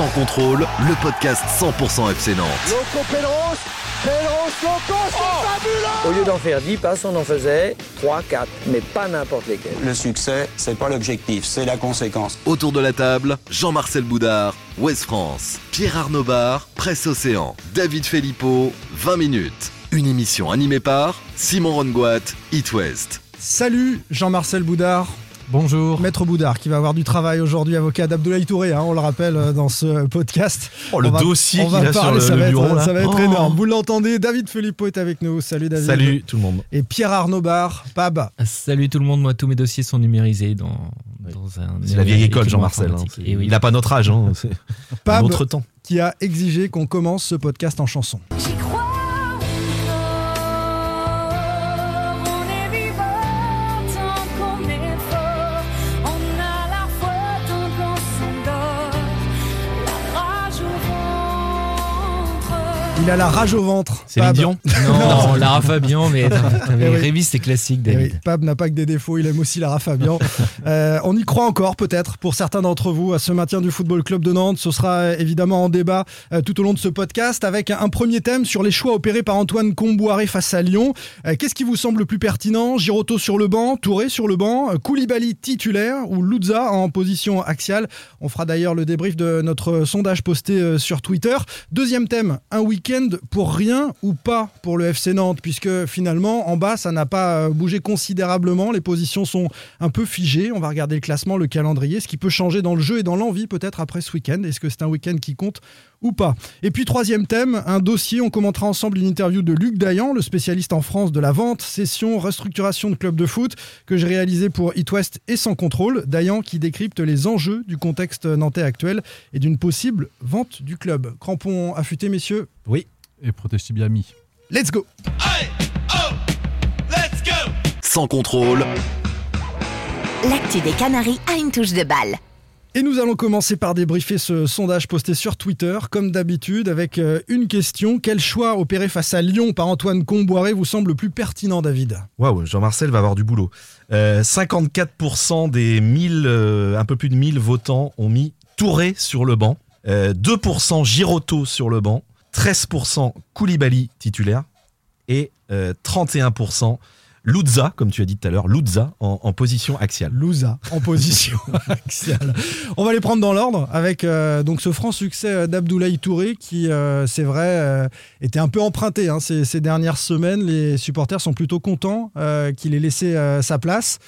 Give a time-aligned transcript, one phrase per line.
[0.00, 2.48] Sans contrôle, le podcast 100% FC Nantes.
[2.70, 3.28] Loco Pélos,
[4.02, 8.48] Pélos, Loco, c'est fabuleux Au lieu d'en faire 10 passes, on en faisait 3, 4,
[8.68, 9.74] mais pas n'importe lesquels.
[9.84, 12.38] Le succès, c'est pas l'objectif, c'est la conséquence.
[12.46, 18.72] Autour de la table, Jean-Marcel Boudard, Ouest France, Pierre Arnaud Bar, Presse Océan, David Filippo,
[18.94, 19.70] 20 minutes.
[19.92, 22.20] Une émission animée par Simon Rongoat,
[22.52, 23.20] It West.
[23.38, 25.08] Salut Jean-Marcel Boudard.
[25.52, 26.00] Bonjour.
[26.00, 29.36] Maître Boudard qui va avoir du travail aujourd'hui, avocat d'Abdoulaye Touré, hein, on le rappelle
[29.36, 30.70] euh, dans ce podcast.
[30.92, 32.46] Oh, le On va- dossier on va qu'il a sur parler, le, ça le va
[32.46, 32.84] être, bureau là.
[32.84, 33.18] ça va être Oh.
[33.18, 33.56] énorme.
[33.56, 35.40] Vous l'entendez, David Filippo est avec nous.
[35.40, 35.86] Salut David.
[35.86, 36.62] Salut tout le monde.
[36.70, 38.30] Et Pierre Arnaud Bar, Pab.
[38.44, 40.90] Salut tout le monde, moi tous mes dossiers sont numérisés dans,
[41.34, 41.80] dans un.
[41.84, 42.92] C'est la vieille école Jean-Marcel.
[42.96, 43.04] hein.
[43.18, 43.38] oui.
[43.42, 44.08] Il n'a pas notre âge.
[44.08, 44.30] Hein.
[44.34, 45.64] C'est un Pab autre temps.
[45.82, 48.20] qui a exigé qu'on commence ce podcast en chanson.
[63.02, 64.04] Il a la rage au ventre.
[64.06, 64.20] C'est.
[64.32, 64.58] Dion.
[64.90, 66.96] Non, Lara Fabian, mais Eh oui.
[66.96, 68.20] Révis c'est classique, Eh oui, David.
[68.24, 70.18] Pab n'a pas que des défauts, il aime aussi Lara Fabian.
[70.66, 74.02] Euh, on y croit encore peut-être pour certains d'entre vous à ce maintien du Football
[74.02, 74.58] Club de Nantes.
[74.58, 77.88] Ce sera euh, évidemment en débat euh, tout au long de ce podcast avec un
[77.88, 80.92] premier thème sur les choix opérés par Antoine Comboiré face à Lyon.
[81.26, 82.76] Euh, Qu'est-ce qui vous semble le plus pertinent?
[82.76, 87.88] Giroto sur le banc, Touré sur le banc, Koulibaly titulaire ou Luzza en position axiale?
[88.20, 91.36] On fera d'ailleurs le débrief de notre sondage posté euh, sur Twitter.
[91.72, 92.89] Deuxième thème, un week-end
[93.30, 97.36] pour rien ou pas pour le FC Nantes, puisque finalement en bas ça n'a pas
[97.36, 99.48] euh, bougé considérablement, les positions sont
[99.80, 100.52] un peu figées.
[100.52, 103.02] On va regarder le classement, le calendrier, ce qui peut changer dans le jeu et
[103.02, 104.42] dans l'envie peut-être après ce week-end.
[104.42, 105.60] Est-ce que c'est un week-end qui compte
[106.02, 109.76] ou pas Et puis troisième thème, un dossier, on commentera ensemble une interview de Luc
[109.78, 113.54] Dayan, le spécialiste en France de la vente, cession, restructuration de club de foot
[113.86, 116.04] que j'ai réalisé pour It West et sans contrôle.
[116.06, 121.14] Dayan qui décrypte les enjeux du contexte nantais actuel et d'une possible vente du club.
[121.20, 122.86] Crampon affûté, messieurs, Oui.
[123.22, 124.06] et Protesti Biami.
[124.50, 124.86] let's go
[127.82, 128.64] Sans contrôle,
[130.28, 132.16] L'actu des Canaries a une touche de balle.
[132.76, 137.18] Et nous allons commencer par débriefer ce sondage posté sur Twitter, comme d'habitude, avec euh,
[137.26, 137.98] une question.
[137.98, 141.98] Quel choix opéré face à Lyon par Antoine Comboiré vous semble le plus pertinent, David?
[142.18, 143.50] Waouh, Jean-Marcel va avoir du boulot.
[143.90, 149.24] Euh, 54% des 1000, euh, un peu plus de 1000 votants ont mis Touré sur
[149.24, 149.56] le banc.
[149.88, 152.04] Euh, 2% Giroto sur le banc.
[152.34, 154.44] 13% Koulibaly titulaire.
[155.08, 156.78] Et euh, 31%
[157.24, 160.12] Luzza, comme tu as dit tout à l'heure, Luzza en, en position axiale.
[160.12, 161.38] Louza en position
[161.68, 162.34] axiale.
[162.76, 166.34] On va les prendre dans l'ordre avec euh, donc ce franc succès euh, d'Abdoulaye Touré
[166.36, 167.88] qui, euh, c'est vrai, euh,
[168.20, 170.42] était un peu emprunté hein, ces, ces dernières semaines.
[170.44, 172.12] Les supporters sont plutôt contents
[172.56, 173.98] qu'il ait laissé sa place.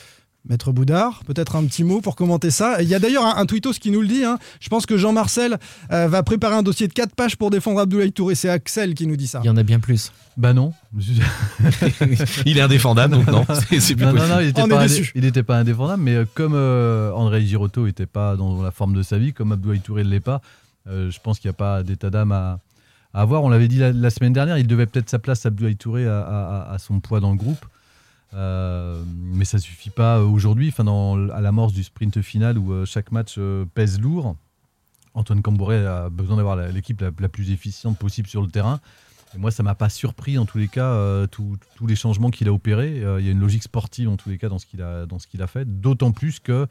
[0.49, 2.83] Maître Boudard, peut-être un petit mot pour commenter ça.
[2.83, 4.25] Il y a d'ailleurs un, un tweetos qui nous le dit.
[4.25, 4.39] hein.
[4.61, 5.57] Je pense que Jean-Marcel
[5.93, 8.35] euh, va préparer un dossier de 4 pages pour défendre Abdoulaye Touré.
[8.35, 9.41] C'est Axel qui nous dit ça.
[9.45, 10.11] Il y en a bien plus.
[10.37, 10.73] Bah non.
[12.47, 14.35] Il est indéfendable, donc non, c'est c'est plus non, non, possible.
[14.35, 18.37] non, il n'était pas, indé- pas indéfendable, mais euh, comme euh, André Girotto n'était pas
[18.37, 20.41] dans la forme de sa vie, comme Abdoulaye Touré ne l'est pas,
[20.89, 22.59] euh, je pense qu'il n'y a pas d'état d'âme à,
[23.15, 23.45] à avoir.
[23.45, 26.21] On l'avait dit la, la semaine dernière, il devait peut-être sa place, Abdoulaye Touré, à,
[26.21, 27.65] à- à son poids dans le groupe.
[28.35, 32.73] Euh, mais ça suffit pas euh, aujourd'hui, enfin dans, à l'amorce du sprint final où
[32.73, 33.39] euh, chaque match
[33.75, 34.37] pèse lourd.
[35.15, 38.81] Antoine Camboré a besoin d'avoir l'équipe la, plus efficiente possible sur le terrain.
[39.35, 42.53] Et moi, ça m'a pas surpris en tous les cas, tous- les changements qu'il a
[42.53, 42.97] opérés.
[42.97, 45.19] Il y a une logique sportive en tous les cas dans ce qu'il a, dans
[45.19, 45.67] ce qu'il a fait.
[45.81, 46.67] D'autant plus que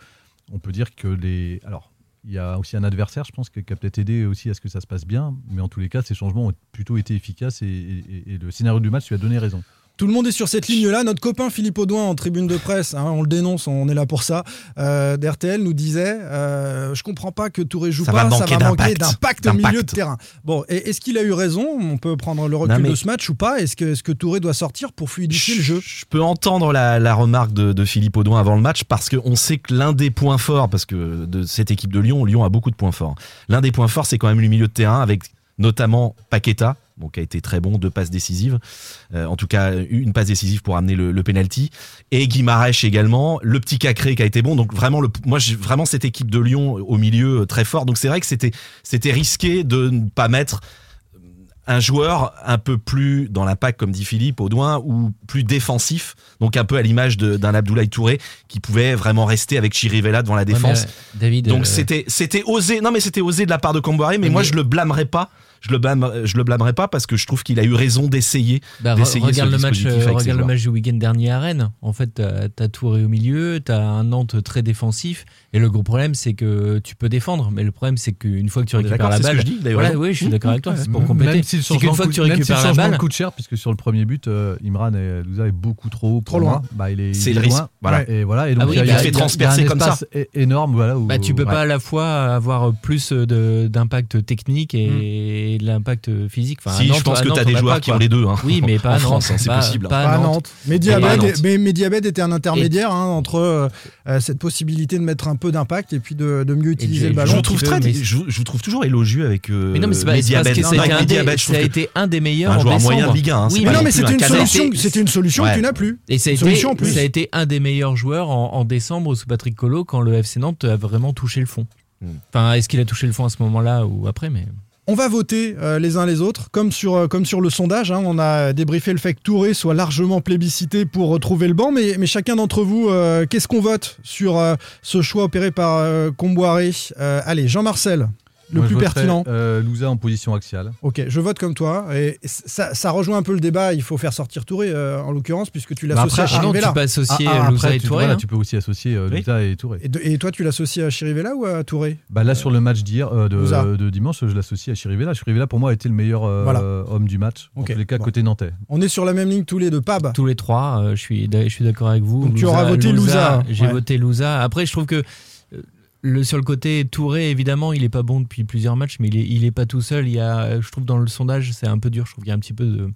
[0.52, 1.62] on peut dire que les.
[1.66, 1.92] Alors,
[2.24, 4.62] il y a aussi un adversaire, je pense, qui a peut-être aidé aussi à ce
[4.62, 5.36] que ça se passe bien.
[5.52, 8.90] Mais en tous les cas, ces changements ont plutôt été efficaces et le scénario du
[8.90, 9.64] match lui a donné raison.
[10.02, 11.04] Tout le monde est sur cette ligne-là.
[11.04, 14.08] Notre copain Philippe Audouin en tribune de presse, hein, on le dénonce, on est là
[14.08, 14.44] pour ça,
[14.80, 18.48] euh, d'RTL nous disait euh, Je comprends pas que Touré joue Ça pas, va ça
[18.48, 19.46] va manquer d'impact.
[19.46, 20.18] au milieu de terrain.
[20.44, 21.68] Bon, est-ce qu'il a eu raison?
[21.80, 23.60] On peut prendre le recul Non, mais- de ce match ou pas?
[23.60, 25.80] Est-ce que, que Touré doit sortir pour fluidifier le jeu?
[25.86, 29.36] Je peux entendre la, la remarque de, de Philippe Audouin avant le match parce qu'on
[29.36, 32.50] sait que l'un des points forts, parce que de cette équipe de Lyon, Lyon a
[32.50, 33.14] beaucoup de points forts.
[33.50, 35.22] L'un des points forts, c'est quand même le milieu de terrain avec
[35.62, 38.60] notamment Paqueta, bon, qui a été très bon, deux passes décisives,
[39.14, 41.70] Euh, en tout cas une passe décisive pour amener le, le penalty,
[42.12, 45.86] et Guimarães également, le petit Cacré qui a été bon, donc vraiment, le, moi vraiment
[45.86, 48.52] cette équipe de Lyon au milieu euh, très fort, donc c'est vrai que c'était
[48.84, 50.60] c'était risqué de ne pas mettre
[51.68, 56.58] un joueur un peu plus dans l'impact, comme dit Philippe Audouin, ou plus défensif, donc
[56.58, 60.44] un peu à l'image d'un Abdoulaye Touré qui pouvait vraiment rester avec Chirivella devant la
[60.44, 60.82] défense.
[60.82, 61.48] Ouais, mais, euh, David.
[61.48, 64.28] donc euh, c'était c'était osé, non mais c'était osé de la part de Camboiré, mais,
[64.28, 65.30] mais- moi je le blâmerais pas,
[65.62, 68.08] je le blâme, je le blâmerai pas parce que je trouve qu'il a eu raison
[68.08, 68.62] d'essayer.
[68.82, 71.72] Bah, d'essayer regarde ce le match, euh, regarde le match du week-end dernier à Rennes.
[71.82, 75.26] En fait, t'as as Touré au milieu, t'as un Nantes très défensif.
[75.54, 78.64] Et le gros problème, c'est que tu peux défendre, mais le problème, c'est qu'une fois
[78.64, 79.80] que tu récupères d'accord, la c'est ce balle, que je dis, d'ailleurs.
[79.82, 80.76] voilà, oui, je suis d'accord avec toi.
[80.76, 81.34] C'est pour compléter.
[81.36, 82.98] Même si le C'est changement, qu'une fois que tu même si le récupères la balle,
[82.98, 86.22] coûte cher, puisque sur le premier but, euh, Imran et Louza est beaucoup trop haut.
[86.26, 86.52] Trop loin.
[86.52, 86.62] moi.
[86.74, 88.10] Bah, il est, C'est le risque, voilà.
[88.10, 88.50] Et voilà.
[88.50, 89.98] Et donc, Ah oui, il bah, fait transpercer comme ça.
[90.34, 90.74] énorme.
[90.74, 95.66] Voilà, bah, tu peux pas à la fois avoir plus de- d'impact technique et de
[95.66, 96.60] l'impact physique.
[96.66, 97.98] Enfin, si, je Nantes- pense à que tu as des a joueurs pas, qui ont
[97.98, 98.26] les deux.
[98.28, 98.36] hein.
[98.44, 99.88] Oui, mais pas en à France, Nantes, hein, c'est pas- possible.
[99.88, 100.24] pas Pas à Nantes.
[100.24, 100.52] Nantes.
[101.44, 103.68] Mais Diabète était un intermédiaire hein, entre euh,
[104.08, 107.06] euh, cette possibilité de mettre un peu d'impact et puis de, de mieux utiliser je-
[107.08, 107.36] le je ballon.
[107.36, 109.50] Je trouve très, mais- je, je vous trouve toujours élogieux avec.
[109.50, 111.52] Euh, Mais non, mais c'est pas, Non, ça a été un des- Mediabet, je ça
[111.54, 113.38] a trouve que été un des meilleurs un joueur moyen de Ligue 1.
[113.38, 116.00] hein, Oui, c'est Mais c'était un une solution, que tu n'as plus.
[116.10, 120.02] Et ça a, été, un des meilleurs joueurs en, en décembre sous Patrick Collot quand
[120.02, 121.66] le FC Nantes a vraiment touché le fond.
[122.02, 122.08] Hmm.
[122.34, 124.46] Enfin, est-ce qu'il a touché le fond à ce moment-là ou après mais...
[124.88, 127.08] On va voter euh, les uns les autres, comme sur, euh,
[127.40, 127.92] le sondage.
[127.92, 131.72] hein, on a débriefé le fait que Touré soit largement plébiscité pour retrouver le banc,
[131.72, 134.42] mais, chacun d'entre vous, euh, qu'est-ce qu'on vote sur
[134.82, 135.86] ce choix opéré par
[136.18, 138.10] Comboiré Allez, Jean-Marcel,
[138.52, 139.24] le Moi, plus je pertinent.
[139.28, 140.72] euh, Louza en position axiale.
[140.82, 141.86] Ok, je vote comme toi.
[141.96, 143.74] Et ça, ça rejoint un peu le débat.
[143.74, 146.68] Il faut faire sortir Touré, euh, en l'occurrence, puisque tu Bah l'associes après, à Chirivella.
[146.68, 147.90] tu peux associer Ah, ah, Louza après, et Touré.
[148.04, 148.18] voilà, hein.
[148.18, 149.18] tu peux aussi associer euh, Oui.
[149.20, 149.80] Louza et Touré.
[149.84, 151.98] Et, de- et toi, tu l'associes à Chirivella ou à Touré?
[152.10, 155.14] Bah là, sur le match d'hier, euh, de, de dimanche, je l'associe à Chirivella.
[155.14, 156.62] Chirivella, pour moi, a été le meilleur euh, Voilà.
[156.90, 157.50] homme du match.
[157.56, 158.04] En Ok, tous les cas, bon.
[158.06, 158.52] côté nantais.
[158.70, 159.82] On est sur la même ligne tous les deux.
[159.82, 160.12] Pab.
[160.14, 162.26] Tous les trois, euh, je suis, d'accord avec vous.
[162.28, 163.44] Donc tu auras voté Louza.
[163.50, 164.42] J'ai voté Louza.
[164.42, 165.04] Après, je trouve que
[166.02, 169.18] le, sur le côté Touré, évidemment, il est pas bon depuis plusieurs matchs, mais il
[169.18, 170.08] est, il est pas tout seul.
[170.08, 172.06] Il y a, je trouve dans le sondage, c'est un peu dur.
[172.06, 172.92] Je trouve qu'il y a un petit peu de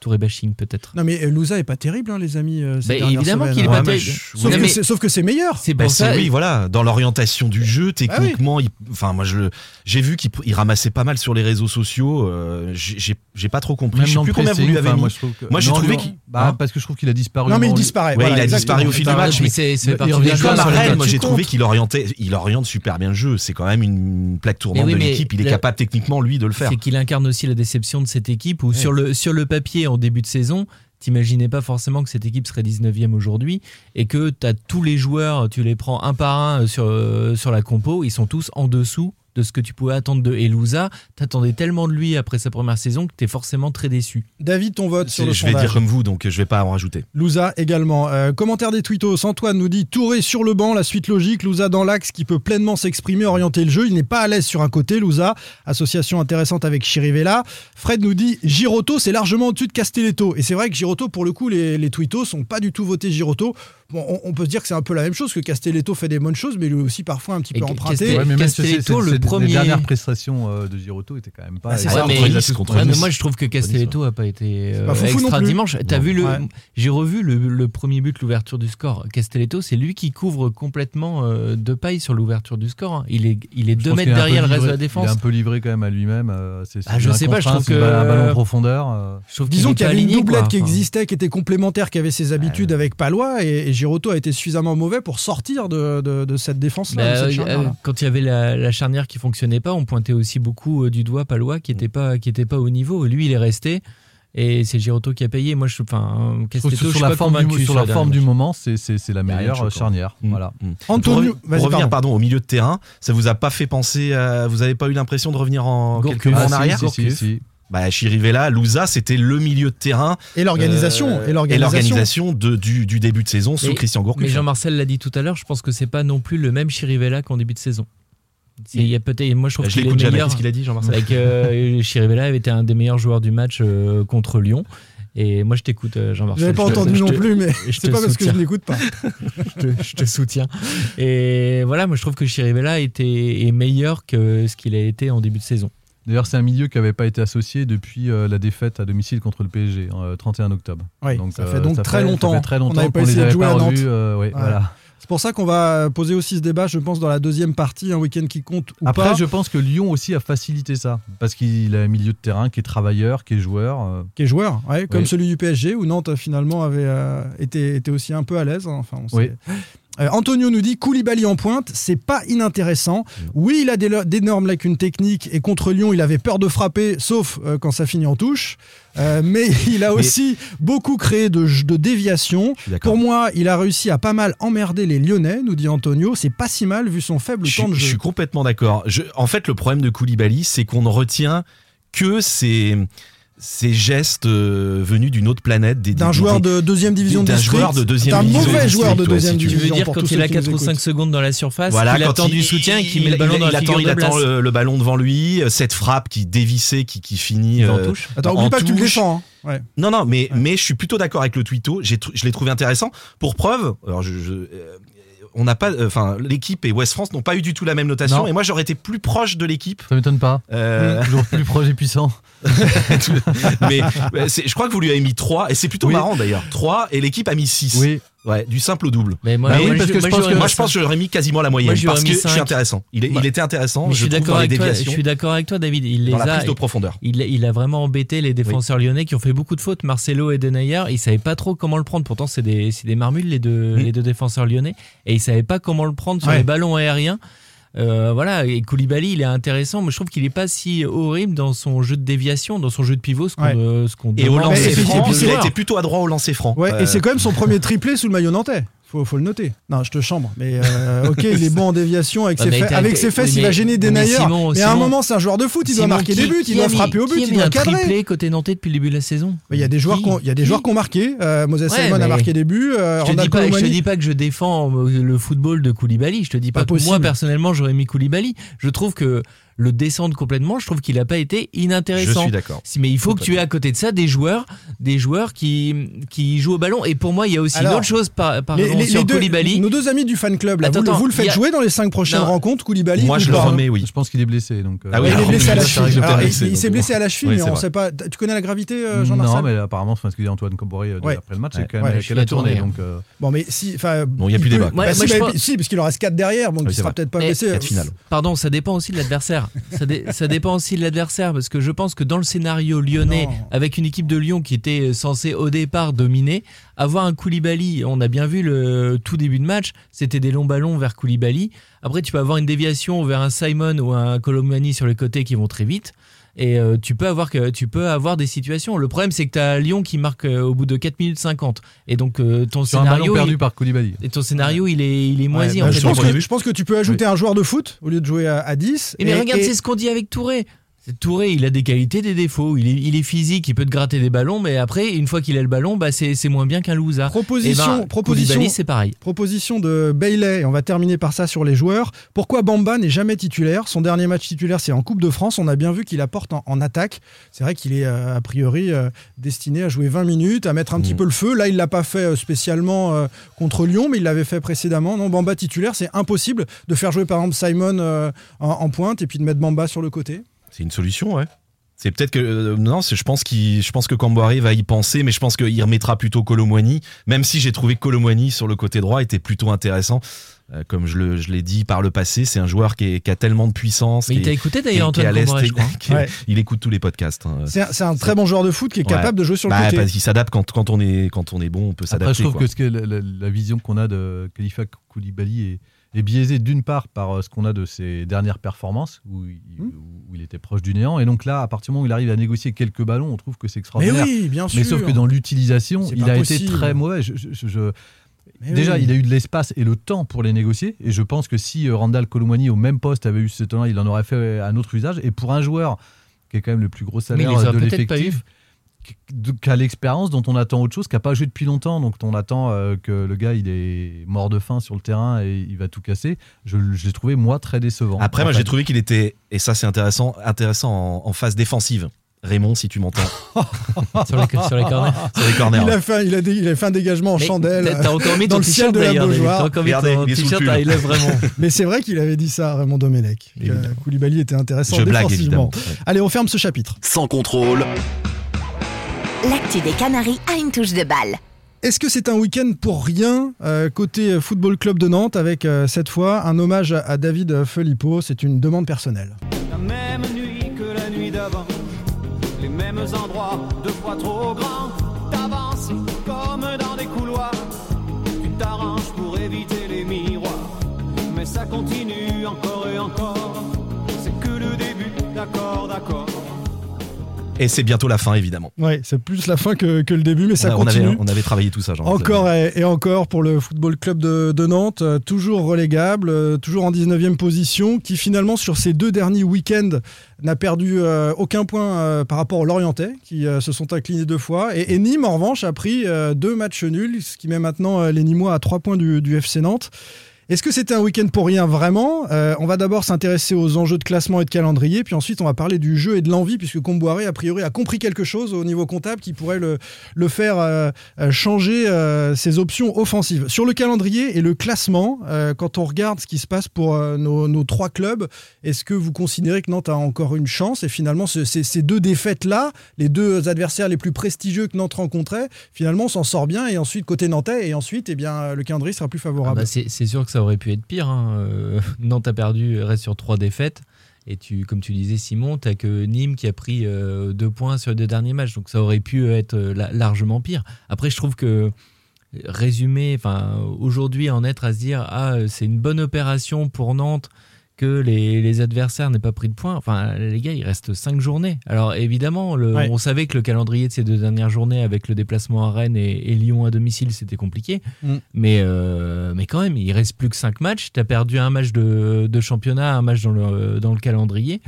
[0.00, 0.92] Touré bashing peut-être.
[0.94, 2.62] Non, mais euh, Louza est pas terrible, hein, les amis.
[2.62, 3.70] euh, ces Bah, évidemment qu'il est hein.
[3.72, 4.04] pas terrible.
[4.04, 5.58] je- Sauf, que mais c'est- sauf que c'est meilleur.
[5.58, 6.14] C'est Bah, pour ça.
[6.14, 9.50] oui, voilà, dans l'orientation du jeu, Ah techniquement, il- enfin moi je,
[9.84, 12.28] j'ai vu qu'il il ramassait pas mal sur les réseaux sociaux.
[12.28, 13.16] euh, j'ai-
[13.48, 14.00] pas trop compris.
[14.00, 15.00] Même je sais plus combien vous lui avez enfin, mis.
[15.00, 16.96] moi, je trouve que- Moi, j'ai Non, trouvé qu'il- bah, hein parce que je trouve
[16.96, 17.50] qu'il a disparu.
[17.50, 18.10] Non, mais il disparaît.
[18.16, 18.76] Ouais, voilà, il a exactement.
[18.76, 20.94] disparu au fil du match, mais c'est- comme tas.
[20.94, 23.36] moi j'ai trouvé qu'il orientait, il oriente super bien le jeu.
[23.38, 25.32] C'est quand même une plaque tournante de l'équipe.
[25.32, 26.68] Il est capable techniquement lui de le faire.
[26.70, 29.87] C'est qu'il incarne aussi la déception de cette équipe où sur, le, sur le papier
[29.88, 30.66] en début de saison,
[31.00, 33.60] t'imaginais pas forcément que cette équipe serait 19e aujourd'hui
[33.94, 37.36] et que tu as tous les joueurs, tu les prends un par un sur, euh,
[37.36, 40.34] sur la compo, ils sont tous en dessous de ce que tu pouvais attendre de
[40.34, 40.90] Elouza.
[41.16, 44.24] T'attendais tellement de lui après sa première saison que t'es forcément très déçu.
[44.40, 46.64] David, ton vote sur C'est- le Je vais dire comme vous, donc je vais pas
[46.64, 47.04] en rajouter.
[47.14, 48.08] Louza également.
[48.08, 49.24] Euh, commentaire des tweetos.
[49.24, 51.42] Antoine nous dit Touré sur le banc, la suite logique.
[51.44, 53.86] Louza dans l'axe qui peut pleinement s'exprimer, orienter le jeu.
[53.86, 54.98] Il n'est pas à l'aise sur un côté.
[55.00, 55.34] Louza,
[55.66, 57.44] association intéressante avec Chirivella.
[57.76, 60.34] Fred nous dit Giroto, c'est largement au-dessus de Castelletto.
[60.36, 62.84] Et c'est vrai que Giroto, pour le coup, les, les tweetos sont pas du tout
[62.84, 63.54] votés Giroto.
[63.90, 65.94] Bon, on, on peut se dire que c'est un peu la même chose, que Castelletto
[65.94, 68.18] fait des bonnes choses, mais lui aussi parfois un petit Et peu emprunté.
[68.18, 71.70] Ouais, Castelletto, le premier- Les dernières prestations euh, de Giroto étaient quand même pas.
[71.72, 72.98] Ah, c'est ça, mais- Nice, contre Ouais, mais Nice.
[73.00, 75.76] moi je trouve que Castelletto a pas été euh, extra dimanche.
[75.86, 76.02] T'as Non.
[76.04, 76.38] vu le Ouais.
[76.76, 79.06] J'ai revu le, le premier but, l'ouverture du score.
[79.12, 82.92] Castelletto, c'est lui qui couvre complètement euh, de paille sur l'ouverture du score.
[82.94, 83.04] hein.
[83.08, 85.08] Il est il est deux mètres derrière le reste de la Il est défense.
[85.08, 86.30] un peu livré quand même à lui-même.
[86.30, 88.88] euh, c'est- Ah, je sais pas, je trouve c'est que- un ballon en profondeur.
[88.90, 89.18] euh.
[89.48, 92.72] Disons qu'il y avait une doublette qui existait, qui était complémentaire, qui avait ses habitudes
[92.72, 96.02] avec Palois, et, Giroto a été suffisamment mauvais pour sortir de,
[96.36, 97.74] cette bah, cette euh, charnière-là.
[97.82, 100.90] quand il y avait la, la charnière qui fonctionnait pas, on pointait aussi beaucoup euh,
[100.90, 103.04] du doigt Palois qui était pas qui était pas au niveau.
[103.06, 103.82] Lui, il est resté
[104.34, 105.54] et c'est Giroto qui a payé.
[105.54, 108.52] Moi, je enfin je suis sur la pas forme, du, sur la forme du moment,
[108.52, 110.14] c'est c'est- c'est la meilleure charnière.
[110.22, 110.28] Mm.
[110.30, 110.52] Voilà.
[110.60, 110.70] Mm.
[110.88, 111.88] Antonio, pour, vas-y, revenir pardon.
[112.10, 112.14] pardon.
[112.14, 114.92] au milieu de terrain, ça vous a pas fait penser à, vous avez pas eu
[114.92, 116.22] l'impression de revenir en Gourcuff.
[116.22, 116.78] quelques mois Ah, en arrière?
[116.78, 117.40] si, si, si.
[117.70, 121.06] Bah Chirivella, Louza, c'était le milieu de terrain Et l'organisation.
[121.08, 122.32] euh, et l'organisation.
[122.32, 124.22] du, du début de saison sous Christian Gourcuff.
[124.22, 126.50] Mais Jean-Marcel l'a dit tout à l'heure, je pense que c'est pas non plus le
[126.50, 127.86] même Chirivella qu'en début de saison.
[128.74, 130.12] Il y a peut-être, moi je trouve Bah, je est l'écoute jamais.
[130.12, 130.26] meilleur.
[130.28, 133.30] Qu'est-ce qu'il a dit, Jean-Marcel Avec euh, Chirivella avait été un des meilleurs joueurs du
[133.30, 134.64] match euh, contre Lyon.
[135.16, 136.44] Et moi je t'écoute, euh, Je Jean-Marcel.
[136.44, 138.24] n'avais pas Je entendu je non te- plus, mais je c'est te pas parce que
[138.24, 138.76] je n'écoute pas.
[139.56, 140.46] je, te, je te soutiens.
[140.96, 145.10] Et voilà, moi je trouve que Chirivella était est meilleur que ce qu'il a été
[145.10, 145.70] en début de saison.
[146.06, 149.20] D'ailleurs, c'est un milieu qui n'avait pas été associé depuis euh, la défaite à domicile
[149.20, 150.86] contre le PSG, euh, 31 octobre.
[151.02, 152.30] Oui, ça fait donc ça très fait- longtemps.
[152.30, 153.62] Ça fait très On longtemps n'avait pas qu'on les essayé de jouer à Nantes.
[153.72, 154.72] revus, euh, ouais, voilà.
[155.00, 157.92] C'est pour ça qu'on va poser aussi ce débat, je pense, dans la deuxième partie,
[157.92, 159.14] un week-end qui compte ou Après, pas.
[159.14, 161.00] je pense que Lyon aussi a facilité ça.
[161.20, 163.80] Parce qu'il a un milieu de terrain qui est travailleur, qui est joueur.
[163.80, 165.06] euh, Qui est joueur, ouais, comme Oui.
[165.06, 168.66] celui du PSG, où Nantes finalement avait euh, été, était aussi un peu à l'aise.
[168.66, 168.76] hein.
[168.78, 169.30] Enfin, on Oui.
[170.00, 173.04] Euh, Antonio nous dit Koulibaly en pointe, c'est pas inintéressant.
[173.34, 176.96] Oui, il a des- d'énormes lacunes techniques et contre Lyon, il avait peur de frapper,
[176.98, 178.56] sauf euh, quand ça finit en touche.
[178.98, 182.54] Euh, mais il a aussi beaucoup créé de, de déviations.
[182.82, 186.14] Pour moi, il a réussi à pas mal emmerder les Lyonnais, nous dit Antonio.
[186.14, 187.88] C'est pas si mal vu son faible Je, temps de suis- je jeu.
[187.90, 188.84] suis complètement d'accord.
[189.14, 191.44] En fait, le problème de Koulibaly, c'est qu'on ne retient
[191.92, 192.76] que ces
[193.40, 197.36] ces gestes euh, venus d'une autre planète, des- D'un joueur de deuxième division de d'un
[197.36, 197.58] district.
[197.58, 199.50] joueur de deuxième D'un division mauvais joueur de district, ouais, deuxième si tu veux.
[199.50, 199.74] Tu veux division.
[199.76, 200.80] dire quand il a qui 4 nous ou 5 écoutent.
[200.80, 203.14] secondes dans la surface, Voilà, qu'il quand attend il- du soutien et qu'il met le
[203.16, 204.96] il- ballon il, dans la il attend, figure il de attend le, le ballon devant
[204.96, 207.58] lui, euh, cette frappe qui dévissait, qui, qui finit.
[207.60, 208.08] Il en euh, touche.
[208.16, 208.94] Attends, en oublie pas que tu le touche.
[208.96, 209.22] défends.
[209.44, 209.48] hein.
[209.48, 209.60] Ouais.
[209.76, 211.80] Non, non, mais, mais je suis plutôt d'accord avec le tweeto.
[211.82, 212.90] J'ai je l'ai trouvé intéressant.
[213.20, 214.46] Pour preuve, alors je, je- euh,
[215.34, 217.74] on n'a pas, euh, enfin, l'équipe et West France n'ont pas eu du tout la
[217.74, 218.18] même notation.
[218.18, 218.26] Non.
[218.26, 219.82] Et moi, j'aurais été plus proche de l'équipe.
[219.88, 220.40] Ça m'étonne pas.
[220.52, 222.12] Euh, Toujours plus proche et puissant.
[223.68, 223.80] mais
[224.26, 225.94] je crois que vous lui avez mis 3 et c'est plutôt Oui.
[225.94, 226.42] marrant d'ailleurs.
[226.50, 227.76] 3 et l'équipe a mis 6.
[227.80, 228.00] Oui.
[228.24, 229.14] Ouais, du simple au double.
[229.22, 230.96] Mais moi, Bah moi, parce je- que je pense que- Moi, je pense que j'aurais
[230.96, 232.82] mis quasiment la moyenne parce que je suis intéressant.
[232.92, 233.88] Il, est- Bah, il était intéressant.
[233.90, 234.72] Je je suis d'accord avec toi.
[234.72, 235.84] Je suis d'accord avec toi, David.
[235.84, 236.36] Il les dans la a.
[236.38, 236.98] prise de profondeur.
[237.00, 239.84] Il, il a vraiment embêté les défenseurs lyonnais qui ont fait beaucoup de fautes.
[239.84, 242.04] Marcelo et Denayer, ils savaient pas trop comment le prendre.
[242.04, 243.78] Pourtant, c'est des, des marmules les deux, Mm.
[243.78, 244.74] les deux défenseurs lyonnais,
[245.06, 246.38] et ils savaient pas comment le prendre sur Ouais.
[246.38, 247.18] les ballons aériens.
[247.76, 251.34] Euh, voilà, et Koulibaly, il est intéressant, mais je trouve qu'il est pas si horrible
[251.34, 253.54] dans son jeu de déviation, dans son jeu de pivot, ce qu'on Ouais.
[253.56, 256.06] euh, ce qu'on Et au lancer franc, et puis il a été plutôt adroit au
[256.06, 256.54] lancer franc.
[256.56, 258.64] Ouais, Euh, et c'est quand même son premier triplé sous le maillot nantais.
[258.90, 259.52] Faut, faut le noter.
[259.68, 260.32] Non, je te chambre.
[260.38, 263.34] Mais euh, ok, il est bon en déviation avec ses, t'as- avec ses oui, fesses,
[263.34, 264.22] mais- il va gêner des mais nailleurs.
[264.22, 266.26] Simon- Mais à un moment, c'est un joueur de foot, il doit marquer qui- des
[266.26, 267.74] buts, il doit mis- frapper au but, il doit cadrer.
[267.74, 269.36] triplé côté nantais depuis le début de la saison?
[269.52, 270.08] Il y a des joueurs Qui
[270.70, 271.14] ont, marqué.
[271.20, 272.72] Euh, Moses Ouais, Simon a marqué des buts.
[272.78, 275.70] Euh, Je te, dis pas, je te dis pas que je défends le football de
[275.70, 276.24] Koulibaly.
[276.24, 278.34] Je te dis pas, Pas que moi personnellement j'aurais mis Koulibaly.
[278.58, 279.22] Je trouve que
[279.60, 282.22] le descendre complètement, je trouve qu'il a pas été Je inintéressant.
[282.22, 282.62] suis d'accord.
[282.78, 284.46] Mais il faut que tu aies à côté de ça des joueurs,
[284.80, 286.84] des joueurs qui qui jouent au ballon.
[286.84, 288.80] Et pour moi, il y a aussi Alors, une autre chose par, par Les- exemple,
[288.82, 289.60] les- sur les deux- Koulibaly.
[289.60, 291.28] nos deux amis du fan club, là, Attends, vous, le- attends, vous le il faites
[291.30, 292.26] a- jouer dans les cinq prochaines Non.
[292.26, 293.82] rencontres, Koulibaly Moi, je le remets, oui.
[293.86, 294.62] Je pense qu'il est blessé.
[294.62, 295.94] Donc, euh, Ah oui, il est alors, blessé à la cheville.
[295.96, 297.60] de Alors, blessé, il s'est blessé à la cheville, Oui, mais on vrai.
[297.60, 297.90] sait pas.
[297.90, 301.00] Tu connais la gravité, euh, Jean-Marcel non, mais apparemment, ce que dit Antoine Comboré euh,
[301.00, 301.16] Ouais.
[301.16, 302.62] après le match, c'est quand même qu'elle a tourné.
[303.20, 304.70] Bon, mais si, Bon, il y a plus débat.
[304.72, 305.06] bah, si,
[305.52, 307.46] je parce qu'il en reste 4 derrière, donc il c'est sera peut-être pas Mais- blessé.
[307.48, 307.88] Quatre finales.
[308.10, 309.47] Pardon, ça dépend aussi de l'adversaire.
[309.70, 312.80] Ça, dé- ça dépend aussi de l'adversaire parce que je pense que dans le scénario
[312.80, 313.32] lyonnais, Non.
[313.50, 316.44] avec une équipe de Lyon qui était censée au départ dominer,
[316.76, 320.44] avoir un Koulibaly, on a bien vu le tout début de match, c'était des longs
[320.44, 321.50] ballons vers Koulibaly.
[321.82, 325.24] Après, tu peux avoir une déviation vers un Simon ou un Colomani sur les côtés
[325.24, 325.92] qui vont très vite.
[326.40, 328.76] Et euh, tu peux avoir que tu peux avoir des situations.
[328.78, 331.18] Le problème, c'est que tu as Lyon qui marque euh, au bout de 4 minutes
[331.18, 331.60] 50.
[331.88, 333.94] Et donc euh, ton sur un ballon scénario, perdu il, par Koulibaly.
[334.02, 335.58] et ton scénario, il est il est moisi.
[335.60, 335.82] bah, en je, fait.
[335.88, 338.06] pense que, je pense que tu peux ajouter un joueur de foot au lieu de
[338.06, 338.96] jouer à, à 10.
[339.00, 340.46] Et mais Et- regarde, et- c'est ce qu'on dit avec Touré.
[341.00, 342.56] Touré, il a des qualités, des défauts.
[342.56, 345.20] Il est, il est physique, il peut te gratter des ballons, mais après, une fois
[345.20, 347.06] qu'il a le ballon, bah c'est moins bien qu'un loser.
[347.10, 348.92] Proposition, Eh ben, proposition, c'est pareil.
[349.00, 351.92] proposition de Bailey, et on va terminer par ça sur les joueurs.
[352.14, 353.68] Pourquoi Bamba n'est jamais titulaire?
[353.68, 355.38] Son dernier match titulaire, c'est en Coupe de France.
[355.38, 357.00] On a bien vu qu'il apporte en, en attaque.
[357.32, 360.74] C'est vrai qu'il est euh, a priori euh, destiné à jouer 20 minutes, à mettre
[360.74, 360.96] un petit Mm.
[360.96, 361.34] peu le feu.
[361.34, 364.96] Là, il l'a pas fait euh, spécialement euh, contre Lyon, mais il l'avait fait précédemment.
[364.96, 369.02] Non, Bamba titulaire, c'est impossible de faire jouer par exemple Simon euh, en, en pointe
[369.02, 370.22] et puis de mettre Bamba sur le côté.
[370.58, 371.24] C'est une solution, ouais.
[371.76, 374.64] C'est peut-être que euh, non, c'est- je pense qu'il, je pense que Camboire va y
[374.64, 378.48] penser, mais je pense qu'il remettra plutôt Colomwani, même si j'ai trouvé que Colomwani sur
[378.48, 380.00] le côté droit était plutôt intéressant.
[380.52, 380.98] Euh, comme je
[381.30, 384.08] l'ai dit par le passé, c'est un joueur qui, est- qui a tellement de puissance.
[384.08, 385.64] Mais il t'a écouté d'ailleurs, Antoine Comboré, je crois.
[385.78, 386.08] qui Ouais.
[386.26, 387.24] Il écoute tous les podcasts.
[387.26, 387.44] hein.
[387.46, 388.96] C'est un, très bon joueur de foot qui est Ouais.
[388.96, 389.76] capable de jouer sur le Bah, côté.
[389.76, 392.14] parce qu'il s'adapte quand, quand on est quand on est bon, on peut s'adapter.
[392.14, 392.40] je trouve quoi.
[392.40, 395.60] que, ce que la, la- la vision qu'on a de Khalifa Koulibaly est,
[395.94, 399.40] est biaisée d'une part par euh, ce qu'on a de ses dernières performances, où il,
[399.58, 399.70] Hmm.
[400.08, 400.98] où il était proche du néant.
[401.00, 403.16] Et donc là, à partir du moment où il arrive à négocier quelques ballons, on
[403.16, 404.04] trouve que c'est Mais extraordinaire.
[404.04, 404.58] oui, bien sûr.
[404.58, 406.44] Mais sauf que dans l'utilisation, il a possible.
[406.44, 407.02] été très mauvais.
[407.02, 407.72] Je- je- je-
[408.40, 408.80] Mais Déjà, oui.
[408.84, 410.76] il a eu de l'espace et le temps pour les négocier.
[410.80, 413.68] Et je pense que si euh, Randall Colomwani au même poste avait eu ce temps-là,
[413.68, 415.00] il en aurait fait un autre usage.
[415.02, 415.78] Et pour un joueur
[416.30, 418.22] qui est quand même le plus gros Mais salaire il les aurait de l'effectif,
[418.84, 421.94] qui- a l'expérience dont on attend autre chose, qui n'a pas joué depuis longtemps, donc
[422.02, 425.46] on attend euh, que le gars il est mort de faim sur le terrain et
[425.48, 426.18] il va tout casser.
[426.44, 427.98] Je, je l'ai trouvé moi très décevant.
[428.00, 430.70] Après, moi, j'ai trouvé qu'il était, et ça, c'est intéressant, intéressant
[431.04, 431.88] en, en phase défensive.
[432.24, 433.00] Raymond, si tu m'entends,
[434.04, 434.90] sur, les, sur les corners.
[435.16, 435.60] sur les corners.
[435.62, 437.64] Il a, fait, il, a dé- il a fait un dégagement en Mais chandelle.
[437.64, 439.06] T'as t'as encore mis dans ton le ciel t-shirt de la.
[439.06, 439.38] Beaujoire.
[439.38, 440.84] T'as encore mis Regardez, ton t-shirt à élève.
[441.38, 443.32] Mais c'est vrai qu'il avait dit ça à Raymond Domenech.
[443.40, 443.68] Évidemment.
[443.84, 445.48] Koulibaly était intéressant Je blague défensivement.
[445.54, 445.70] évidemment.
[445.70, 445.76] Ouais.
[445.86, 446.74] Allez, on ferme ce chapitre.
[446.82, 447.64] Sans contrôle,
[449.24, 451.16] L'actu des Canaries a une touche de balle.
[451.64, 455.66] Est-ce que c'est un week-end pour rien euh, côté Football Club de Nantes avec euh,
[455.66, 458.00] cette fois un hommage à, à David Filippo?
[458.00, 459.16] C'est une demande personnelle.
[459.50, 461.44] La même nuit que la nuit d'avant,
[462.40, 464.70] les mêmes endroits, deux fois trop grands.
[465.10, 465.70] T'avances
[466.06, 467.32] comme dans des couloirs,
[468.22, 470.60] tu t'arranges pour éviter les miroirs.
[471.16, 473.42] Mais ça continue encore et encore,
[474.00, 476.06] c'est que le début, d'accord, d'accord.
[477.38, 478.52] Et c'est bientôt la fin, évidemment.
[478.58, 480.86] Ouais, c'est plus la fin que, que le début, mais ça on, a- on continue.
[480.88, 481.84] avait, on avait travaillé tout ça, Jean.
[481.84, 486.36] Encore et, et encore pour le Football Club de, de Nantes, euh, toujours relégable, euh,
[486.36, 489.78] toujours en 19e position, qui finalement sur ces deux derniers week-ends
[490.22, 494.56] n'a perdu euh, aucun point par rapport aux Lorientais, qui se sont inclinés deux fois.
[494.56, 495.84] Et, et Nîmes, en revanche, a pris
[496.16, 499.40] deux matchs nuls, ce qui met maintenant les Nîmois à trois points du, du FC
[499.40, 499.70] Nantes.
[500.28, 503.78] Est-ce que c'était un week-end pour rien vraiment Euh, On va d'abord s'intéresser aux enjeux
[503.78, 506.36] de classement et de calendrier, puis ensuite on va parler du jeu et de l'envie,
[506.36, 509.56] puisque Comboiré, a priori, a compris quelque chose au niveau comptable qui pourrait le,
[509.94, 510.70] le faire euh,
[511.00, 511.64] euh, changer
[512.14, 513.26] ses options offensives.
[513.28, 515.00] Sur le calendrier et le classement,
[515.38, 518.06] quand on regarde ce qui se passe pour nos, trois clubs,
[518.44, 521.80] est-ce que vous considérez que Nantes a encore une chance Et finalement, ce- ces, deux
[521.80, 526.46] défaites-là, les deux adversaires les plus prestigieux que Nantes rencontrait, finalement, on s'en sort bien.
[526.48, 529.40] Et ensuite, côté nantais, et ensuite, eh bien, le calendrier sera plus Ah favorable.
[529.40, 530.88] bah, c'est c'est sûr que ça aurait pu être pire.
[530.88, 531.16] hein.
[531.18, 533.62] Euh, Nantes a perdu, reste sur trois défaites.
[534.06, 537.58] Et tu, comme tu disais, Simon, tu que Nîmes qui a pris euh, deux points
[537.58, 538.34] sur les deux derniers matchs.
[538.34, 540.44] Donc ça aurait pu être euh, la- largement pire.
[540.70, 541.50] Après, je trouve que
[542.24, 542.98] résumer,
[543.60, 547.10] aujourd'hui, en être à se dire, ah, c'est une bonne opération pour Nantes
[547.58, 549.54] que les, les adversaires n'aient pas pris de points.
[549.56, 551.38] Enfin, les gars, il reste cinq journées.
[551.46, 552.68] Alors évidemment, le- Ouais.
[552.70, 555.76] on savait que le calendrier de ces deux dernières journées, avec le déplacement à Rennes
[555.76, 557.60] et, et Lyon à domicile, c'était compliqué.
[557.82, 557.96] Mm.
[558.14, 560.68] Mais, euh, mais quand même, il reste plus que 5 matchs.
[560.72, 564.40] Tu as perdu un match de, de championnat, un match dans le, dans le calendrier.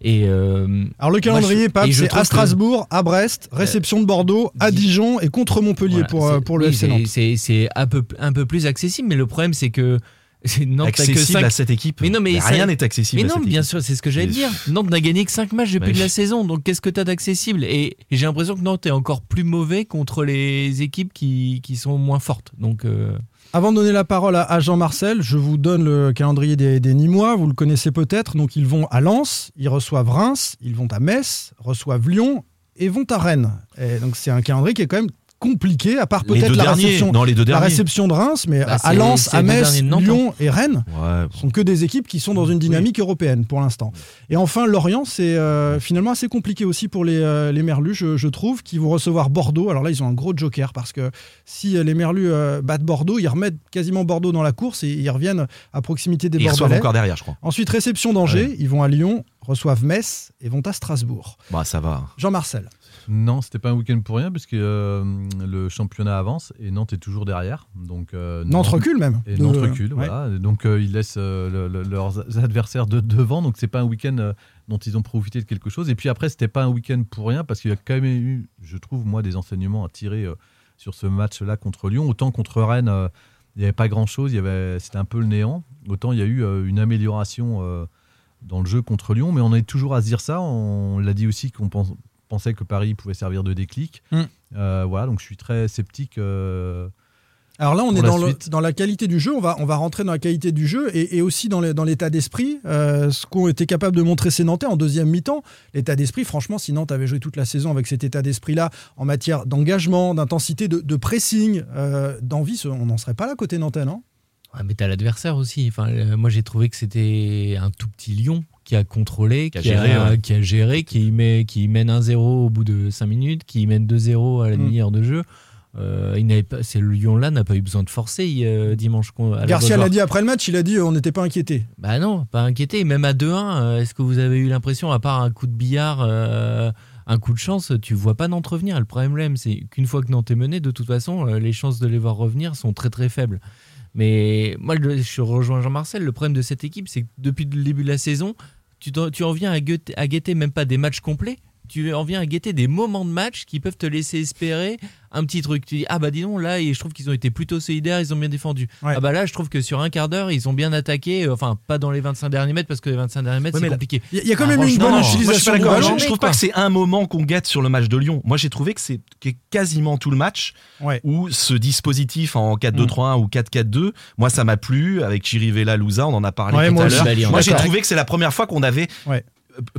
[0.00, 4.50] Et, euh, Alors le calendrier, Pape, c'est à que- Strasbourg, à Brest, réception de Bordeaux,
[4.58, 7.06] à Di- Dijon et contre Montpellier voilà, pour, euh, pour le oui, FC c'est- Nantes.
[7.06, 9.98] C'est c'est un peu, un peu plus accessible, mais le problème, c'est que
[10.66, 12.00] Nantes n'a que accessible 5 à cette équipe.
[12.02, 13.22] Mais non, mais ça- rien n'est accessible.
[13.22, 13.70] Mais à non, cette bien équipe.
[13.70, 14.50] sûr, c'est ce que j'allais Mais- dire.
[14.68, 17.00] Nantes n'a gagné que 5 matchs depuis Mais- de la saison, donc qu'est-ce que tu
[17.00, 17.64] as d'accessible?
[17.64, 21.76] Et et j'ai l'impression que Nantes est encore plus mauvais contre les équipes qui, qui
[21.76, 22.52] sont moins fortes.
[22.58, 23.16] Donc, euh,
[23.52, 26.92] Avant de donner la parole à, à Jean-Marcel, je vous donne le calendrier des, des
[26.94, 28.36] Nîmois, vous le connaissez peut-être.
[28.36, 32.44] Donc ils vont à Lens, ils reçoivent Reims, ils vont à Metz, reçoivent Lyon
[32.76, 33.52] et vont à Rennes.
[33.78, 37.12] Et donc c'est un calendrier qui est quand même compliqué, à part peut-être la réception,
[37.12, 40.48] Non, les deux la réception de Reims, mais Bah, à Lens, à Metz, Lyon et
[40.48, 43.92] Rennes Ouais, sont que des équipes qui sont dans une dynamique européenne pour l'instant.
[44.30, 48.16] Et enfin, Lorient, c'est euh, finalement assez compliqué aussi pour les, euh, les Merlus, je,
[48.16, 49.70] je trouve, qui vont recevoir Bordeaux.
[49.70, 51.10] Alors là, ils ont un gros joker parce que
[51.44, 54.88] si euh, les Merlus euh, battent Bordeaux, ils remettent quasiment Bordeaux dans la course et
[54.88, 56.78] ils reviennent à proximité des ils reçoivent Bordelais.
[56.80, 57.36] encore derrière, je crois.
[57.42, 61.36] Ensuite, réception d'Angers, ils vont à Lyon, reçoivent Metz et vont à Strasbourg.
[61.50, 62.04] Bah, ça va.
[62.16, 62.68] Jean-Marcel.
[63.08, 65.04] Non, c'était pas un week-end pour rien, puisque euh,
[65.46, 67.66] le championnat avance et Nantes est toujours derrière.
[67.74, 69.22] Donc, euh, Nantes recule même.
[69.26, 70.06] Et Nantes recule, ouais.
[70.06, 70.34] voilà.
[70.34, 73.42] Et Donc euh, ils laissent le- le- leurs adversaires de devant.
[73.42, 74.32] Donc c'est pas un week-end
[74.68, 75.90] dont ils ont profité de quelque chose.
[75.90, 78.04] Et puis après, c'était pas un week-end pour rien parce qu'il y a quand même
[78.04, 80.26] eu, je trouve, moi, des enseignements à tirer
[80.76, 82.08] sur ce match-là contre Lyon.
[82.08, 82.90] Autant contre Rennes,
[83.56, 84.32] il n'y avait pas grand-chose.
[84.32, 85.62] Il y avait, c'était un peu le néant.
[85.88, 87.86] Autant il y a eu une amélioration
[88.42, 89.32] dans le jeu contre Lyon.
[89.32, 90.40] Mais on est toujours à se dire ça.
[90.40, 91.92] On l'a dit aussi qu'on pense-
[92.28, 94.02] pensait que Paris pouvait servir de déclic.
[94.12, 94.22] Mm.
[94.56, 95.06] Euh, voilà.
[95.06, 96.18] Donc je suis très sceptique.
[96.18, 96.88] euh,
[97.58, 98.48] Alors là, on est la dans, le- suite.
[98.48, 99.34] dans la qualité du jeu.
[99.34, 102.10] On va, on va rentrer dans la qualité du jeu et, et aussi dans l'état
[102.10, 102.58] d'esprit.
[102.64, 105.42] Euh, ce qu'ont été capables de montrer ces Nantais en deuxième mi-temps.
[105.74, 109.04] L'état d'esprit, franchement, si Nantes avait joué toute la saison avec cet état d'esprit-là, en
[109.04, 113.84] matière d'engagement, d'intensité, de, de pressing, euh, d'envie, on n'en serait pas là côté Nantais,
[113.84, 114.02] non?
[114.54, 115.66] Ouais, mais t'as l'adversaire aussi.
[115.68, 119.58] Enfin, euh, moi, j'ai trouvé que c'était un tout petit Lyon qui a contrôlé, Qui
[119.58, 120.18] a qui, géré, a, ouais.
[120.18, 123.86] qui a géré, qui, met, qui mène 1-0 au bout de 5 minutes, qui mène
[123.86, 124.60] 2-0 à la Mm.
[124.60, 125.22] demi-heure de jeu.
[125.76, 129.10] Euh, il n'avait pas, c'est le Lyon-là n'a pas eu besoin de forcer euh, dimanche.
[129.36, 131.66] à Garcia l'a dit après le match, il a dit euh, on n'était pas inquiété.
[131.78, 132.84] Bah non, pas inquiété.
[132.84, 133.24] Même à 2-1,
[133.62, 136.70] euh, est-ce que vous avez eu l'impression, à part un coup de billard, euh,
[137.08, 138.78] un coup de chance, tu vois pas Nantes revenir?
[138.78, 141.80] Le problème, c'est qu'une fois que Nantes est mené, de toute façon, euh, les chances
[141.80, 143.40] de les voir revenir sont très très faibles.
[143.94, 146.02] Mais moi, je rejoins Jean-Marcel.
[146.02, 148.34] Le problème de cette équipe, c'est que depuis le début de la saison,
[148.80, 149.60] tu, t'en- tu en viens à
[150.06, 151.38] guetter même pas des matchs complets.
[151.68, 154.76] Tu en viens à guetter des moments de match qui peuvent te laisser espérer
[155.10, 155.64] un petit truc.
[155.64, 158.00] Tu dis, ah bah dis donc, là, et je trouve qu'ils ont été plutôt solidaires,
[158.00, 158.68] ils ont bien défendu.
[158.82, 158.94] Ouais.
[158.96, 161.24] Ah bah là, je trouve que sur un quart d'heure, ils ont bien attaqué.
[161.24, 163.64] euh, Enfin, pas dans les 25 derniers mètres, parce que les 25 derniers mètres, Ouais,
[163.64, 164.02] c'est compliqué.
[164.12, 165.52] Il y, a- quand Ah, même une franchement, bonne moi, je Moi, je suis utilisation
[165.70, 165.80] pas.
[165.80, 168.20] Je, je trouve pas que c'est un moment qu'on gâte sur le match de Lyon.
[168.24, 171.00] Moi, j'ai trouvé que c'est que quasiment tout le match Ouais.
[171.04, 176.14] où ce dispositif en 4-2-3-1 ou 4-4-2, moi, ça m'a plu avec Chirivella, Louza, on
[176.14, 177.30] en a parlé Ouais, tout moi à l'heure.
[177.30, 179.24] Moi, j'ai trouvé que c'est la première fois qu'on avait Ouais.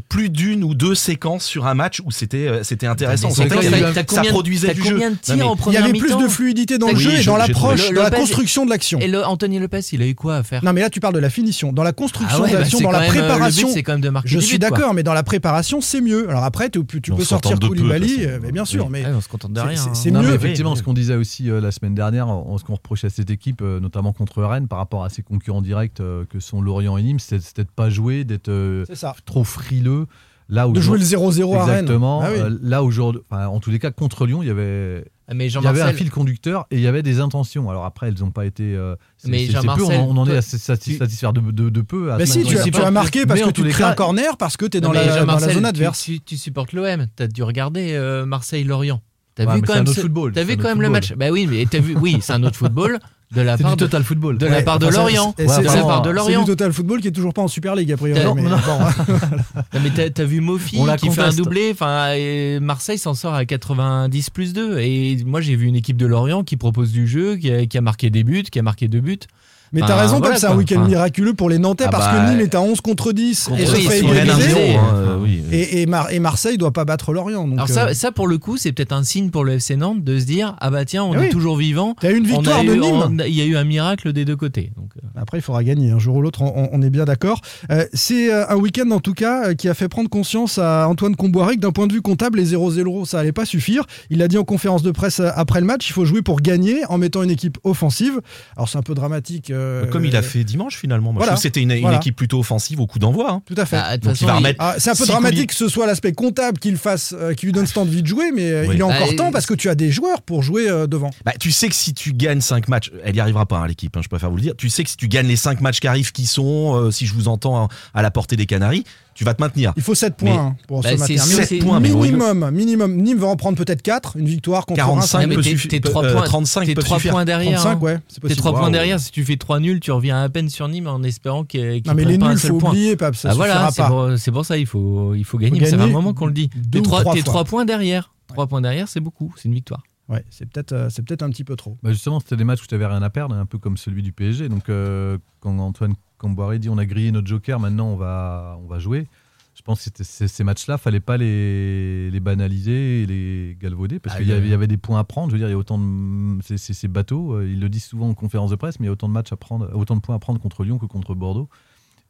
[0.09, 3.29] Plus d'une ou deux séquences sur un match où c'était euh, c'était intéressant.
[3.29, 4.99] On c'est sentait ça produisait du jeu.
[5.27, 8.65] Il y avait plus de fluidité dans le jeu et dans l'approche, dans la construction
[8.65, 8.99] de l'action.
[8.99, 11.13] Et le Anthony Lopez, il a eu quoi à faire Non, mais là, tu parles
[11.13, 11.73] de la finition.
[11.73, 13.67] Dans la construction Ah ouais, de bah, l'action, dans la euh, préparation.
[13.67, 16.01] Le but, c'est quand même de marquer Je suis d'accord, mais dans la préparation, c'est
[16.01, 16.29] mieux.
[16.29, 18.89] Alors après, tu, peux sortir Koulibaly, euh, mais bien sûr.
[18.89, 19.93] Mais Ah, on se contente de c'est- rien.
[19.93, 20.21] c'est- hein.
[20.21, 20.33] mieux.
[20.33, 23.61] effectivement, ce qu'on disait aussi la semaine dernière, on- ce qu'on reprochait à cette équipe,
[23.61, 27.63] notamment contre Rennes, par rapport à ses concurrents directs que sont Lorient et Nîmes, c'était
[27.63, 28.51] de pas jouer, d'être
[29.25, 30.05] trop frileux.
[30.47, 31.75] Là où De jouer le 0-0 à Rennes.
[31.79, 32.21] Exactement.
[32.23, 32.39] Ah oui.
[32.39, 35.47] Euh, là aujourd'hui, enfin, en tous les cas contre Lyon, il y avait Ah, Mais
[35.47, 37.67] il y avait un fil conducteur et il y avait des intentions.
[37.71, 38.75] Alors après, elles n'ont pas été.
[38.75, 42.11] euh, c'est- Mais peu, on, on en est tu- satisfaire de, de- de peu.
[42.13, 43.95] à Bah si, tu, as- tu as marqué parce Mais que tu crées un cas,
[43.95, 46.03] corner parce que tu es dans la, dans la Jean-Marcel, zone tu- adverse.
[46.03, 47.07] Tu, tu supportes l'OM.
[47.15, 49.01] T'as dû regarder euh, Marseille-Lorient.
[49.33, 50.81] T'as Ouais, vu quand c'est un même, ce- football, T'as c'est vu un quand même
[50.81, 51.11] le match?
[51.13, 51.95] Bah oui, mais t'as vu.
[51.99, 52.99] Oui, c'est un autre football
[53.33, 54.37] de la part du de, total football.
[54.37, 55.33] de la part de Lorient.
[55.37, 56.41] c'est- De la part de Lorient.
[56.41, 58.23] du total football qui est toujours pas en Super League a priori.
[58.23, 58.57] Non, mais non.
[59.73, 61.71] mais t'as, vu Mofi qui fait un doublé.
[61.71, 62.13] Enfin,
[62.61, 64.79] Marseille s'en sort à 90 plus 2.
[64.79, 67.77] Et moi, j'ai vu une équipe de Lorient qui propose du jeu, qui a, qui
[67.77, 69.19] a marqué des buts, qui a marqué deux buts.
[69.75, 72.25] Mais t'as raison, voilà, c'est un week-end Enfin, miraculeux pour les Nantais Ah parce bah,
[72.25, 74.23] que Nîmes est à 11 contre 10 et contre- se oui, fait ils sont Rennes
[74.25, 74.47] égaliser.
[74.47, 74.75] 1-0, égaliser.
[74.77, 75.43] hein, euh, oui.
[75.51, 77.47] Et, et Mar- et Marseille doit pas battre Lorient.
[77.47, 79.75] Donc, Alors euh, ça, ça, pour le coup, c'est peut-être un signe pour le FC
[79.75, 81.29] Nantes de se dire ah bah tiens, on Ah est oui.
[81.29, 81.95] toujours vivant.
[81.99, 83.23] t'as une On a victoire de eu- Nîmes.
[83.27, 84.71] Il y a eu un miracle des deux côtés.
[84.75, 87.41] Donc, euh, Après, il faudra gagner un jour ou l'autre, on, on est bien d'accord.
[87.71, 90.87] Euh, c'est euh, un week-end, en tout cas, euh, qui a fait prendre conscience à
[90.87, 93.85] Antoine Comboiré que d'un point de vue comptable, les 0-0, ça allait pas suffire.
[94.09, 96.85] Il a dit en conférence de presse après le match, il faut jouer pour gagner
[96.89, 98.19] en mettant une équipe offensive.
[98.57, 99.51] Alors, c'est un peu dramatique.
[99.51, 101.13] euh, Comme il a fait dimanche finalement.
[101.13, 101.31] Moi, voilà.
[101.33, 101.97] Je trouve que c'était une, une Voilà.
[101.97, 103.31] équipe plutôt offensive au coup d'envoi.
[103.31, 103.41] hein.
[103.45, 103.77] Tout à fait.
[103.77, 106.71] bah, va il- remettre- Ah, c'est un peu dramatique que ce soit l'aspect comptable qui
[106.71, 108.75] le fasse, euh, qui lui donne cette envie de jouer, mais Oui.
[108.75, 111.11] il est encore Bah, temps parce que tu as des joueurs pour jouer euh, devant.
[111.25, 113.95] Bah, tu sais que si tu gagnes 5 matchs, elle y arrivera pas, hein, l'équipe,
[113.97, 114.53] hein, je préfère vous le dire.
[114.57, 117.05] Tu sais que si tu gagnes les 5 matchs qui arrivent, qui sont, euh, si
[117.05, 119.71] je vous entends, à la portée des Canaries, tu vas te maintenir.
[119.77, 121.17] Il faut 7 Mais- points hein, pour Bah, matin.
[121.17, 122.95] sept Mi- points, mais minimum, minimum.
[122.97, 125.27] Nîmes va en prendre peut-être 4, une victoire contre 45 Reims.
[125.29, 127.11] mais peut t'es- euh, points- 35 T'es peut 3 suffire.
[127.13, 127.61] points derrière.
[127.61, 127.81] 35, hein.
[127.81, 128.35] ouais, possible.
[128.39, 128.71] 3 points Waouh.
[128.71, 128.99] derrière.
[128.99, 131.83] Si tu fais 3 nuls, tu reviens à peine sur Nîmes en espérant qu'il qu'il
[131.87, 132.71] Non, mais les pas un nuls, seul faut point.
[132.71, 133.87] oublier, Pap, ça Ah voilà, c'est pas.
[133.87, 135.59] pour, c'est pour ça il faut, il faut gagner.
[135.59, 136.49] Faut mais ça fait un moment qu'on le dit.
[136.53, 137.25] deux T'es ou 3, trois t'es fois.
[137.25, 138.11] trois points derrière.
[138.27, 139.33] 3 points derrière, c'est beaucoup.
[139.37, 139.81] C'est une victoire.
[140.07, 141.77] Ouais, c'est peut-être euh, c'est peut-être un petit peu trop.
[141.81, 144.03] Bah justement, c'était des matchs où tu n'avais rien à perdre, un peu comme celui
[144.03, 144.49] du PSG.
[144.49, 148.67] Donc, euh, quand Antoine Camboiré dit on a grillé notre joker, maintenant on va, on
[148.67, 149.07] va jouer.
[149.55, 153.99] Je pense que c'était- ces, ces matchs-là, fallait pas les, les banaliser et les galvauder
[153.99, 155.29] parce Ah, qu'il y, avait- il y avait des points à prendre.
[155.29, 156.41] Je veux dire, il y a autant de.
[156.43, 158.87] C'est c'est- c'est bateau, euh, ils le disent souvent en conférence de presse, mais il
[158.87, 160.85] y a autant de matchs à prendre, autant de points à prendre contre Lyon que
[160.85, 161.49] contre Bordeaux.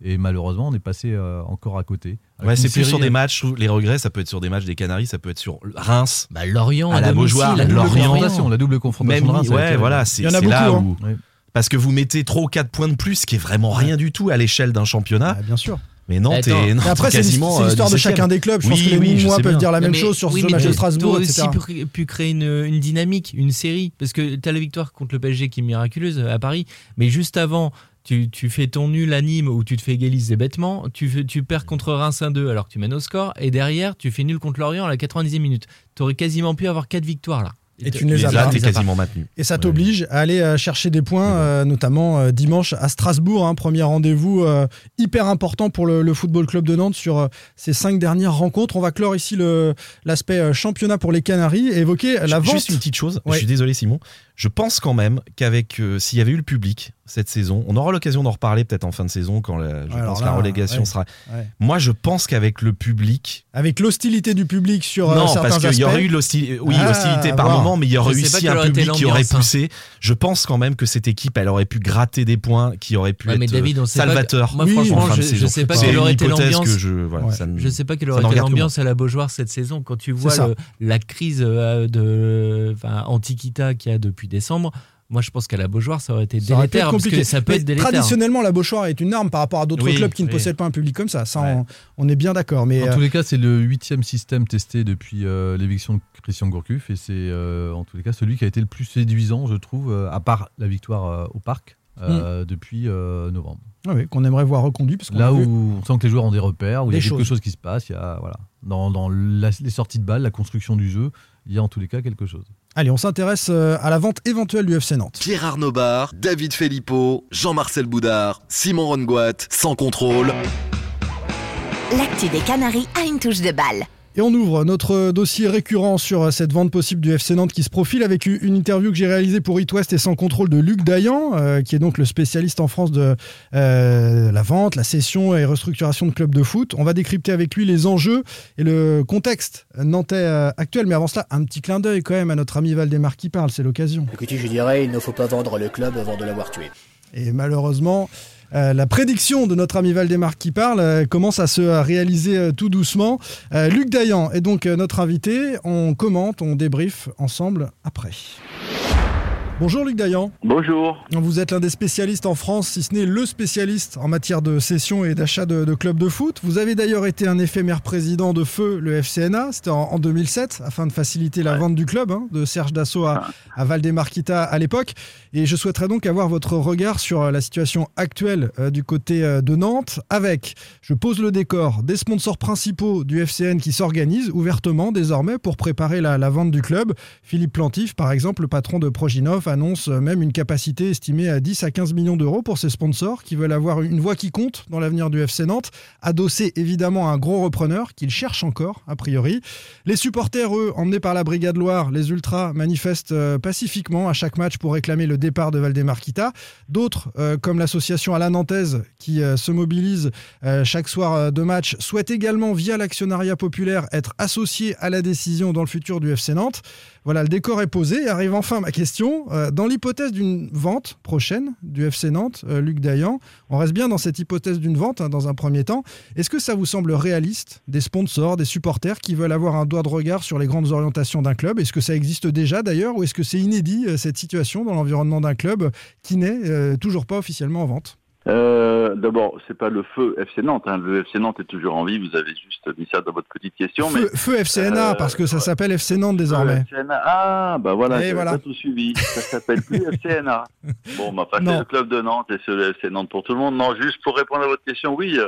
[0.03, 2.17] Et malheureusement, on est passé euh, encore à côté.
[2.43, 4.65] Ouais, c'est plus sur des matchs, où les regrets, ça peut être sur des matchs
[4.65, 6.27] des Canaries, ça peut être sur Reims.
[6.31, 7.93] Bah, Lorient, À la Beaujoire, la double Lorient.
[8.09, 11.07] confrontation, la double confrontation Même, de Reims, ouais, avec, euh, voilà, c'est là beaucoup, où.
[11.53, 13.95] Parce que vous mettez 3 ou 4 points de plus, ce qui est vraiment rien
[13.95, 15.37] du tout à l'échelle d'un championnat.
[15.39, 15.79] Ah, bien sûr.
[16.09, 16.51] Mais Nantes Et
[16.85, 17.21] après, est c'est euh,
[17.65, 17.97] l'histoire de 17e.
[17.97, 18.61] chacun des clubs.
[18.61, 20.31] Je pense Oui, que les oui, sais peuvent dire la Non, même mais- chose sur
[20.31, 21.47] oui, ce match de Strasbourg, etc.
[21.49, 23.91] aussi pu, pu créer une, une dynamique, une série.
[23.97, 26.65] Parce que tu as la victoire contre le PSG qui est miraculeuse à Paris.
[26.97, 27.71] Mais juste avant,
[28.05, 30.85] tu, tu fais ton nul à Nîmes où tu te fais égaliser bêtement.
[30.93, 33.33] Tu, tu perds contre Reims 1-2 alors que tu mènes au score.
[33.39, 35.65] Et derrière, tu fais nul contre Lorient à la 90e minute.
[35.95, 37.51] Tu aurais quasiment pu avoir 4 victoires là.
[37.83, 38.57] Et tu ne les Les as là, pas.
[38.57, 39.27] quasiment maintenu.
[39.35, 43.45] Et ça t'oblige à aller euh, chercher des points, euh, notamment euh, dimanche à Strasbourg,
[43.45, 44.65] hein, premier rendez-vous euh,
[44.97, 48.77] hyper important pour le, le Football Club de Nantes sur euh, ces cinq dernières rencontres.
[48.77, 49.35] On va clore ici
[50.05, 52.53] l'aspect euh, championnat pour les Canaries et évoquer la vente.
[52.55, 53.33] Juste une petite chose, Ouais.
[53.33, 53.99] je suis désolé Simon.
[54.35, 57.75] Je pense quand même qu'avec euh, s'il y avait eu le public cette saison, on
[57.77, 60.25] aura l'occasion d'en reparler peut-être en fin de saison quand la, je alors pense que
[60.25, 60.85] là, la relégation ouais.
[60.85, 61.05] sera.
[61.31, 61.47] Ouais.
[61.59, 65.67] Moi, je pense qu'avec le public, Avec l'hostilité du public sur euh, non, certains parce
[65.69, 68.19] qu'il y aurait eu l'hostilité, oui, Ah, l'hostilité par moment, mais il y aurait Je
[68.19, 69.37] eu pas aussi un public qui aurait hein.
[69.37, 69.69] poussé.
[69.99, 73.13] Je pense quand même que cette équipe, elle aurait pu gratter des points, qui aurait
[73.13, 74.49] pu Ouais, être mais David, on pas salvateur.
[74.51, 76.67] que- Moi, Oui, franchement, en fin de je, je sais pas quelle aurait été l'ambiance.
[76.67, 79.83] je, voilà, ne- Je sais pas quelle aurait été l'ambiance à la Beaujoire cette saison
[79.83, 80.33] quand tu vois
[80.79, 84.71] la crise euh, de enfin, Antiquita qu'il y a depuis décembre.
[85.09, 87.17] Moi, je pense qu'à la Beaujoire, ça aurait été Ça aurait délétère être parce compliqué.
[87.21, 87.91] que ça peut Mais être délétère.
[87.91, 90.33] Traditionnellement, la Beauchoire est une arme par rapport à d'autres Oui, clubs qui ne oui.
[90.33, 91.25] possèdent pas un public comme ça.
[91.25, 91.53] Ça, Ouais.
[91.53, 91.65] on,
[92.05, 92.65] on est bien d'accord.
[92.65, 95.99] Mais En euh, tous les cas, c'est le huitième système testé depuis euh, l'éviction de
[96.23, 98.85] Christian Gourcuff et c'est euh, en tous les cas celui qui a été le plus
[98.85, 103.59] séduisant, je trouve, euh, à part la victoire euh, au parc euh, depuis euh, novembre.
[103.87, 104.97] ouais, ouais, qu'on aimerait voir reconduit.
[104.97, 106.95] Parce Là a où vu- on sent que les joueurs ont des repères, où il
[106.95, 107.27] y a quelque choses.
[107.27, 110.23] chose qui se passe, il y a voilà dans, dans la- les sorties de balles,
[110.23, 111.11] la construction du jeu,
[111.45, 112.45] il y a en tous les cas quelque chose.
[112.75, 115.17] Allez, on s'intéresse euh, à la vente éventuelle du FC Nantes.
[115.19, 120.33] Pierre Arnaud Bar, David Filippo, Jean-Marcel Boudard, Simon Rongoat, sans contrôle.
[121.95, 123.85] L'actu des Canaries a une touche de balle.
[124.17, 127.63] Et on ouvre notre dossier récurrent sur euh, cette vente possible du FC Nantes qui
[127.63, 130.57] se profile avec une interview que j'ai réalisée pour It West et sans contrôle de
[130.57, 133.17] Luc Dayan, euh, qui est donc le spécialiste en France de
[133.53, 136.75] euh, la vente, la cession et restructuration de clubs de foot.
[136.77, 138.23] On va décrypter avec lui les enjeux
[138.57, 140.85] et le contexte nantais euh, actuel.
[140.85, 143.51] Mais avant cela, un petit clin d'œil quand même à notre ami Valdemar qui parle,
[143.51, 144.07] c'est l'occasion.
[144.13, 146.71] Écoutez, je dirais, il ne faut pas vendre le club avant de l'avoir tué.
[147.13, 148.09] Et malheureusement,
[148.55, 152.51] euh, la prédiction de notre ami Valdemar qui parle euh, commence à se réaliser euh,
[152.51, 153.19] tout doucement.
[153.51, 155.57] Luc Dayan est donc notre invité.
[155.63, 158.11] On commente, on débriefe ensemble après.
[159.57, 160.33] Bonjour Luc Dayan.
[160.43, 161.05] Bonjour.
[161.11, 164.59] Vous êtes l'un des spécialistes en France, si ce n'est le spécialiste en matière de
[164.59, 166.41] cession et d'achat de, de clubs de foot.
[166.43, 170.61] Vous avez d'ailleurs été un éphémère président de Feu, le FCNA, c'était en, en 2007,
[170.65, 174.59] afin de faciliter la vente du club, hein, de Serge Dassault à, à Valdemarquita à
[174.59, 174.91] l'époque.
[175.31, 179.39] Et je souhaiterais donc avoir votre regard sur la situation actuelle euh, du côté euh,
[179.39, 184.91] de Nantes, avec, je pose le décor, des sponsors principaux du FCN qui s'organisent ouvertement
[184.91, 186.93] désormais pour préparer la, la vente du club.
[187.23, 191.63] Philippe Plantif, par exemple, le patron de Proginov, annonce même une capacité estimée à 10
[191.63, 194.79] à 15 millions d'euros pour ses sponsors qui veulent avoir une voix qui compte dans
[194.79, 199.41] l'avenir du FC Nantes, adossé évidemment à un gros repreneur qu'ils cherchent encore, a priori.
[199.85, 204.37] Les supporters, eux, emmenés par la Brigade Loire, les Ultras, manifestent euh, pacifiquement à chaque
[204.37, 206.33] match pour réclamer le départ de Valdemarquita.
[206.69, 210.11] D'autres, euh, comme l'association à la Nantaise, qui euh, se mobilise
[210.43, 215.01] euh, chaque soir euh, de match, souhaitent également, via l'actionnariat populaire, être associés à la
[215.01, 216.61] décision dans le futur du FC Nantes.
[217.05, 218.07] Voilà, le décor est posé.
[218.07, 219.31] Arrive enfin ma question.
[219.31, 223.19] Euh, dans l'hypothèse d'une vente prochaine du FC Nantes, euh, Luc Dayan,
[223.51, 225.83] on reste bien dans cette hypothèse d'une vente hein, dans un premier temps.
[226.15, 229.83] Est-ce que ça vous semble réaliste Des sponsors, des supporters qui veulent avoir un doigt
[229.83, 231.59] de regard sur les grandes orientations d'un club?
[231.59, 234.73] Est-ce que ça existe déjà d'ailleurs ou est-ce que c'est inédit euh, cette situation dans
[234.73, 237.99] l'environnement d'un club qui n'est toujours pas officiellement en vente?
[238.27, 240.63] Euh, D'abord, c'est pas le feu FC Nantes.
[240.65, 240.77] hein.
[240.77, 241.99] Le FC Nantes est toujours en vie.
[241.99, 243.89] Vous avez juste mis ça dans votre petite question.
[243.89, 246.63] Feu, mais feu FCNA, euh, parce que ça s'appelle FC Nantes désormais.
[246.69, 247.01] FCNA.
[247.05, 248.31] Ah, bah voilà, j'avais voilà.
[248.31, 248.93] pas tout suivi.
[248.95, 250.43] Ça s'appelle plus FCNA.
[250.97, 253.39] Bon, bah, c'est le club de Nantes et c'est le FC Nantes pour tout le
[253.39, 253.55] monde.
[253.55, 255.17] Non, juste pour répondre à votre question, oui.
[255.19, 255.27] euh,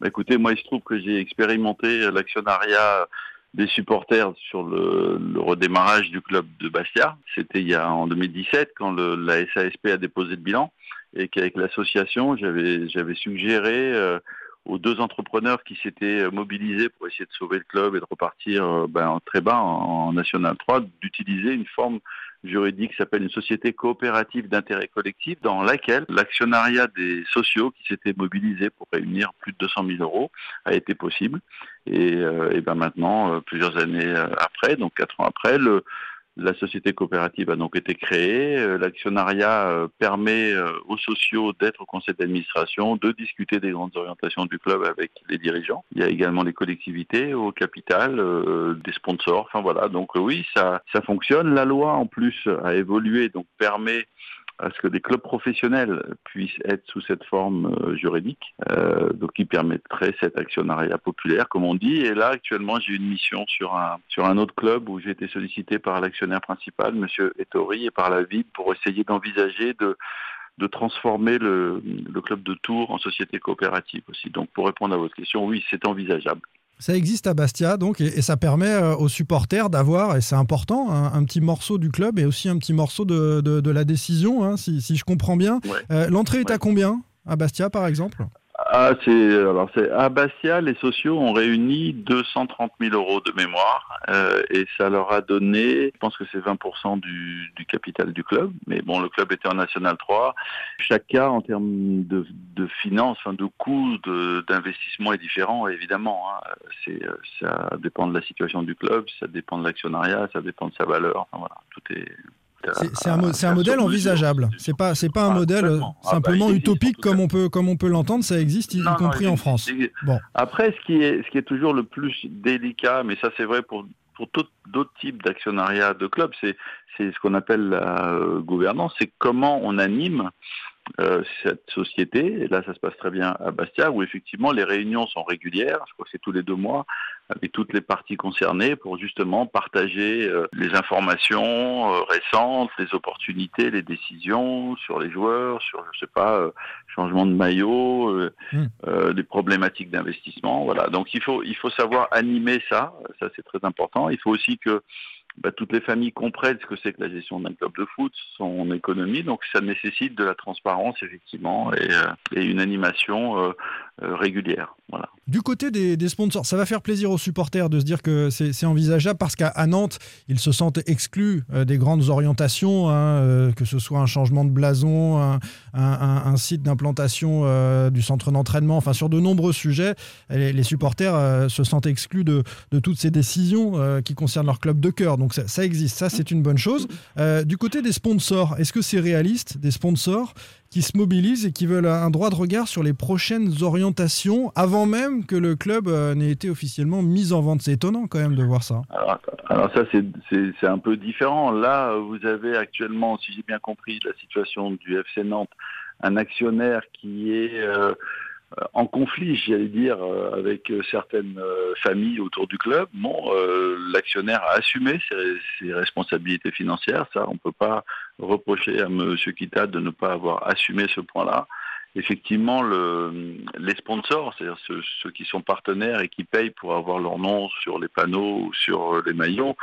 [0.00, 3.06] bah, écoutez, moi, il se trouve que j'ai expérimenté l'actionnariat
[3.54, 7.16] des supporters sur le, le redémarrage du club de Bastia.
[7.34, 10.70] C'était il y a en 2017 quand le, la SASP a déposé le bilan
[11.14, 14.18] et qu'avec l'association, j'avais suggéré euh,
[14.68, 18.06] aux deux entrepreneurs qui s'étaient euh, mobilisés pour essayer de sauver le club et de
[18.08, 21.98] repartir euh, ben, très bas en, en National 3, d'utiliser une forme
[22.44, 28.14] juridique qui s'appelle une société coopérative d'intérêt collectif dans laquelle l'actionnariat des sociaux qui s'étaient
[28.16, 30.30] mobilisés pour réunir plus de 200 000 euros
[30.64, 31.40] a été possible.
[31.86, 35.82] Et, euh, ben maintenant, plusieurs années après, donc quatre ans après, le,
[36.38, 38.56] la société coopérative a donc été créée.
[38.56, 43.96] Euh, L'actionnariat euh, permet euh, aux sociaux d'être au conseil d'administration, de discuter des grandes
[43.96, 45.84] orientations du club avec les dirigeants.
[45.94, 48.22] Il y a également les collectivités au capital,
[48.84, 49.48] des sponsors.
[49.48, 51.54] Enfin voilà, donc oui, ça, ça fonctionne.
[51.54, 54.06] La loi en plus a évolué, donc permet
[54.58, 59.32] à ce que des clubs professionnels puissent être sous cette forme euh, juridique, euh, donc
[59.34, 61.98] qui permettrait cet actionnariat populaire, comme on dit.
[61.98, 66.00] Et là, actuellement, j'ai une mission sur un autre club où j'ai été sollicité par
[66.00, 69.96] l'actionnaire principal, Monsieur Ettori, et par la ville pour essayer d'envisager de
[70.58, 74.28] de transformer le, le club de Tours en société coopérative aussi.
[74.28, 76.40] Donc, pour répondre à votre question, oui, c'est envisageable.
[76.80, 80.36] Ça existe à Bastia, donc, et, et ça permet euh, aux supporters d'avoir, et c'est
[80.36, 83.70] important, un, un petit morceau du club et aussi un petit morceau de, de- de
[83.70, 85.60] la décision, hein, si, si je comprends bien.
[85.64, 85.70] Ouais.
[85.90, 88.24] Euh, L'entrée est à combien à Bastia, par exemple?
[88.60, 94.00] Ah, c'est alors c'est à Bastia, les sociaux ont réuni 230 000 euros de mémoire
[94.08, 98.24] euh, et ça leur a donné, je pense que c'est 20% du, du capital du
[98.24, 98.52] club.
[98.66, 100.34] Mais bon, le club était en National 3.
[100.80, 103.96] Chaque cas en termes de, de finances, enfin, de coûts
[104.48, 106.24] d'investissement est différent, évidemment.
[106.28, 106.40] hein.
[106.84, 110.66] C'est euh, ça dépend de la situation du club, ça dépend de l'actionnariat, ça dépend
[110.68, 111.28] de sa valeur.
[111.30, 112.08] Enfin, voilà, tout est.
[112.72, 112.96] C'est
[113.32, 114.48] c'est un, modèle envisageable.
[114.58, 115.80] C'est pas, c'est pas un modèle euh.
[115.80, 118.24] Ah, bah, simplement utopique comme on peut, comme on peut l'entendre.
[118.24, 119.36] Ça existe, y, y Non, non, compris en.
[119.36, 119.70] France.
[120.02, 120.18] Bon.
[120.34, 123.62] Après, ce qui est, ce qui est toujours le plus délicat, mais ça c'est vrai
[123.62, 123.86] pour,
[124.66, 126.56] d'autres types d'actionnariat de clubs, c'est,
[126.96, 130.30] c'est ce qu'on appelle la euh, gouvernance, c'est comment on anime
[131.00, 132.24] euh, cette société.
[132.42, 135.80] Et là, ça se passe très bien à Bastia, où effectivement les réunions sont régulières,
[135.88, 136.86] je crois que c'est tous les deux mois,
[137.30, 143.70] avec toutes les parties concernées pour justement partager euh, les informations euh, récentes, les opportunités,
[143.70, 146.50] les décisions sur les joueurs, sur, je sais pas, euh,
[146.86, 148.34] changement de maillot, euh,
[148.86, 150.64] euh, des problématiques d'investissement.
[150.64, 150.88] Voilà.
[150.88, 152.92] Donc il faut il faut savoir animer ça.
[153.20, 154.08] Ça c'est très important.
[154.08, 154.82] Il faut aussi que
[155.40, 158.12] bah, toutes les familles comprennent ce que c'est que la gestion d'un club de foot,
[158.36, 159.22] son économie.
[159.22, 163.52] Donc ça nécessite de la transparence effectivement et, euh, une animation euh,
[164.00, 164.74] régulière.
[164.90, 165.08] Voilà.
[165.26, 168.64] Du côté des, sponsors, ça va faire plaisir aux supporters de se dire que c'est
[168.64, 173.66] envisageable parce qu'à Nantes, ils se sentent exclus euh, des grandes orientations, hein, euh, que
[173.66, 175.38] ce soit un changement de blason,
[175.74, 179.94] un, site d'implantation euh, du centre d'entraînement, enfin sur de nombreux sujets,
[180.30, 182.42] les, supporters euh, se sentent exclus de,
[182.82, 185.18] toutes ces décisions euh, qui concernent leur club de cœur.
[185.18, 186.86] Donc ça, ça existe, ça c'est une bonne chose.
[187.18, 190.34] Euh, du côté des sponsors, est-ce que c'est réaliste des sponsors
[190.70, 194.86] qui se mobilisent et qui veulent un droit de regard sur les prochaines orientations avant
[194.86, 197.62] même que le club euh, n'ait été officiellement mis en vente.
[197.62, 198.82] C'est étonnant quand même de voir ça.
[199.48, 201.50] Alors, ça, c'est un peu différent.
[201.50, 205.50] Là, vous avez actuellement, si j'ai bien compris, la situation du FC Nantes,
[206.02, 207.94] un actionnaire qui est euh,
[208.72, 212.88] en conflit, j'allais dire, euh, avec certaines euh, familles autour du club.
[212.94, 217.06] Bon, euh, l'actionnaire a assumé ses, ses responsabilités financières.
[217.12, 217.84] Ça, on ne peut pas
[218.18, 219.16] reprocher à M.
[219.36, 221.46] Kita de ne pas avoir assumé ce point-là.
[221.94, 226.98] Effectivement, le, les sponsors, c'est-à-dire ceux, ceux qui sont partenaires et qui payent pour avoir
[226.98, 229.56] leur nom sur les panneaux ou sur les maillots,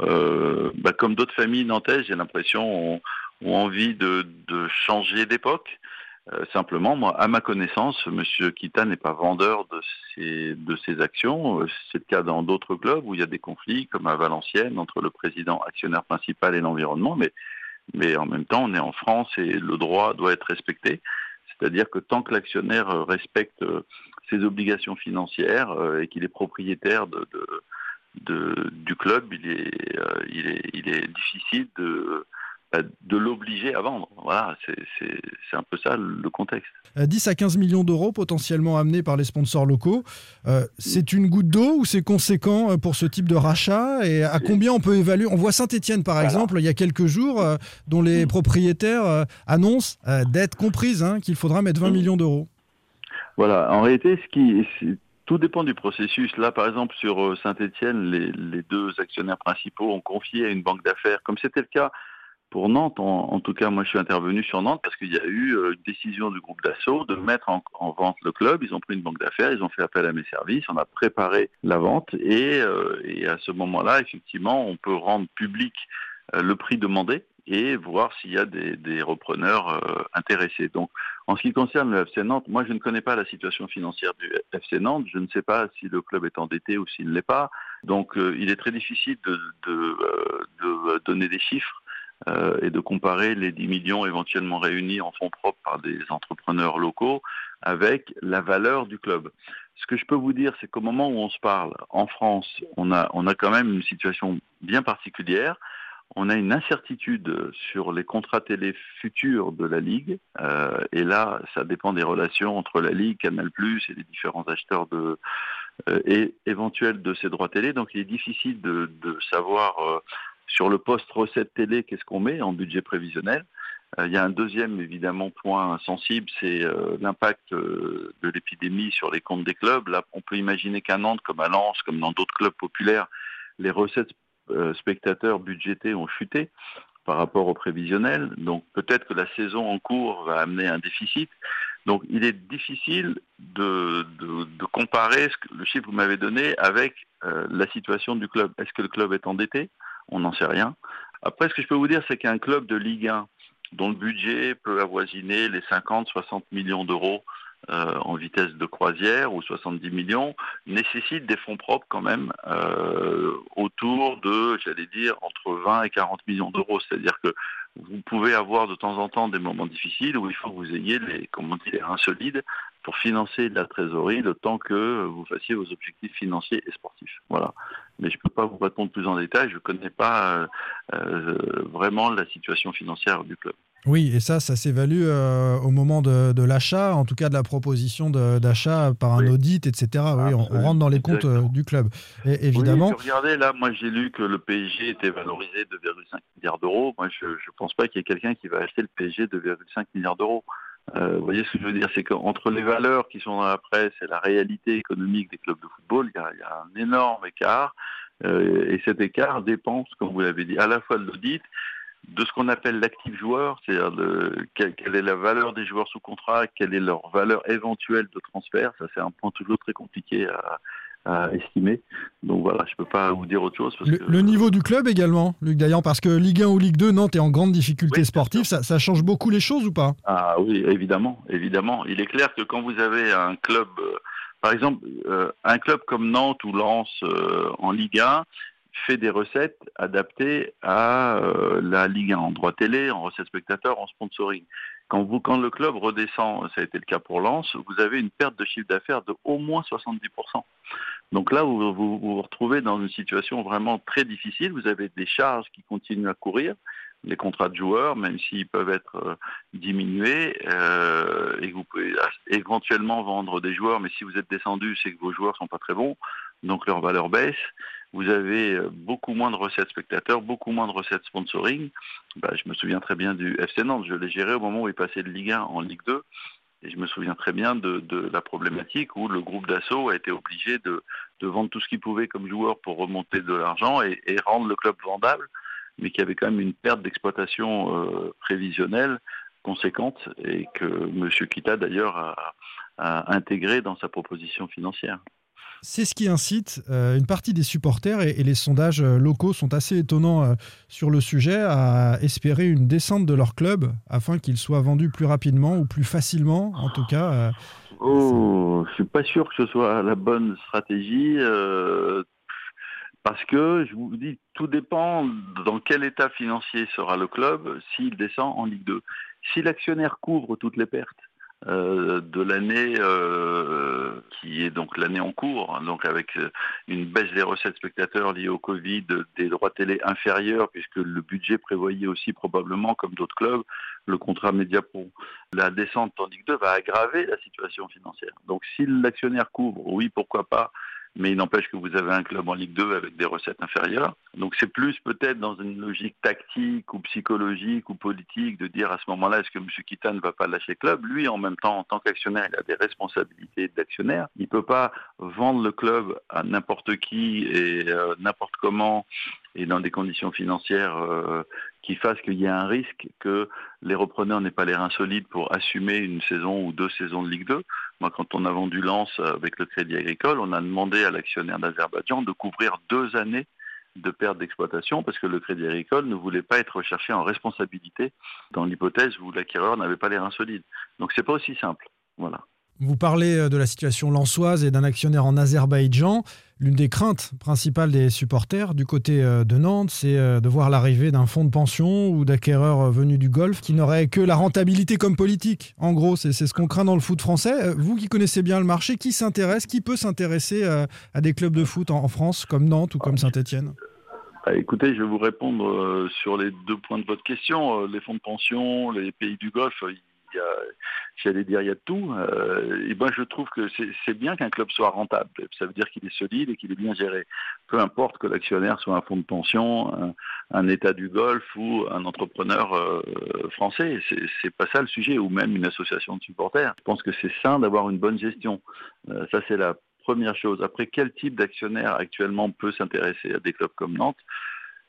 [0.00, 3.00] euh, bah, comme d'autres familles nantaises, j'ai l'impression, ont,
[3.44, 5.78] ont envie de, de changer d'époque.
[6.32, 9.80] Euh, simplement, moi, à ma connaissance, Monsieur Kita n'est pas vendeur de
[10.14, 11.60] ses, de ses actions.
[11.60, 14.16] Euh, C'est le cas dans d'autres clubs où il y a des conflits, comme à
[14.16, 17.14] Valenciennes, entre le président actionnaire principal et l'environnement.
[17.14, 17.32] Mais,
[17.94, 21.00] mais en même temps, on est en France et le droit doit être respecté.
[21.58, 23.64] C'est-à-dire que tant que l'actionnaire euh, respecte
[24.28, 27.46] ses obligations financières et qu'il est propriétaire de, de,
[28.22, 29.70] de- du club, il est,
[30.28, 32.26] il est, il est difficile de,
[32.74, 34.08] de l'obliger à vendre.
[34.22, 34.56] Voilà,
[34.98, 36.70] c'est un peu ça le contexte.
[36.98, 40.02] Euh, 10 à 15 millions d'euros potentiellement amenés par les sponsors locaux.
[40.46, 44.06] Euh, c'est une goutte d'eau ou c'est conséquent euh, pour ce type de rachat?
[44.06, 45.26] Et à combien on peut évaluer?
[45.30, 49.24] On voit Saint-Etienne par exemple, il y a quelques jours, euh, dont les propriétaires euh,
[49.46, 52.48] annoncent euh, d'être comprises hein, qu'il faudra mettre 20 millions d'euros.
[53.36, 56.34] Voilà, en réalité, ce qui, tout dépend du processus.
[56.38, 60.82] Là, par exemple, sur Saint-Etienne, les, les deux actionnaires principaux ont confié à une banque
[60.84, 61.90] d'affaires, comme c'était le cas
[62.56, 62.98] pour Nantes.
[62.98, 65.74] En, tout cas, moi, je suis intervenu sur Nantes parce qu'il y a eu euh,
[65.74, 68.62] une décision du groupe d'assaut de mettre en, en vente le club.
[68.62, 70.86] Ils ont pris une banque d'affaires, ils ont fait appel à mes services, on a
[70.86, 75.74] préparé la vente et, euh, à ce moment-là, effectivement, on peut rendre public
[76.34, 80.70] euh, le prix demandé et voir s'il y a des, repreneurs intéressés.
[80.70, 80.90] Donc,
[81.26, 84.14] en ce qui concerne le FC Nantes, moi je ne connais pas la situation financière
[84.18, 87.12] du FC Nantes, je ne sais pas si le club est endetté ou s'il ne
[87.12, 87.50] l'est pas.
[87.84, 89.96] Donc il est très difficile de
[91.04, 91.82] donner des chiffres
[92.28, 96.78] euh, et de comparer les 10 millions éventuellement réunis en fonds propres par des entrepreneurs
[96.78, 97.22] locaux
[97.62, 99.30] avec la valeur du club.
[99.76, 102.48] Ce que je peux vous dire, c'est qu'au moment où on se parle, en France,
[102.76, 105.56] on a, on a quand même une situation bien particulière
[106.14, 110.18] on a une incertitude sur les contrats télé futurs de la Ligue.
[110.40, 114.86] Euh, et là, ça dépend des relations entre la Ligue, Canal+, et les différents acheteurs
[114.86, 115.18] de,
[115.88, 117.72] euh, et éventuels de ces droits télé.
[117.72, 120.02] Donc il est difficile de, de savoir
[120.46, 123.44] sur le poste recette télé qu'est-ce qu'on met en budget prévisionnel?
[123.98, 128.90] Euh, il y a un deuxième, évidemment, point sensible, c'est euh, l'impact euh, de l'épidémie
[128.92, 129.88] sur les comptes des clubs.
[129.88, 133.06] Là, on peut imaginer qu'à Nantes, comme à Lens, comme dans d'autres clubs populaires,
[133.58, 134.10] les recettes
[134.78, 136.50] spectateurs budgétés ont chuté
[137.04, 138.32] par rapport au prévisionnel.
[138.36, 141.28] Donc peut-être que la saison en cours va amener un déficit.
[141.84, 144.06] Donc il est difficile de,
[144.70, 148.52] comparer le chiffre que vous m'avez donné avec la situation du club.
[148.58, 149.68] Est-ce que le club est endetté?
[150.08, 150.74] On n'en sait rien.
[151.22, 153.26] Après, ce que je peux vous dire, c'est qu'un club de Ligue 1
[153.72, 157.24] dont le budget peut avoisiner les 50-60 millions d'euros
[157.68, 163.32] euh, en vitesse de croisière ou 70 millions nécessite des fonds propres quand même euh,
[163.56, 166.78] autour de, j'allais dire, entre 20 et 40 millions d'euros.
[166.78, 167.34] C'est-à-dire que
[167.74, 170.74] vous pouvez avoir de temps en temps des moments difficiles où il faut que vous
[170.74, 172.44] ayez les, comme on dit, les reins solides
[172.84, 177.18] pour financer la trésorerie le temps que vous fassiez vos objectifs financiers et sportifs.
[177.28, 177.52] Voilà.
[177.98, 179.48] Mais je ne peux pas vous répondre plus en détail.
[179.50, 180.46] Je ne connais pas euh,
[180.94, 181.38] euh,
[181.72, 183.54] vraiment la situation financière du club.
[183.86, 187.34] Oui, et ça, ça s'évalue euh, au moment de, de l'achat, en tout cas de
[187.34, 189.30] la proposition d'achat par un Oui.
[189.30, 190.04] audit, etc.
[190.16, 191.88] oui, on, on rentre dans les comptes du club.
[192.24, 196.18] Et évidemment, Oui, regardez, là, moi j'ai lu que le PSG était valorisé de 2,5
[196.36, 196.94] milliards d'euros.
[196.98, 199.38] Moi, je ne pense pas qu'il y ait quelqu'un qui va acheter le PSG de
[199.38, 200.44] 2,5 milliards d'euros.
[200.94, 203.46] Euh, vous voyez ce que je veux dire C'est qu'entre les valeurs qui sont dans
[203.46, 206.42] la presse et la réalité économique des clubs de football, il y a, il y
[206.42, 207.74] a un énorme écart.
[208.24, 211.42] Euh, et cet écart dépend, comme vous l'avez dit, à la fois de l'audit,
[212.08, 213.92] de ce qu'on appelle l'actif joueur, c'est-à-dire
[214.54, 218.20] quelle, quelle est la valeur des joueurs sous contrat, quelle est leur valeur éventuelle de
[218.20, 218.72] transfert.
[218.78, 220.60] Ça, c'est un point toujours très compliqué à,
[221.06, 221.80] à estimer.
[222.22, 223.74] Donc voilà, je peux pas vous dire autre chose.
[223.78, 226.58] Parce le, que, le niveau du club également, Luc Dayan, parce que Ligue 1 ou
[226.58, 229.72] Ligue 2, Nantes est en grande difficulté sportive, ça, ça change beaucoup les choses ou
[229.72, 229.94] pas?
[230.04, 231.84] Ah oui, évidemment, évidemment.
[231.86, 233.96] Il est clair que quand vous avez un club, euh,
[234.40, 238.24] par exemple, euh, un club comme Nantes ou Lens euh, en Ligue 1
[238.86, 243.80] fait des recettes adaptées à euh, la Ligue 1 en droit télé, en recettes spectateurs,
[243.80, 244.44] en sponsoring.
[244.88, 248.38] Quand, le club redescend, ça a été le cas pour Lens, vous avez une perte
[248.38, 250.00] de chiffre d'affaires de au moins 70%.
[251.12, 254.52] Donc là, vous, vous retrouvez dans une situation vraiment très difficile.
[254.52, 256.54] Vous avez des charges qui continuent à courir.
[257.04, 259.14] les contrats de joueurs, même s'ils peuvent être euh,
[259.54, 261.92] diminués, euh, et vous pouvez
[262.28, 265.58] éventuellement vendre des joueurs, mais si vous êtes descendu, c'est que vos joueurs sont pas
[265.58, 265.96] très bons,
[266.42, 267.36] donc leur valeur baisse.
[267.92, 271.70] Vous avez euh, beaucoup moins de recettes spectateurs, beaucoup moins de recettes sponsoring.
[272.16, 274.68] Bah, je me souviens très bien du FC Nantes, je l'ai géré au moment où
[274.68, 276.02] il passait de Ligue 1 en Ligue 2.
[276.62, 280.10] Et je me souviens très bien de, la problématique où le groupe d'assaut a été
[280.10, 280.82] obligé de,
[281.22, 284.74] vendre tout ce qu'il pouvait comme joueur pour remonter de l'argent et, rendre le club
[284.84, 285.28] vendable,
[285.78, 288.98] mais qui avait quand même une perte d'exploitation euh, prévisionnelle
[289.42, 291.08] conséquente et que M.
[291.30, 292.16] Kita d'ailleurs
[292.78, 294.98] a intégré dans sa proposition financière.
[295.62, 299.52] C'est ce qui incite euh, une partie des supporters, et, les sondages euh, locaux sont
[299.52, 300.34] assez étonnants euh,
[300.68, 305.06] sur le sujet, à espérer une descente de leur club afin qu'il soit vendu plus
[305.06, 307.32] rapidement ou plus facilement, en tout cas.
[307.80, 311.16] Oh, je suis pas sûr que ce soit la bonne stratégie.
[313.02, 315.08] parce que, je vous dis, tout dépend
[315.44, 318.82] dans quel état financier sera le club s'il descend en Ligue 2.
[319.34, 321.05] Si l'actionnaire couvre toutes les pertes
[321.46, 326.30] euh, de l'année euh, qui est donc l'année en cours, hein, donc avec euh,
[326.66, 331.36] une baisse des recettes spectateurs liées au Covid, des droits télé inférieurs, puisque le budget
[331.36, 333.42] prévoyait aussi probablement, comme d'autres clubs,
[333.84, 334.90] le contrat Mediapro.
[335.34, 338.14] La descente en Ligue 2 va aggraver la situation financière.
[338.26, 340.50] Donc si l'actionnaire couvre, oui, pourquoi pas,
[340.96, 343.94] mais il n'empêche que vous avez un club en Ligue 2 avec des recettes inférieures.
[344.16, 348.78] Donc c'est plus peut-être dans une logique tactique ou psychologique ou politique de dire à
[348.78, 349.46] ce moment-là, est-ce que M.
[349.66, 350.86] Kita ne va pas lâcher le club?
[350.86, 354.08] Lui, en même temps, en tant qu'actionnaire, il a des responsabilités d'actionnaire.
[354.16, 358.86] Il ne peut pas vendre le club à n'importe qui et euh, n'importe comment
[359.36, 361.22] et dans des conditions financières euh,
[361.66, 363.28] qui fassent qu'il y ait un risque que
[363.60, 367.10] les repreneurs n'aient pas les reins solides pour assumer une saison ou deux saisons de
[367.10, 367.42] Ligue 2.
[367.80, 371.40] Moi, quand on a vendu Lens avec le Crédit Agricole, on a demandé à l'actionnaire
[371.40, 373.26] d'Azerbaïdjan de couvrir deux années
[373.74, 377.92] de perte d'exploitation parce que le Crédit Agricole ne voulait pas être recherché en responsabilité
[378.30, 380.44] dans l'hypothèse où l'acquéreur n'avait pas les reins solides.
[380.78, 381.68] Donc c'est pas aussi simple.
[381.98, 382.20] Voilà.
[382.58, 386.04] Vous parlez euh, de la situation lançoise et d'un actionnaire en Azerbaïdjan.
[386.40, 390.48] L'une des craintes principales des supporters du côté euh, de Nantes, c'est euh, de voir
[390.48, 394.76] l'arrivée d'un fonds de pension ou d'acquéreurs venus du Golfe qui n'auraient que la rentabilité
[394.76, 395.54] comme politique.
[395.58, 397.54] En gros, c'est ce qu'on craint dans le foot français.
[397.58, 400.44] Vous qui connaissez bien le marché, qui s'intéresse, qui peut s'intéresser
[400.94, 403.52] à des clubs de foot en France comme Nantes ou comme Saint-Etienne
[404.24, 407.66] Bah, écoutez, je vais vous répondre sur les deux points de votre question.
[407.66, 409.62] Les fonds de pension, les pays du Golfe,
[410.96, 411.92] j'allais dire, il y a tout.
[411.92, 413.48] Euh, et ben, je trouve que
[413.84, 415.10] c'est bien qu'un club soit rentable.
[415.38, 417.06] Ça veut dire qu'il est solide et qu'il est bien géré.
[417.48, 419.94] Peu importe que l'actionnaire soit un fonds de pension,
[420.30, 422.82] un, État du Golfe ou un entrepreneur euh,
[423.32, 423.80] français.
[424.22, 426.54] C'est pas ça le sujet, ou même une association de supporters.
[426.58, 428.40] Je pense que c'est sain d'avoir une bonne gestion.
[428.90, 430.42] Euh, ça, c'est la première chose.
[430.42, 433.96] Après, quel type d'actionnaire actuellement peut s'intéresser à des clubs comme Nantes?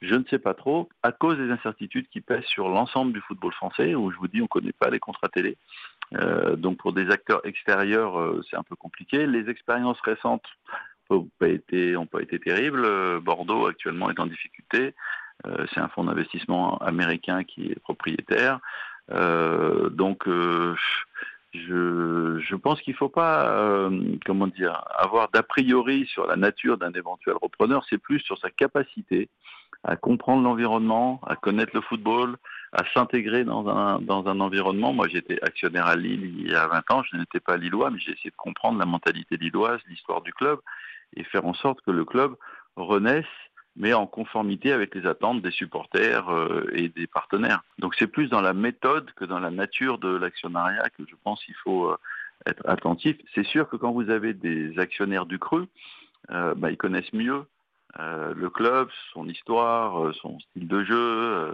[0.02, 3.54] Je ne sais pas trop, à cause des incertitudes qui pèsent sur l'ensemble du football
[3.54, 5.58] français, où je vous dis, on ne connaît pas les contrats télé.
[6.16, 9.26] Euh, donc pour des acteurs extérieurs, euh, c'est un peu compliqué.
[9.26, 10.46] Les expériences récentes
[11.10, 12.86] n'ont pas été, été terribles.
[12.86, 14.94] Euh, Bordeaux actuellement est en difficulté.
[15.46, 18.60] Euh, c'est un fonds d'investissement américain qui est propriétaire.
[19.12, 20.28] Euh, donc
[21.54, 26.36] je, je pense qu'il ne faut pas, euh, comment dire, avoir d'a priori sur la
[26.36, 27.86] nature d'un éventuel repreneur.
[27.90, 29.30] C'est plus sur sa capacité
[29.84, 32.38] à comprendre l'environnement, à connaître le football,
[32.72, 34.94] à s'intégrer dans un, dans un environnement.
[34.94, 38.00] Moi, j'étais actionnaire à Lille il y a 20 ans, je n'étais pas lillois, mais
[38.00, 40.60] j'ai essayé de comprendre la mentalité lilloise, l'histoire du club,
[41.16, 42.36] et faire en sorte que le club
[42.76, 43.26] renaisse,
[43.76, 47.64] mais en conformité avec les attentes des supporters euh, et des partenaires.
[47.78, 51.44] Donc c'est plus dans la méthode que dans la nature de l'actionnariat que je pense
[51.46, 51.98] qu'il faut euh,
[52.48, 53.18] être attentif.
[53.36, 55.66] C'est sûr que quand vous avez des actionnaires du cru,
[56.32, 57.46] euh, bah, ils connaissent mieux
[58.00, 61.54] euh, le club, son histoire, euh, son style de jeu, euh,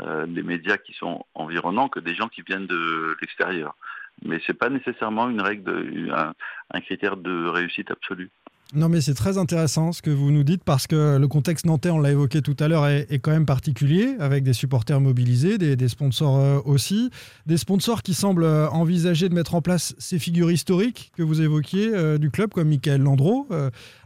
[0.00, 3.74] euh, les médias qui sont environnants que des gens qui viennent de l'extérieur.
[4.22, 6.34] Mais c'est pas nécessairement une règle, de, un,
[6.70, 8.30] un critère de réussite absolue.
[8.74, 11.90] Non, mais c'est très intéressant ce que vous nous dites parce que le contexte nantais,
[11.90, 15.88] on l'a évoqué tout à l'heure, est, quand même particulier avec des supporters mobilisés, des,
[15.88, 17.10] sponsors euh, aussi,
[17.44, 21.42] des sponsors qui semblent euh, envisager de mettre en place ces figures historiques que vous
[21.42, 23.46] évoquiez euh, du club, comme Michael Landreau,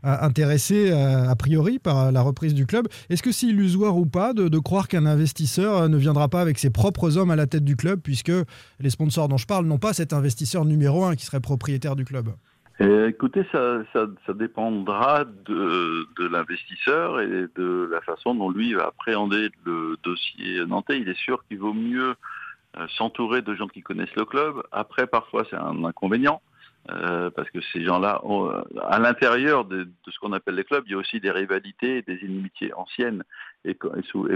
[0.03, 2.89] intéressé a priori par la reprise du club.
[3.09, 6.71] Est-ce que c'est illusoire ou pas de, croire qu'un investisseur ne viendra pas avec ses
[6.71, 8.33] propres hommes à la tête du club, puisque
[8.81, 12.05] les sponsors dont je parle n'ont pas cet investisseur numéro un qui serait propriétaire du
[12.05, 12.31] club?
[12.79, 18.89] Et écoutez, ça, ça, dépendra de, de l'investisseur et de la façon dont lui va
[18.89, 20.99] appréhender le dossier nantais.
[20.99, 22.15] Il est sûr qu'il vaut mieux
[22.77, 24.63] euh, s'entourer de gens qui connaissent le club.
[24.73, 26.43] Après, parfois, c'est un inconvénient.
[26.91, 28.23] euh, parce que ces gens-là,
[28.83, 32.03] à l'intérieur de, de ce qu'on appelle les clubs, il y a aussi des rivalités,
[32.03, 33.25] des inimitiés anciennes.
[33.65, 33.77] Et,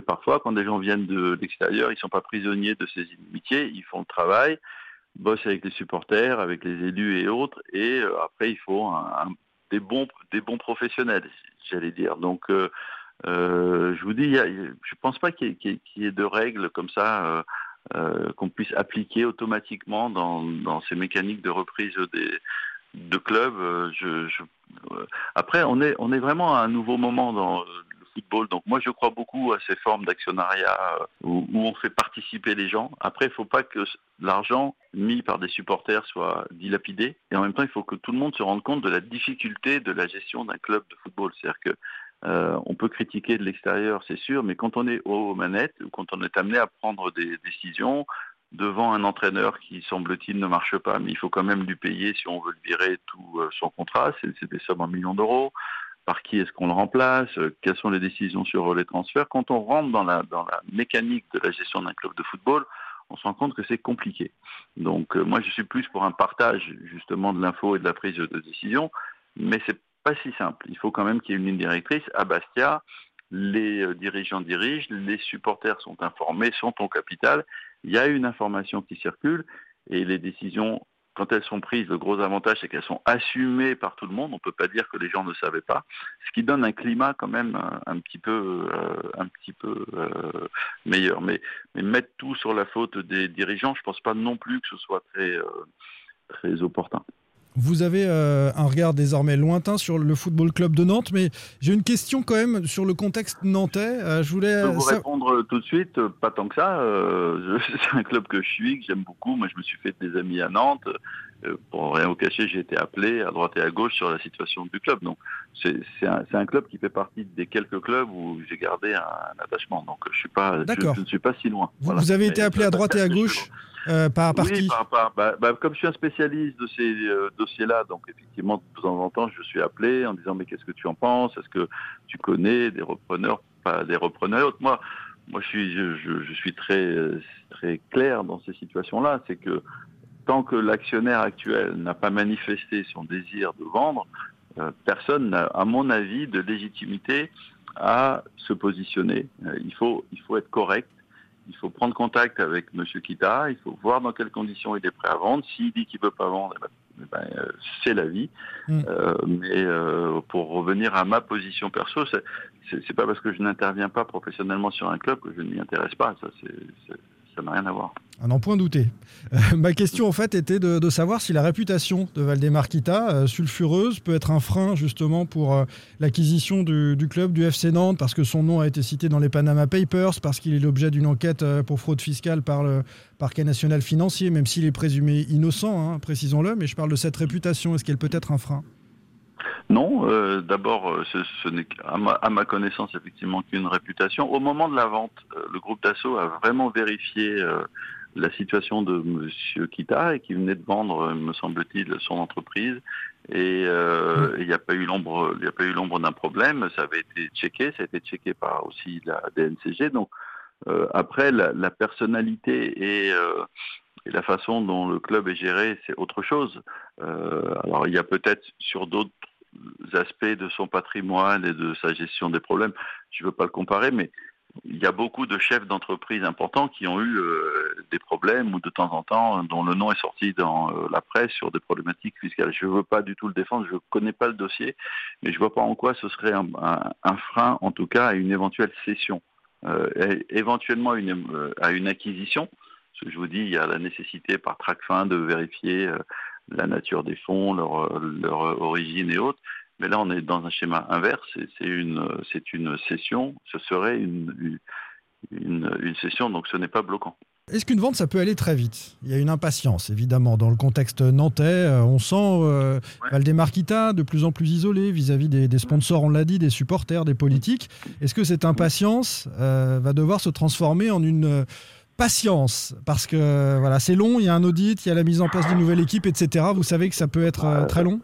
[0.00, 3.70] parfois, quand des gens viennent de l'extérieur, ils ne sont pas prisonniers de ces inimitiés,
[3.72, 4.58] ils font le travail,
[5.16, 9.28] bossent avec les supporters, avec les élus et autres, et euh, après, il faut un-
[9.70, 11.28] des, bons, des bons professionnels,
[11.70, 12.16] j'allais dire.
[12.16, 12.68] Donc, euh,
[13.26, 16.24] euh, je vous dis, y a- je ne pense pas qu'il y, y ait- de
[16.24, 17.44] règles comme ça
[18.36, 22.30] qu'on puisse appliquer automatiquement dans, dans ces mécaniques de reprise des,
[22.94, 23.90] de clubs.
[23.98, 24.42] Je- je-
[25.34, 27.64] Après, on est, on est vraiment à un nouveau moment dans
[28.30, 32.68] Donc moi, je crois beaucoup à ces formes d'actionnariat euh, où, on fait participer les
[32.68, 32.90] gens.
[33.00, 33.84] Après, il ne faut pas que
[34.20, 37.16] l'argent mis par des supporters soit dilapidé.
[37.30, 39.00] Et en même temps, il faut que tout le monde se rende compte de la
[39.00, 41.32] difficulté de la gestion d'un club de football.
[41.40, 41.70] C'est-à-dire que
[42.24, 45.88] euh, on peut critiquer de l'extérieur, c'est sûr, mais quand on est aux manettes, ou
[45.88, 48.06] quand on est amené à prendre des décisions
[48.52, 52.14] devant un entraîneur qui, semble-t-il, ne marche pas, mais il faut quand même lui payer
[52.14, 55.52] si on veut le virer tout euh, son contrat, c'est des sommes en millions d'euros.
[56.10, 59.52] Par qui est-ce qu'on le remplace Euh, Quelles sont les décisions sur les transferts Quand
[59.52, 60.24] on rentre dans la,
[60.72, 62.64] mécanique de la gestion d'un club de football,
[63.10, 64.32] on se rend compte que c'est compliqué.
[64.76, 67.92] Donc euh, moi, je suis plus pour un partage justement de l'info et de la
[67.92, 68.90] prise de décision,
[69.36, 70.66] mais c'est pas si simple.
[70.68, 72.02] Il faut quand même qu'il y ait une ligne directrice.
[72.14, 72.82] À Bastia,
[73.30, 77.44] les euh, dirigeants dirigent, les supporters sont informés, sont au capital.
[77.84, 79.44] Il y a une information qui circule
[79.88, 80.84] et les décisions,
[81.14, 84.30] quand elles sont prises, le gros avantage, c'est qu'elles sont assumées par tout le monde.
[84.32, 85.84] On ne peut pas dire que les gens ne savaient pas,
[86.26, 89.10] ce qui donne un climat quand même un, un petit peu, euh,
[89.64, 90.48] euh,
[90.86, 91.20] meilleur.
[91.20, 91.40] Mais,
[91.74, 94.68] mais mettre tout sur la faute des dirigeants, je ne pense pas non plus que
[94.68, 95.44] ce soit très, euh,
[96.28, 97.04] très opportun.
[97.56, 101.30] Vous avez euh, un regard désormais lointain sur le Football Club de Nantes, mais
[101.60, 103.80] j'ai une question quand même sur le contexte nantais.
[103.80, 106.54] Euh, je voulais Je peux vous sa- répondre tout de suite, euh, pas tant que
[106.54, 106.78] ça.
[106.80, 107.58] euh,
[107.90, 109.34] c'est un club que je suis, que j'aime beaucoup.
[109.36, 110.84] Moi, je me suis fait des amis à Nantes.
[111.44, 114.18] Euh, pour rien vous cacher, j'ai été appelé à droite et à gauche sur la
[114.20, 114.98] situation du club.
[115.02, 115.16] Donc,
[115.62, 115.74] c'est
[116.06, 119.82] un, club qui fait partie des quelques clubs où j'ai gardé un, un attachement.
[119.86, 120.94] Donc, je suis pas, je, D'accord.
[120.94, 121.70] je ne suis pas si loin.
[121.80, 122.00] vous, Voilà.
[122.00, 123.50] vous avez été appelé à droite et à gauche
[123.88, 126.66] euh, par, par oui, qui par- par- bah, bah, comme je suis un spécialiste de
[126.68, 130.44] ces euh, dossiers-là, donc effectivement, de temps en temps, je suis appelé en disant mais
[130.44, 131.36] qu'est-ce que tu en penses?
[131.38, 131.68] Est-ce que
[132.06, 134.80] tu connais des repreneurs, pas des repreneurs Moi,
[135.28, 136.92] moi, je suis, je, suis très,
[137.50, 139.22] très clair dans ces situations-là.
[139.26, 139.62] C'est que
[140.26, 144.06] tant que l'actionnaire actuel n'a pas manifesté son désir de vendre,
[144.58, 147.30] euh, personne n'a, à mon avis, de légitimité
[147.76, 149.28] à se positionner.
[149.64, 150.88] Il faut, il faut être correct.
[151.48, 152.84] Il faut prendre contact avec M.
[152.84, 155.44] Kita, il faut voir dans quelles conditions il est prêt à vendre.
[155.56, 156.68] S'il dit qu'il ne veut pas vendre, eh ben,
[157.02, 158.30] eh ben, euh, c'est la vie.
[158.68, 158.80] Mm.
[158.88, 163.88] Euh, mais euh, pour revenir à ma position perso, c'est, pas parce que je n'interviens
[163.88, 166.14] pas professionnellement sur un club que je ne m'y intéresse pas.
[166.20, 166.96] Ça, c'est-
[167.48, 167.94] rien à voir.
[168.22, 168.88] À n'en point douter.
[169.32, 173.26] Euh, ma question en fait était de, savoir si la réputation de Valdemar Kita, euh,
[173.26, 175.64] sulfureuse, peut être un frein justement pour euh,
[176.00, 179.30] l'acquisition du, club du FC Nantes, parce que son nom a été cité dans les
[179.30, 182.82] Panama Papers, parce qu'il est l'objet d'une enquête pour fraude fiscale par le
[183.18, 187.16] parquet national financier, même s'il est présumé innocent, hein, précisons-le, mais je parle de cette
[187.16, 187.74] réputation.
[187.74, 188.62] Est-ce qu'elle peut être un frein?
[189.70, 194.32] Non, euh, d'abord, euh, ce, ce n'est qu'à ma, à ma connaissance effectivement qu'une réputation.
[194.32, 197.62] Au moment de la vente, euh, le groupe Dassault a vraiment vérifié euh,
[198.16, 202.80] la situation de Monsieur Kita et qui venait de vendre, euh, me semble-t-il, son entreprise.
[203.28, 206.00] Et euh, et il n'y a pas eu l'ombre, il n'y a pas eu l'ombre
[206.00, 206.68] d'un problème.
[206.74, 209.90] Ça avait été checké, ça a été checké par aussi la DNCG.
[209.90, 210.10] Donc
[210.66, 213.44] euh, après, la, la personnalité et euh,
[214.06, 216.60] et la façon dont le club est géré, c'est autre chose.
[217.02, 219.10] Euh, alors il y a peut-être sur d'autres
[219.92, 222.72] aspects de son patrimoine et de sa gestion des problèmes,
[223.10, 224.10] je ne veux pas le comparer, mais
[224.64, 228.60] il y a beaucoup de chefs d'entreprise importants qui ont eu euh, des problèmes ou
[228.60, 231.60] de temps en temps dont le nom est sorti dans euh, la presse sur des
[231.60, 232.52] problématiques fiscales.
[232.52, 234.76] Je ne veux pas du tout le défendre, je ne connais pas le dossier,
[235.22, 238.14] mais je ne vois pas en quoi ce serait un, frein, en tout cas, à
[238.14, 239.22] une éventuelle cession,
[239.66, 242.48] euh, éventuellement à une acquisition.
[243.06, 245.90] Je vous dis, il y a la nécessité par TRACFIN de vérifier
[246.50, 249.38] la nature des fonds, leur, leur origine et autres.
[249.78, 251.26] Mais là, on est dans un schéma inverse.
[251.58, 253.34] C'est une, c'est une session.
[253.50, 254.58] Ce serait une,
[255.30, 257.16] une, une session, donc ce n'est pas bloquant.
[257.50, 258.96] Est-ce qu'une vente, ça peut aller très vite?
[259.02, 261.42] Il y a une impatience, évidemment, dans le contexte nantais.
[261.42, 262.78] Euh, on sent euh,
[263.52, 267.04] Kita de plus en plus isolé vis-à-vis des, des sponsors, on l'a dit, des supporters,
[267.04, 267.68] des politiques.
[268.00, 271.44] Est-ce que cette impatience euh, va devoir se transformer en une euh,
[272.00, 275.04] patience Parce que voilà, c'est long, il y a un audit, il y a la
[275.04, 276.46] mise en place d'une nouvelle équipe, etc.
[276.54, 278.00] Vous savez que ça peut être euh, très long?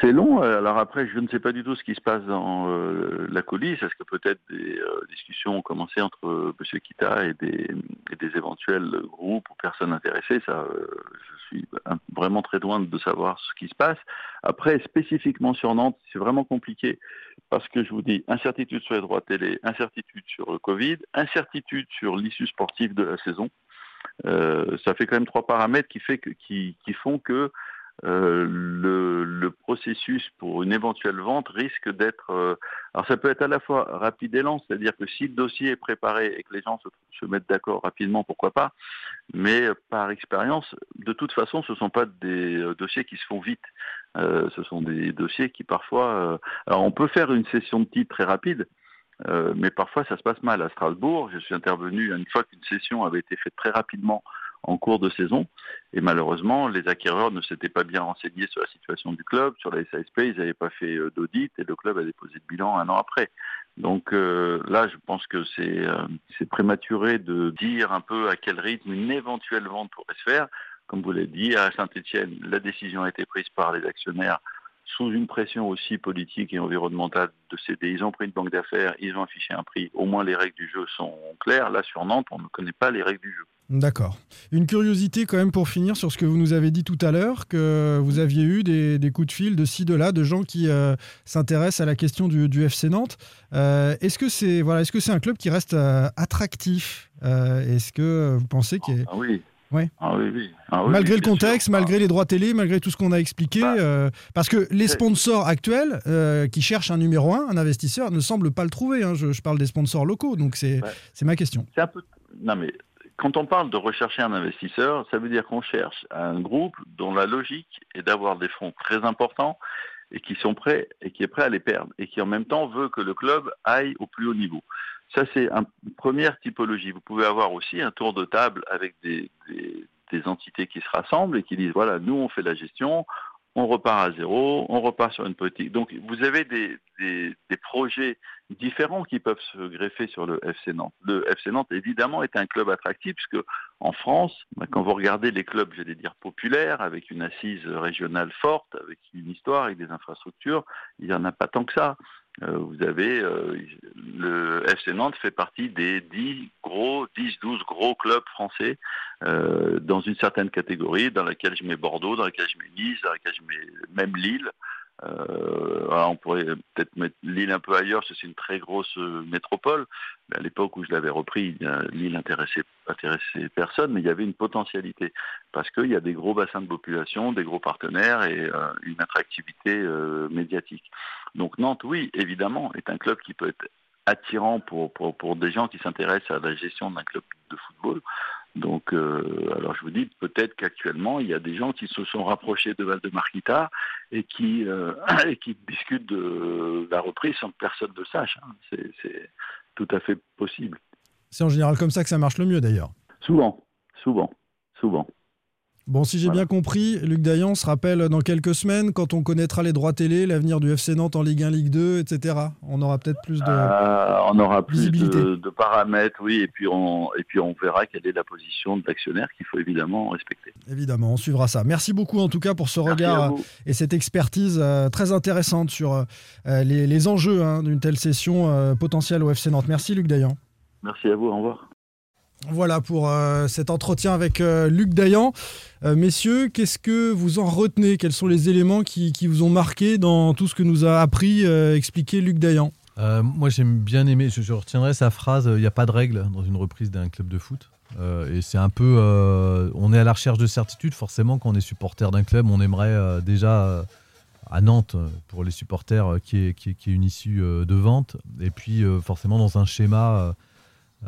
[0.00, 0.42] C'est long.
[0.42, 3.42] Alors après, je ne sais pas du tout ce qui se passe dans euh, la
[3.42, 3.82] coulisse.
[3.82, 6.80] Est-ce que peut-être des euh, discussions ont commencé entre euh, M.
[6.80, 7.70] Kita et des,
[8.10, 10.42] et des éventuels groupes ou personnes intéressées?
[10.44, 11.68] Ça, je suis
[12.14, 13.98] vraiment très loin de savoir ce qui se passe.
[14.42, 16.98] Après, spécifiquement sur Nantes, c'est vraiment compliqué
[17.50, 21.86] parce que je vous dis, incertitude sur les droits télé, incertitude sur le Covid, incertitude
[21.90, 23.48] sur l'issue sportive de la saison.
[24.24, 27.50] Euh, ça fait quand même trois paramètres qui, fait que, qui, qui font que
[28.04, 32.30] euh, le, le processus pour une éventuelle vente risque d'être...
[32.30, 32.54] euh,
[32.92, 35.70] alors ça peut être à la fois rapide et lent, c'est-à-dire que si le dossier
[35.70, 36.88] est préparé et que les gens se,
[37.18, 38.74] se mettent d'accord rapidement, pourquoi pas,
[39.32, 43.16] mais euh, par expérience, de toute façon, ce ne sont pas des euh, dossiers qui
[43.16, 43.64] se font vite.
[44.16, 46.06] Euh, ce sont des dossiers qui parfois...
[46.14, 48.66] euh, alors on peut faire une session de titre très rapide,
[49.28, 50.62] euh, mais parfois ça se passe mal.
[50.62, 54.22] À Strasbourg, je suis intervenu une fois qu'une session avait été faite très rapidement
[54.62, 55.46] en cours de saison,
[55.92, 59.70] et malheureusement, les acquéreurs ne s'étaient pas bien renseignés sur la situation du club, sur
[59.70, 62.88] la SASP, ils n'avaient pas fait d'audit, et le club a déposé le bilan un
[62.88, 63.30] an après.
[63.76, 69.12] Donc là, je pense que c'est prématuré de dire un peu à quel rythme une
[69.12, 70.48] éventuelle vente pourrait se faire.
[70.86, 74.38] Comme vous l'avez dit, à Saint-Etienne, la décision a été prise par les actionnaires
[74.96, 77.90] sous une pression aussi politique et environnementale de céder.
[77.90, 79.90] Ils ont pris une banque d'affaires, ils ont affiché un prix.
[79.94, 81.70] Au moins, les règles du jeu sont claires.
[81.70, 83.44] Là, sur Nantes, on ne connaît pas les règles du jeu.
[83.68, 84.16] D'accord.
[84.52, 87.10] Une curiosité quand même pour finir sur ce que vous nous avez dit tout à
[87.10, 90.22] l'heure, que vous aviez eu des, des coups de fil de ci, de là, de
[90.22, 93.18] gens qui euh, s'intéressent à la question du, du FC Nantes.
[93.54, 97.92] Euh, est-ce que c'est voilà, est-ce que c'est un club qui reste euh, attractif Est-ce
[97.92, 99.42] que vous pensez qu'il Ah oui.
[99.76, 99.90] Ouais.
[100.00, 100.50] Ah oui, oui.
[100.70, 101.72] Ah oui, malgré le contexte, sûr.
[101.72, 101.78] Bah.
[101.80, 105.46] malgré les droits télé, malgré tout ce qu'on a expliqué, euh, parce que les sponsors
[105.46, 109.04] actuels euh, qui cherchent un numéro un, un investisseur, ne semblent pas le trouver.
[109.04, 109.14] hein.
[109.14, 110.80] Je, je parle des sponsors locaux, donc c'est
[111.22, 111.66] ma question.
[111.74, 112.02] C'est un peu.
[112.42, 112.72] Non, mais
[113.16, 117.14] quand on parle de rechercher un investisseur, ça veut dire qu'on cherche un groupe dont
[117.14, 119.58] la logique est d'avoir des fonds très importants
[120.12, 122.44] et qui sont prêts et qui est prêt à les perdre et qui en même
[122.44, 124.62] temps veut que le club aille au plus haut niveau.
[125.14, 126.90] Ça, c'est un- une première typologie.
[126.92, 129.30] Vous pouvez avoir aussi un tour de table avec des,
[130.24, 133.04] entités qui se rassemblent et qui disent voilà, nous on fait la gestion,
[133.54, 135.72] on repart à zéro, on repart sur une politique.
[135.72, 138.16] Donc vous avez des, des- des projets
[138.50, 140.94] différents qui peuvent se greffer sur le FC Nantes.
[141.04, 143.44] Le FC Nantes, évidemment, est un club attractif puisque
[143.80, 148.32] en France, bah, quand vous regardez les clubs, j'allais dire populaires, avec une assise régionale
[148.40, 150.64] forte, avec une histoire, avec des infrastructures,
[150.98, 151.96] il n'y en a pas tant que ça.
[152.42, 153.58] Euh, vous avez euh,
[153.94, 158.78] le FC Nantes fait partie des 10 gros, 10, 12 gros clubs français
[159.24, 163.00] euh, dans une certaine catégorie, dans laquelle je mets Bordeaux, dans laquelle je mets Nice,
[163.02, 164.50] dans laquelle je mets même Lille.
[165.04, 169.86] Euh, on pourrait peut-être mettre Lille un peu ailleurs, c'est une très grosse euh, métropole.
[170.28, 171.56] Mais à l'époque où je l'avais repris,
[171.92, 172.62] Lille intéressait,
[173.54, 175.12] personne, mais il y avait une potentialité
[175.52, 179.00] parce qu'il y a des gros bassins de population, des gros partenaires et euh, une
[179.00, 179.76] attractivité
[180.30, 180.90] médiatique.
[181.34, 183.66] Donc Nantes, oui, évidemment, est un club qui peut être
[184.06, 188.00] attirant pour, pour des gens qui s'intéressent à la gestion d'un club de football.
[188.56, 192.04] Donc, euh, alors je vous dis, peut-être qu'actuellement, il y a des gens qui se
[192.06, 193.70] sont rapprochés de Val-de-Marquita
[194.10, 194.94] et qui, euh,
[195.26, 198.38] et qui discutent de la reprise sans que personne ne le sache.
[198.42, 198.52] hein.
[198.70, 199.30] C'est- C'est
[199.74, 200.78] tout à fait possible.
[201.30, 202.90] C'est en général comme ça que ça marche le mieux d'ailleurs.
[203.20, 203.62] Souvent,
[204.02, 204.32] souvent,
[204.80, 205.06] souvent.
[205.88, 209.62] Bon, si j'ai bien compris, Luc Dayan se rappelle dans quelques semaines, quand on connaîtra
[209.62, 212.34] les droits télé, l'avenir du FC Nantes en Ligue 1, Ligue 2, etc.
[212.62, 213.48] On aura peut-être plus de.
[213.48, 217.86] Euh, on aura plus de, de paramètres, oui, et puis, on, et puis on verra
[217.86, 220.52] quelle est la position de l'actionnaire qu'il faut évidemment respecter.
[220.68, 221.62] Évidemment, on suivra ça.
[221.62, 223.44] Merci beaucoup en tout cas pour ce Merci regard vous.
[223.64, 228.48] et cette expertise euh, très intéressante sur euh, les, les enjeux hein, d'une telle session
[228.50, 229.68] euh, potentielle au FC Nantes.
[229.68, 230.36] Merci Luc Dayan.
[230.82, 231.68] Merci à vous, au revoir.
[232.50, 235.32] Voilà pour euh, cet entretien avec euh, Luc Dayan.
[235.84, 237.96] Euh, messieurs, qu'est-ce que vous en retenez?
[237.96, 241.44] Quels sont les éléments qui, vous ont marqué dans tout ce que nous a appris,
[241.44, 242.72] expliqué Luc Dayan?
[242.96, 246.28] Moi, j'aime bien aimer, je, je retiendrai sa phrase il n'y a pas de règle
[246.32, 247.68] dans une reprise d'un club de foot.
[248.32, 249.70] Et c'est un peu.
[249.74, 252.60] on est à la recherche de certitude, forcément, quand on est supporter d'un club, on
[252.60, 253.84] aimerait déjà.
[254.50, 254.96] à Nantes,
[255.28, 258.16] pour les supporters, qui est, qui une issue de vente.
[258.40, 260.34] Et puis, forcément, dans un schéma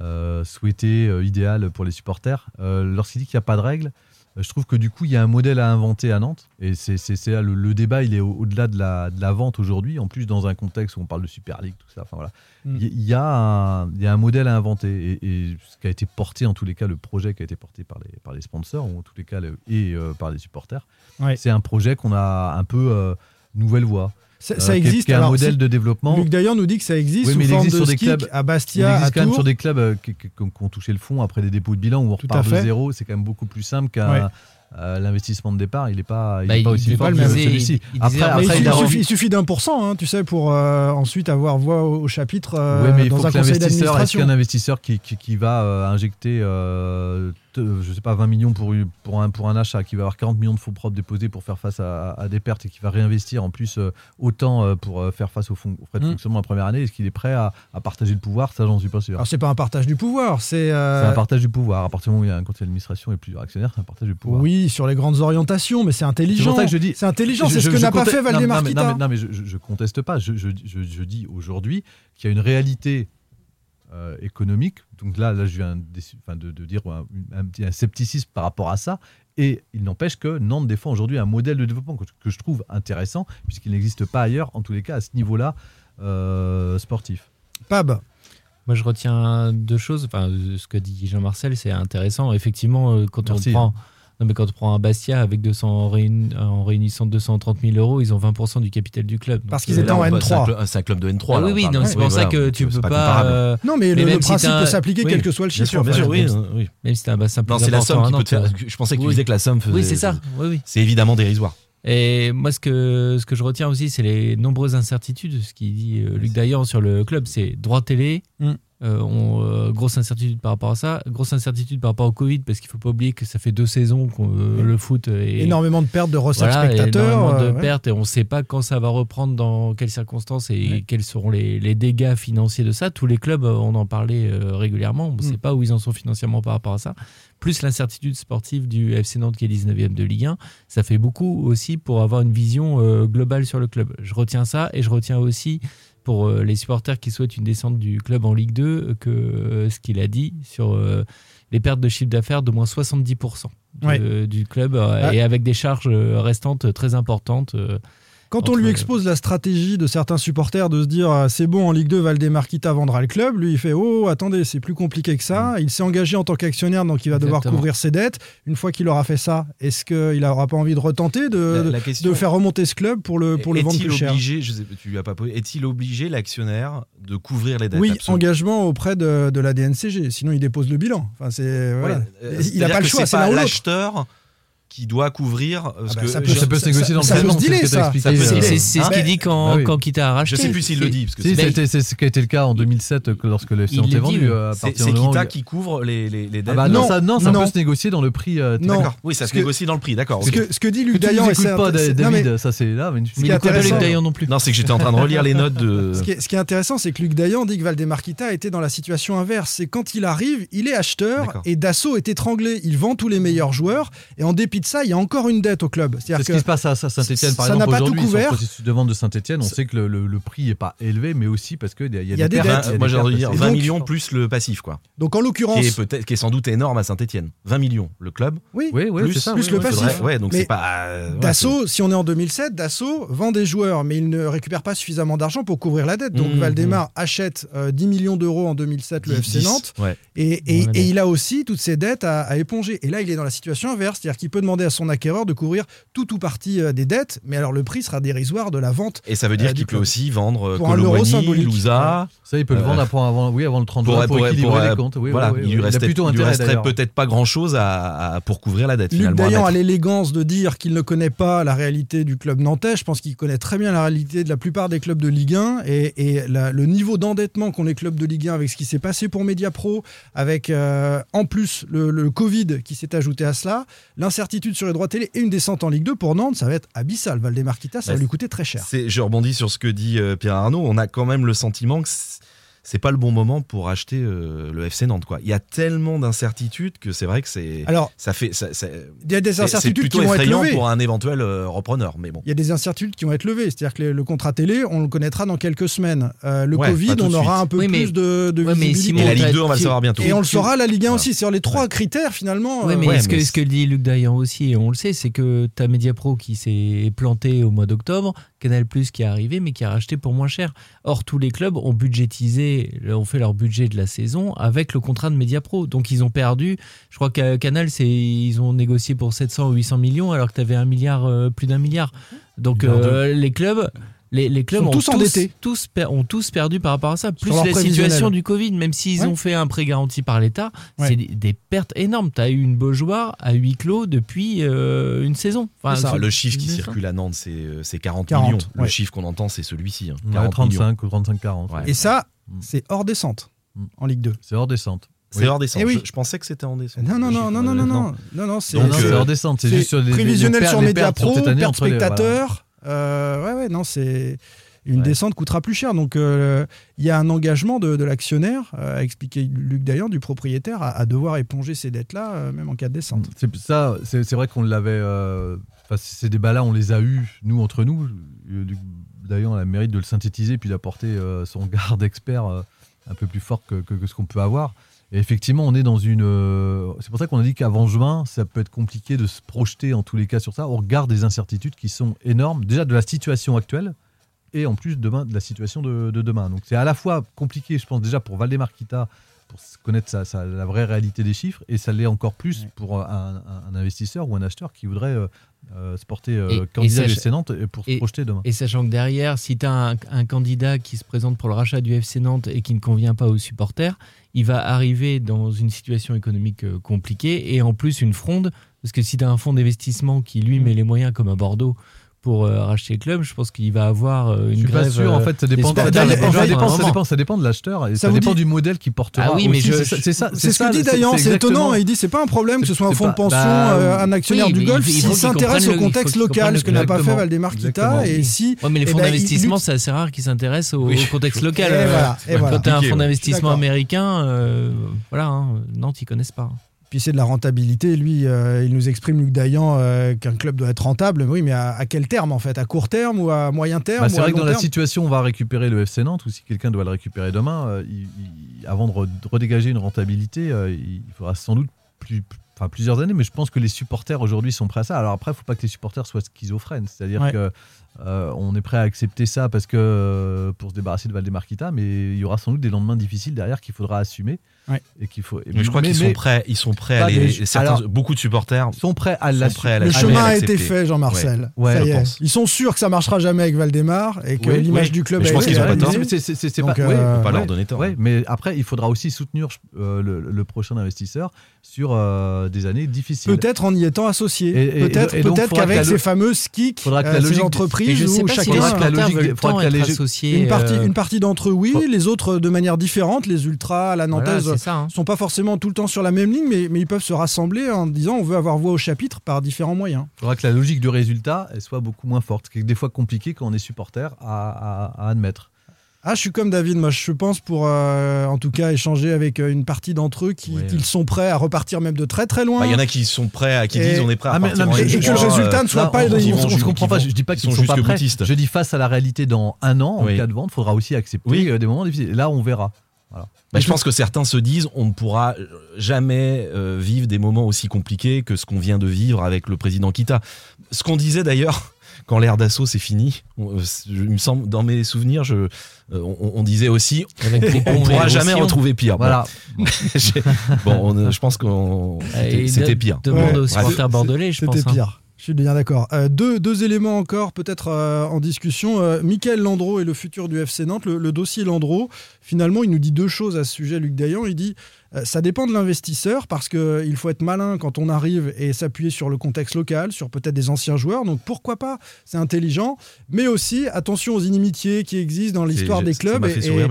[0.01, 2.47] euh, souhaité, euh, idéal pour les supporters.
[2.61, 3.93] Euh, Lorsqu'il dit qu'il n'y a pas de règles,
[4.36, 6.49] je trouve que du coup, il y a un modèle à inventer à Nantes.
[6.61, 6.95] Et c'est
[7.26, 9.99] le, le débat, il est au- au-delà de, la, de la vente aujourd'hui.
[9.99, 12.03] En plus, dans un contexte où on parle de Super League, tout ça.
[12.03, 12.30] Enfin, voilà.
[12.64, 12.76] Mm.
[12.76, 15.18] Il y, il y a un, il y a un modèle à inventer.
[15.20, 17.45] Et, et ce qui a été porté, en tous les cas, le projet qui a
[17.45, 20.12] été porté par les, par les sponsors, ou en tous les cas, le- et euh,
[20.14, 20.86] par les supporters,
[21.18, 21.34] Ouais.
[21.34, 23.16] c'est un projet qu'on a un peu euh,
[23.57, 24.12] nouvelle voie.
[24.41, 26.16] Ça- Euh, ça existe, Qui est un alors, modèle si- de développement.
[26.16, 27.86] Luc Dayan nous dit que ça existe Oui, sous mais il forme existe de sur
[27.91, 29.34] des clubs à il Bastia, existe à quand même Tours.
[29.34, 31.80] sur des clubs euh, qui, qui- qui ont touché le fond après des dépôts de
[31.80, 32.93] bilan où on Tout repart à de zéro.
[32.93, 34.28] C'est quand même beaucoup plus simple qu'un Ouais.
[34.76, 37.16] Euh, l'investissement de départ, il n'est pas, il Bah, est pas il aussi fort il
[37.16, 37.80] que celui-ci.
[37.94, 40.24] il Après, disait- après, Mais il, il a suffit, d'un pour cent, hein, tu sais,
[40.24, 43.30] pour euh, ensuite avoir voix au, au chapitre euh, Ouais, mais il dans faut un
[43.30, 46.40] que conseil l'investisseur, est-ce qu'un investisseur qui, qui, qui va injecter,
[47.52, 50.16] te- je sais pas, 20 millions pour, pour, un, pour un achat, qui va avoir
[50.16, 52.80] 40 millions de fonds propres déposés pour faire face à, à des pertes et qui
[52.80, 53.78] va réinvestir en plus
[54.18, 56.10] autant pour faire face aux, fonds- aux frais de Mm.
[56.10, 58.52] fonctionnement la première année, est-ce qu'il est prêt à, à partager le pouvoir?
[58.52, 59.14] Ça, j'en suis pas sûr.
[59.16, 61.84] Alors c'est pas un partage du pouvoir, c'est C'est un partage du pouvoir.
[61.84, 63.80] À partir du moment où il y a un conseil d'administration et plusieurs actionnaires, c'est
[63.80, 64.40] un partage du pouvoir.
[64.42, 66.44] oui sur les grandes orientations, mais c'est C'est intelligent.
[66.50, 66.92] pour ça que je dis.
[66.96, 68.70] C'est intelligent, Je- c'est ce je- que je n'a pas fait Valdemar non.
[68.74, 70.18] Non, mais, non, mais je, je conteste pas.
[70.18, 71.84] Je, je- je- je dis aujourd'hui
[72.16, 73.09] qu'il y a une réalité
[73.94, 74.80] euh, économique.
[75.00, 75.82] Donc là, là, je viens de,
[76.26, 79.00] enfin, de- de dire un, un petit un scepticisme par rapport à ça.
[79.38, 82.64] Et il n'empêche que Nantes défend aujourd'hui un modèle de développement que, que je trouve
[82.68, 85.54] intéressant, puisqu'il n'existe pas ailleurs, en tous les cas, à ce niveau-là
[86.00, 87.30] euh, sportif.
[87.68, 88.00] Pab,
[88.66, 90.04] Moi, je retiens deux choses.
[90.04, 90.28] Enfin,
[90.59, 92.32] ce que dit Jean-Marcel, c'est intéressant.
[92.34, 93.74] Effectivement, euh, quand Merci, on prend.
[94.20, 97.76] Non, mais quand on prend un Bastia avec 200, en, réuni- en réunissant 230 000
[97.76, 99.42] euros, ils ont 20% du capital du club.
[99.48, 100.24] Parce qu'ils euh, étaient en Là, on va- N3.
[100.66, 101.34] C'est un, club- c'est de N3.
[101.36, 103.56] Ah oui, oui, non, c'est Oui, pour ça voilà, que tu c'est peux pas euh,
[103.64, 105.10] non mais, Mais le, le même si principe peut s'appliquer oui.
[105.12, 105.84] quel que soit le Bien chiffre.
[105.84, 106.68] bien sûr, oui.
[106.82, 108.44] Même si t'as un bassin plus Non, c'est la somme qui peut faire.
[108.66, 109.12] Je pensais qu'il Oui.
[109.12, 109.74] disait que la somme faisait.
[109.74, 110.16] Oui, c'est ça.
[110.36, 110.60] Oui, oui.
[110.64, 111.54] C'est évidemment dérisoire.
[111.84, 115.40] Et moi, ce que, ce que je retiens aussi, c'est les nombreuses incertitudes.
[115.42, 118.24] Ce qu'il dit euh, Luc Dayan sur le club, c'est droit télé.
[118.40, 118.54] Mm.
[118.81, 121.03] Euh, on, euh, grosse incertitude par rapport à ça.
[121.09, 123.66] Grosse incertitude par rapport au Covid, parce qu'il faut pas oublier que ça fait deux
[123.66, 124.22] saisons que
[124.62, 125.41] le foot est.
[125.41, 127.09] Énormément de pertes de recettes Voilà, spectateurs.
[127.09, 127.61] énormément de euh, ouais.
[127.61, 130.85] pertes et on ne sait pas quand ça va reprendre, dans quelles circonstances et Ouais.
[130.87, 132.91] quels seront les, les dégâts financiers de ça.
[132.91, 135.22] Tous les clubs, euh, on en parlait euh, régulièrement, on ne Mm.
[135.22, 136.95] sait pas où ils en sont financièrement par rapport à ça.
[137.41, 141.45] Plus l'incertitude sportive du FC Nantes qui est 19e de Ligue 1, ça fait beaucoup
[141.47, 143.93] aussi pour avoir une vision euh, globale sur le club.
[144.03, 145.61] Je retiens ça et je retiens aussi
[146.09, 149.11] pour euh, les supporters qui souhaitent une descente du club en Ligue 2 euh, que
[149.11, 150.74] euh, ce qu'il a dit sur
[151.52, 154.26] les pertes de chiffre d'affaires d'au moins 70% de- Ouais.
[154.26, 155.12] du club Ah.
[155.12, 157.54] et avec des charges restantes très importantes.
[158.31, 161.66] Quand on lui expose la stratégie de certains supporters de se dire euh, c'est bon
[161.66, 164.74] en Ligue 2 Valdemar Kita vendra le club, lui il fait oh attendez c'est plus
[164.74, 165.55] compliqué que ça.
[165.61, 168.18] Il s'est engagé en tant qu'actionnaire donc il va devoir couvrir ses dettes.
[168.47, 171.62] Une fois qu'il aura fait ça, est-ce qu'il n'aura pas envie de retenter de, La-
[171.62, 173.97] de- la question- de faire remonter ce club pour le, pour le vendre Est-il plus
[173.97, 177.68] cher obligé, je sais, tu lui as pas posé, est-il obligé l'actionnaire de couvrir les
[177.70, 177.81] dettes?
[177.81, 178.14] Oui, Absolument.
[178.16, 181.09] engagement auprès de, de la DNCG, sinon il dépose le bilan.
[181.18, 182.03] Enfin, c'est, voilà.
[182.22, 184.07] Euh, il n'a pas le choix, c'est pas l'acheteur
[184.68, 185.66] qui doit couvrir.
[185.68, 187.38] euh, parce bah, que ça peut- Ça peut se ça- négocier dans ça le se
[187.38, 187.92] c'est ce ça.
[187.98, 188.14] Ça euh,
[188.58, 189.64] ce Ah, qu'il mais- dit quand, Ah oui.
[189.64, 190.36] quand Kita a racheté.
[190.36, 191.04] Je sais plus s'il le dit.
[191.04, 193.26] Parce que Si, c'est- c'était- c'est ce qui a été le cas en 2007 que
[193.26, 194.30] lorsque le FC est vendu.
[194.30, 196.48] euh, C'est Kita qui couvre les, les, les dettes.
[196.50, 197.40] Ah bah Non, non, ça, non, ça non.
[197.40, 198.40] peut se négocier dans le prix.
[198.40, 198.76] euh, Non.
[198.76, 198.96] D'accord.
[199.04, 199.94] Oui, ça se que- négocie dans le prix.
[199.96, 200.22] D'accord.
[200.22, 200.34] Ce ok.
[200.34, 202.90] que, ce que dit Luc Dayan, et c'est pas, David, ça c'est là.
[202.92, 204.28] mais Il écoute pas Luc Dayan non plus.
[204.28, 205.92] Non, c'est que j'étais en train de relire les notes de.
[205.94, 208.60] Ce qui, est, ce intéressant, c'est que Luc Dayan dit que Valdemar Kita était dans
[208.60, 209.54] la situation inverse.
[209.56, 212.60] C'est quand il arrive, il est acheteur et Dassault est étranglé.
[212.64, 215.28] Il vend tous les meilleurs joueurs et en dépit de ça, il y a encore
[215.28, 215.96] une dette au club.
[216.04, 218.00] C'est ce qui se passe à Saint-Etienne par ça n'a exemple pas tout aujourd'hui.
[218.00, 218.30] Sur couvert.
[218.30, 220.74] le processus de vente de Saint-Etienne, on sait que le, le- le prix n'est pas
[220.80, 222.64] élevé, mais aussi parce qu'il y y a Il y a des des dettes.
[222.66, 223.40] il y a Moi, des j'ai envie de dire pertes.
[223.40, 224.80] Et 20 donc- millions plus le passif, quoi.
[224.98, 227.30] donc en l'occurrence, Qui est, peut-être, qui est sans doute énorme à Saint-Etienne.
[227.44, 228.38] 20 millions, le club.
[228.54, 229.34] oui, Oui, oui, plus, c'est ça.
[229.34, 230.00] plus oui, le passif.
[230.00, 230.86] Ouais, donc Mais c'est pas.
[230.86, 234.24] euh, ouais, Dassault, si on est en 2007, Dassault vend des joueurs, mais il ne
[234.26, 236.12] récupère pas suffisamment d'argent pour couvrir la dette.
[236.12, 239.74] Donc Mmh, Valdemar achète euh, 10 millions d'euros en 2007 le FC 10, Nantes.
[240.16, 240.42] Et,
[240.88, 242.78] il a aussi toutes ses dettes à, à éponger.
[242.82, 245.26] Et là, il est dans la situation inverse, c'est-à-dire qu'il peut demander à son acquéreur
[245.26, 248.59] de couvrir tout ou partie euh, des dettes, mais alors le prix sera dérisoire de
[248.59, 249.03] la vente.
[249.07, 249.82] Et ça veut dire Euh, qu'il peut club.
[249.82, 251.44] aussi vendre euh, Pour un euro Colomboigny, symbolique.
[251.44, 252.09] Louza.
[252.24, 254.51] Ça, il peut le vendre après avant, oui, avant le 30 Pour, pour, pour- équilibrer
[254.61, 254.96] pour- les comptes.
[254.96, 258.40] Oui, voilà, oui, oui, il lui restait, resterait peut-être pas grand chose à, à- pour
[258.40, 258.92] couvrir la dette.
[258.94, 262.76] Luc Dayan a l'élégance de dire qu'il ne connaît pas la réalité du club nantais.
[262.76, 265.34] Je pense qu'il connaît très bien la réalité de la plupart des clubs de Ligue
[265.34, 268.57] 1 et, et la- le niveau d'endettement qu'ont les clubs de Ligue 1 avec ce
[268.57, 269.82] qui s'est passé pour Mediapro,
[270.14, 274.72] avec euh, en plus le, le Covid qui s'est ajouté à cela, l'incertitude sur les
[274.72, 277.18] droits télé et une descente en Ligue 2 pour Nantes, ça va être abyssal.
[277.18, 278.64] Valdemar Kita, ça va lui coûter très cher.
[278.66, 280.62] C'est- Je rebondis sur ce que dit euh, Pierre Arnaud.
[280.64, 281.89] On a quand même le sentiment que
[282.70, 285.04] c'est- pas le bon moment pour acheter euh, le FC Nantes.
[285.04, 285.18] Quoi.
[285.22, 288.68] Il y a tellement d'incertitudes que c'est vrai que c'est Alors, ça fait ça- ça-
[289.04, 290.54] il y a des incertitudes qui vont être effrayant levées.
[290.54, 291.96] pour un éventuel euh, repreneur.
[291.98, 292.22] Mais bon.
[292.24, 293.44] Il y a des incertitudes qui vont être levées.
[293.50, 296.12] C'est-à-dire que le, le contrat télé, on le connaîtra dans quelques semaines.
[296.24, 297.42] Euh, le Ouais, Covid, on aura suite.
[297.42, 298.74] un peu Oui, mais- plus de, de Ouais, mais.
[298.74, 300.02] Simon, Et la Ligue t'as- 2, on va le savoir bientôt.
[300.02, 300.94] Et on le saura la Ligue 1 Voilà.
[300.94, 301.14] aussi.
[301.14, 302.66] C'est-à-dire les trois critères finalement.
[302.66, 304.70] Oui, euh, mais, ouais, ce, que, mais ce que dit Luc Dayan aussi, et on
[304.70, 308.90] le sait, c'est que tu as Mediapro qui s'est planté au mois d'octobre, Canal Plus
[308.92, 310.52] qui est arrivé, mais qui a racheté pour moins cher.
[310.84, 312.57] Or, tous les clubs ont budgétisé,
[312.90, 315.66] ont fait leur budget de la saison avec le contrat de Mediapro.
[315.66, 316.56] Donc, ils ont perdu.
[316.90, 320.34] Je crois qu'à Canal, c'est, ils ont négocié pour 700 ou 800 millions, alors que
[320.34, 321.92] tu avais un milliard, euh, plus d'un milliard.
[322.36, 323.70] Donc, euh, les clubs.
[324.11, 325.30] Les, les clubs ont tous endettés.
[325.42, 327.12] tous ont tous perdu par rapport à ça.
[327.12, 329.06] Plus la situation du Covid, même s'ils Ouais.
[329.06, 330.88] ont fait un prêt garanti par l'État, Ouais.
[330.88, 332.11] c'est des, des pertes énormes.
[332.11, 335.50] Tu as eu une Beaujoire à huis clos depuis euh, une saison.
[335.62, 338.38] Enfin, ça, le chiffre qui circule à Nantes, c'est euh, c'est 40, 40, millions.
[338.56, 338.62] ouais.
[338.62, 339.90] Le chiffre qu'on entend, c'est celui-ci.
[339.90, 340.59] hein, Ouais, 40 millions.
[340.74, 341.50] 35 ou 35-40.
[341.52, 341.62] Ouais.
[341.66, 342.39] Et ça, Mm.
[342.41, 343.64] c'est hors descente Mm.
[343.79, 344.12] en Ligue 2.
[344.20, 344.89] C'est hors descente.
[345.11, 345.26] C'est Oui.
[345.26, 345.62] hors descente.
[345.62, 345.79] Eh oui.
[345.83, 346.85] Je, je pensais que c'était en descente.
[346.85, 348.99] Non, non, non, non, non, non, non, non, non, c'est Non, non, Donc, c'est euh,
[348.99, 349.41] hors descente.
[349.41, 351.11] C'est juste sur les prévisionnel les sur sur Pro,
[351.49, 351.87] entre les- voilà.
[351.97, 352.45] spectateur.
[352.66, 354.18] Euh, ouais, ouais, non, c'est
[354.66, 354.83] une Ouais.
[354.83, 355.72] descente coûtera plus cher.
[355.72, 356.45] Donc, euh,
[356.76, 360.61] il y a un engagement de, de l'actionnaire, euh, a expliqué Luc d'ailleurs, du propriétaire,
[360.62, 363.09] à, à devoir éponger ces dettes-là, euh, même en cas de descente.
[363.16, 364.70] C'est ça, c'est vrai qu'on l'avait.
[364.72, 367.89] euh, enfin, ces débats-là, on les a eus nous entre nous.
[368.31, 368.59] Euh, du-
[369.09, 372.42] D'ailleurs, on a le mérite de le synthétiser puis d'apporter euh, son garde expert euh,
[372.88, 374.54] un peu plus fort que ce qu'on peut avoir.
[374.90, 376.02] Et effectivement, on est dans une.
[376.02, 379.20] euh, c'est pour ça qu'on a dit qu'avant juin, ça peut être compliqué de se
[379.20, 380.48] projeter en tous les cas sur ça.
[380.48, 383.74] On regarde des incertitudes qui sont énormes, déjà de la situation actuelle
[384.32, 386.30] et en plus demain de la situation de, de demain.
[386.30, 388.88] Donc c'est à la fois compliqué, je pense déjà pour Valdemar Kita
[389.29, 392.81] pour connaître sa- sa- la vraie réalité des chiffres et ça l'est encore plus pour
[392.81, 393.22] un,
[393.55, 395.07] investisseur ou un acheteur qui voudrait euh,
[395.55, 398.05] euh, se porter euh, Et- et candidat du FC Nantes et pour se et- projeter
[398.05, 398.22] demain.
[398.24, 401.35] Et sachant que derrière, si tu as un, un candidat qui se présente pour le
[401.35, 403.79] rachat du FC Nantes et qui ne convient pas aux supporters,
[404.14, 408.33] il va arriver dans une situation économique compliquée et en plus une fronde.
[408.62, 411.14] Parce que si tu as un fonds d'investissement qui lui met les moyens comme à
[411.14, 411.57] Bordeaux
[412.09, 414.70] pour euh, racheter le club, je pense qu'il va avoir euh, une Je suis pas
[414.70, 417.22] sûr, en euh, fait, ça dépend, ça, dépend, ça, dépend, ça, dépend, ça dépend de
[417.22, 419.09] l'acheteur et Ça dépend dit- du modèle qu'il portera.
[419.11, 419.48] Ah oui, mais aussi.
[419.48, 420.11] je- c'est ça- c'est ça.
[420.14, 421.52] C'est ce ça, que dit Dayan, c'est étonnant.
[421.52, 423.78] Il dit c'est pas un problème que ce soit un fonds de pension, bah, euh,
[423.78, 426.96] un actionnaire oui, du golf, s'il s'intéresse au contexte local, ce que n'a pas fait.
[426.96, 427.86] Valdemar Kita.
[427.86, 428.38] Et si.
[428.42, 431.52] Mais les eh fonds ben, d'investissement, c'est assez rare qu'ils s'intéressent au, contexte local.
[432.09, 434.06] Quand tu as un fonds d'investissement américain,
[434.90, 436.30] voilà, hein, Nantes, ils connaissent pas.
[436.70, 437.76] Puis c'est de la rentabilité.
[437.76, 441.02] Lui, euh, il nous exprime, Luc Dayan, euh, qu'un club doit être rentable.
[441.02, 442.36] Oui, mais à, à quel terme en fait?
[442.36, 444.88] À court terme ou à moyen terme Bah, c'est vrai que dans la situation on
[444.88, 447.88] va récupérer le FC Nantes, ou si quelqu'un doit le récupérer demain, euh, il-
[448.40, 451.48] il- avant de re- de redégager une rentabilité, il faudra sans doute
[451.78, 452.02] plus,
[452.36, 454.78] enfin, plusieurs années, mais je pense que les supporters aujourd'hui sont prêts à ça.
[454.78, 457.12] Alors après, il ne faut pas que les supporters soient schizophrènes, c'est-à-dire Ouais.
[457.12, 457.30] que
[457.80, 461.24] euh, on est prêt à accepter ça parce que euh, pour se débarrasser de Valdemar
[461.26, 461.62] Kita, mais
[461.92, 464.18] il y aura sans doute des lendemains difficiles derrière qu'il faudra assumer
[464.49, 464.62] Ouais.
[464.80, 465.20] et qu'il faut.
[465.32, 466.24] Mais je crois qu'ils sont prêts.
[466.26, 466.99] Ils sont prêts à les.
[466.99, 470.36] des- certains- alors, beaucoup de supporters sont prêts à à Le chemin a été l'accepter.
[470.38, 471.30] fait, Jean-Marcel.
[471.36, 471.99] Ouais, je pense.
[472.01, 474.70] Ils sont sûrs que ça marchera jamais avec Valdemar et que Oui, l'image oui.
[474.72, 475.72] du club Mais je pense qu'ils ont pas tort.
[475.72, 477.62] C'est- pas, euh, pas leur donner tort.
[477.78, 479.28] mais après, il faudra aussi soutenir
[479.59, 481.11] euh, le, le prochain investisseur
[481.42, 483.11] sur euh, des années difficiles.
[483.16, 484.32] Peut-être en y étant associé.
[484.32, 489.14] Peut-être peut-être qu'avec ces fameuses kicks, euh, ces entreprises je sais où chacun la logique-
[489.20, 489.66] faudra que la
[490.03, 493.07] une partie, une partie d'entre eux, oui, les autres de manière différente.
[493.07, 494.55] Les ultras, la nantaise, ça.
[494.55, 494.68] hein.
[494.70, 496.93] sont pas forcément tout le temps sur la même ligne, mais, mais ils peuvent se
[496.93, 499.84] rassembler en disant on veut avoir voix au chapitre par différents moyens.
[499.97, 502.43] Il faudra que la logique du résultat elle soit beaucoup moins forte, ce qui est
[502.43, 504.30] des fois compliqué quand on est supporter à,
[504.76, 505.30] à- à admettre.
[505.84, 509.20] Ah, je suis comme David, moi je pense pour euh, en tout cas échanger avec
[509.20, 510.45] euh, une partie d'entre eux qui Ouais.
[510.47, 512.41] qu'ils sont prêts à repartir même de très très loin.
[512.41, 514.09] Bah, Il y en a qui sont prêts, à, qui Et- disent on est prêt
[514.09, 515.84] à Ah, mais- partir non, mais- et, et que le résultat ne soit Là, pas
[515.84, 517.47] on, on- on se jusqu'au- comprend pas, vont- je dis pas qui qu'ils sont sont
[517.47, 517.76] pas jusque prêts.
[518.07, 519.97] Je dis face à la réalité dans un an, en Oui.
[519.97, 521.28] cas de vente, il faudra aussi accepter Oui.
[521.30, 521.93] euh, des moments difficiles.
[521.93, 522.51] Là, on verra.
[522.91, 525.14] Bah, je pense que certains se disent on ne pourra
[525.57, 529.36] jamais euh, vivre des moments aussi compliqués que ce qu'on vient de vivre avec le
[529.36, 530.01] président Kita.
[530.51, 531.53] Ce qu'on disait d'ailleurs
[531.86, 535.14] quand l'ère d'assaut c'est fini, on- euh, je- il me semble dans mes souvenirs, je,
[535.14, 535.28] euh,
[535.72, 538.78] on, on disait aussi on ponts, pourra jamais retrouver pire.
[538.78, 539.05] Bon, Voilà.
[539.74, 540.03] j'ai-
[540.47, 542.80] bon, on- je pense qu'on c'était- pire.
[542.82, 543.18] Demande Ouais.
[543.18, 544.36] aux supporters bordelais, je pense.
[544.36, 544.53] C'était hein.
[544.55, 544.80] pire.
[544.99, 545.68] Je suis bien d'accord.
[545.72, 548.61] Euh, deux, deux éléments encore, peut-être euh, en discussion.
[548.61, 550.66] Euh, Michael Landreau et le futur du FC Nantes.
[550.66, 551.68] Le, le dossier Landreau,
[552.01, 554.07] finalement, il nous dit deux choses à ce sujet, Luc Dayan.
[554.07, 554.34] Il dit
[554.74, 558.70] euh, ça dépend de l'investisseur parce qu'il faut être malin quand on arrive et s'appuyer
[558.70, 560.84] sur le contexte local, sur peut-être des anciens joueurs.
[560.84, 561.61] Donc pourquoi pas?
[561.84, 562.57] C'est intelligent.
[562.90, 566.03] Mais aussi, attention aux inimitiés qui existent dans l'histoire des clubs.
[566.11, 566.49] et- sourire,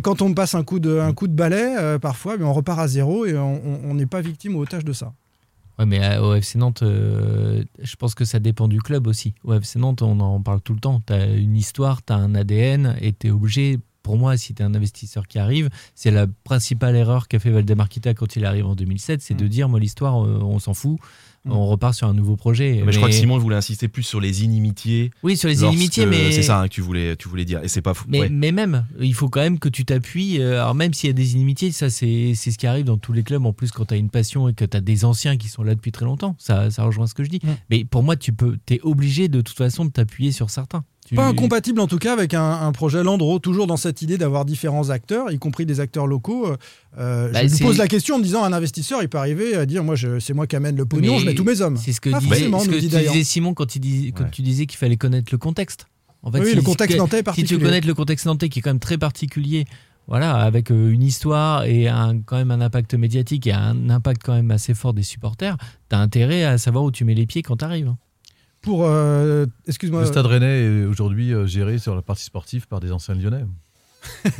[0.00, 3.26] quand on passe un coup de, un coup de balai, parfois, on repart à zéro
[3.26, 5.12] et on n'est pas victime ou otage de ça.
[5.80, 9.32] Ouais, mais euh, au FC Nantes, euh, je pense que ça dépend du club aussi.
[9.44, 11.00] Au FC Nantes, on en parle tout le temps.
[11.06, 13.78] Tu as une histoire, tu as un ADN et tu es obligé.
[14.02, 17.50] Pour moi, si tu es un investisseur qui arrive, c'est la principale erreur qu'a fait
[17.50, 20.74] Valdemar Kita quand il arrive en 2007, c'est de dire moi, l'histoire, euh, on s'en
[20.74, 20.98] fout,
[21.46, 21.52] Mm.
[21.52, 22.82] on repart sur un nouveau projet.
[22.84, 25.10] Mais je crois que Simon voulait insister plus sur les inimitiés.
[25.22, 26.32] Oui, sur les inimitiés, mais.
[26.32, 27.62] c'est ça hein, que tu voulais, tu voulais dire.
[27.64, 28.04] Et c'est pas fou.
[28.08, 28.28] Mais, ouais.
[28.28, 30.40] mais même, il faut quand même que tu t'appuies.
[30.40, 32.98] euh, Alors, même s'il y a des inimitiés, ça, c'est c'est ce qui arrive dans
[32.98, 33.44] tous les clubs.
[33.46, 35.62] En plus, quand tu as une passion et que tu as des anciens qui sont
[35.62, 37.40] là depuis très longtemps, ça, ça rejoint ce que je dis.
[37.42, 37.48] Mm.
[37.70, 40.84] Mais pour moi, tu peux, es obligé de toute façon de t'appuyer sur certains.
[41.10, 44.16] Tu- Pas incompatible en tout cas avec un, un projet Landreau, toujours dans cette idée
[44.16, 46.46] d'avoir différents acteurs, y compris des acteurs locaux.
[46.46, 46.56] Euh,
[46.98, 49.56] euh, Bah, je lui pose la question en me disant un investisseur, il peut arriver
[49.56, 51.76] à dire moi c'est moi qui amène le pognon, Mais je mets tous mes hommes.
[51.76, 54.30] C'est ce que, ce dit tu disais Simon quand, il dis- quand Ouais.
[54.30, 55.88] tu disais qu'il fallait connaître le contexte.
[56.22, 57.60] En fait, Oui, si- le contexte si- nantais est Si tu particulier.
[57.64, 59.64] connais le contexte nantais qui est quand même très particulier,
[60.06, 64.22] voilà, avec euh, une histoire et un, quand même un impact médiatique et un impact
[64.24, 65.56] quand même assez fort des supporters,
[65.88, 67.92] t'as intérêt à savoir où tu mets les pieds quand t'arrives.
[68.62, 72.80] Pour, euh, excuse-moi, Le Stade Rennais est aujourd'hui euh, géré sur la partie sportive par
[72.80, 73.44] des anciens Lyonnais.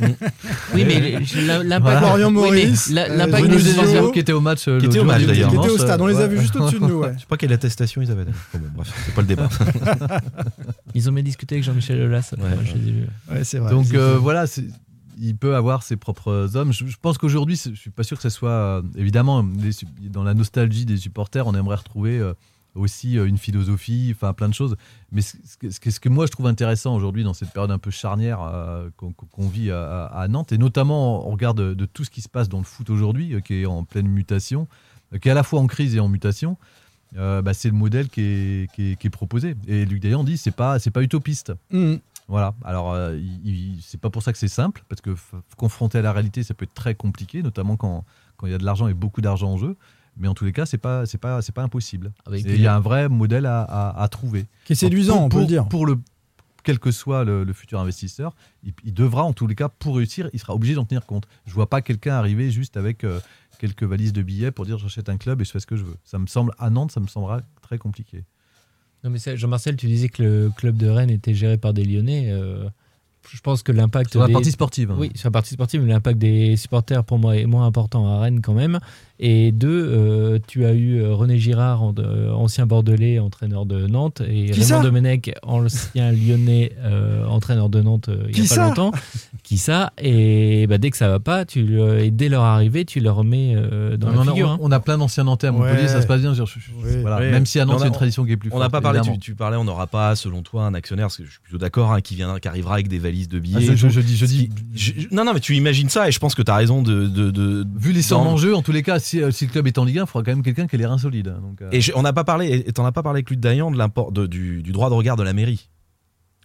[0.73, 1.19] Oui, mais
[1.63, 1.99] l'impact.
[1.99, 2.27] Voilà.
[2.27, 4.67] Oui, Maurice, la- euh, l'impact Genesio qui était au match.
[4.67, 5.49] euh, Qui était au match, il d'ailleurs.
[5.51, 6.27] qui était au stade, on les a ouais.
[6.29, 6.99] vus juste au-dessus de nous.
[6.99, 7.13] Ouais.
[7.15, 8.25] Je sais pas quelle attestation ils avaient.
[8.25, 8.31] Bon,
[8.75, 9.49] bref, c'est pas le débat.
[10.95, 12.33] Ils ont bien discuté avec Jean-Michel Aulas.
[12.37, 13.07] Ouais, moi, je les ai vus.
[13.29, 13.69] Ouais, c'est vrai.
[13.71, 14.45] Donc euh, voilà,
[15.19, 16.73] il peut avoir ses propres hommes.
[16.73, 19.71] Je, je pense qu'aujourd'hui, je suis pas sûr que ce soit euh, évidemment les
[20.09, 22.33] dans la nostalgie des supporters, on aimerait retrouver euh,
[22.75, 24.75] aussi euh, une philosophie, enfin plein de choses.
[25.11, 25.35] Mais ce,
[25.69, 28.89] ce que- ce moi je trouve intéressant aujourd'hui dans cette période un peu charnière euh,
[28.97, 32.47] qu'on vit à, Nantes, et notamment on regarde de, de tout ce qui se passe
[32.49, 34.67] dans le foot aujourd'hui, euh, qui est en pleine mutation,
[35.13, 36.57] euh, qui est à la fois en crise et en mutation.
[37.13, 39.55] bah, c'est le modèle qui est, qui est- qui est proposé.
[39.67, 41.51] Et Luc Dayan dit c'est pas c'est pas utopiste.
[41.71, 41.99] Mhm.
[42.29, 42.53] Voilà.
[42.63, 42.95] Alors,
[43.81, 45.13] c'est pas pour ça que c'est simple, parce que
[45.57, 48.05] confronté à la réalité, ça peut être très compliqué, notamment quand
[48.37, 49.75] quand il y a de l'argent et beaucoup d'argent en jeu.
[50.17, 52.11] Mais en tous les cas, c'est pas c'est pas c'est pas impossible.
[52.25, 54.45] Avec Et il y a un vrai modèle à, à- à trouver.
[54.65, 55.67] Qui est séduisant, Pour- on peut pour- le dire.
[55.69, 55.97] Pour le
[56.63, 59.95] quel que soit le, le futur investisseur, il, il devra en tous les cas pour
[59.97, 61.27] réussir, il sera obligé d'en tenir compte.
[61.47, 63.19] Je vois pas quelqu'un arriver juste avec euh,
[63.57, 65.83] quelques valises de billets pour dire j'achète un club et je fais ce que je
[65.83, 65.95] veux.
[66.03, 68.25] Ça me semble à Nantes, ça me semblera très compliqué.
[69.03, 72.27] Non, mais Jean-Marcel, tu disais que le club de Rennes était géré par des Lyonnais.
[72.29, 72.69] euh,
[73.31, 74.11] je pense que l'impact.
[74.11, 74.91] Sur la des- partie sportive.
[74.91, 74.95] hein.
[74.99, 78.19] Oui, sur la partie sportive, mais l'impact des supporters pour moi est moins important à
[78.19, 78.79] Rennes quand même.
[79.23, 83.85] Et deux, euh, tu as eu euh, René Girard, en- euh, ancien Bordelais, entraîneur de
[83.85, 88.51] Nantes, et Qui Raymond Domenech, ancien Lyonnais, euh, entraîneur de Nantes euh, il Qui n'y
[88.51, 88.91] a pas longtemps.
[89.43, 92.99] Qui ça Et bah, dès que ça va pas, tu, et dès leur arrivée, tu
[92.99, 94.49] leur remets euh, dans On, la figure.
[94.49, 94.57] on- hein.
[94.59, 95.87] on a plein d'anciens Nantais à Montpellier, Ouais.
[95.87, 96.33] ça se passe bien.
[96.33, 97.01] je- je- je- Oui.
[97.01, 97.19] voilà.
[97.19, 97.29] Oui.
[97.29, 98.63] Même si à Nantes, On a- c'est une tradition qui est plus On forte.
[98.63, 101.25] n'a pas parlé, tu, tu parlais, on n'aura pas, selon toi, un actionnaire, parce que
[101.25, 103.67] je suis plutôt d'accord, hein, qui, viendra, qui arrivera avec des valises de billets.
[103.69, 106.07] Ah, je, je- dis, je dis, qui- je- je- non, non, mais tu imagines ça,
[106.07, 107.05] et je pense que tu as raison de.
[107.05, 109.51] de, de- vu les sommes en jeu, en tous les cas, si, euh, si le
[109.51, 111.27] club est en Ligue 1, il faudra quand même quelqu'un qui a les reins solides.
[111.27, 113.29] hein, Donc, euh, Et je- on n'a pas parlé, et t'en as pas parlé avec
[113.29, 115.69] Luc Dayan, de l'import de- du, du droit de regard de la mairie.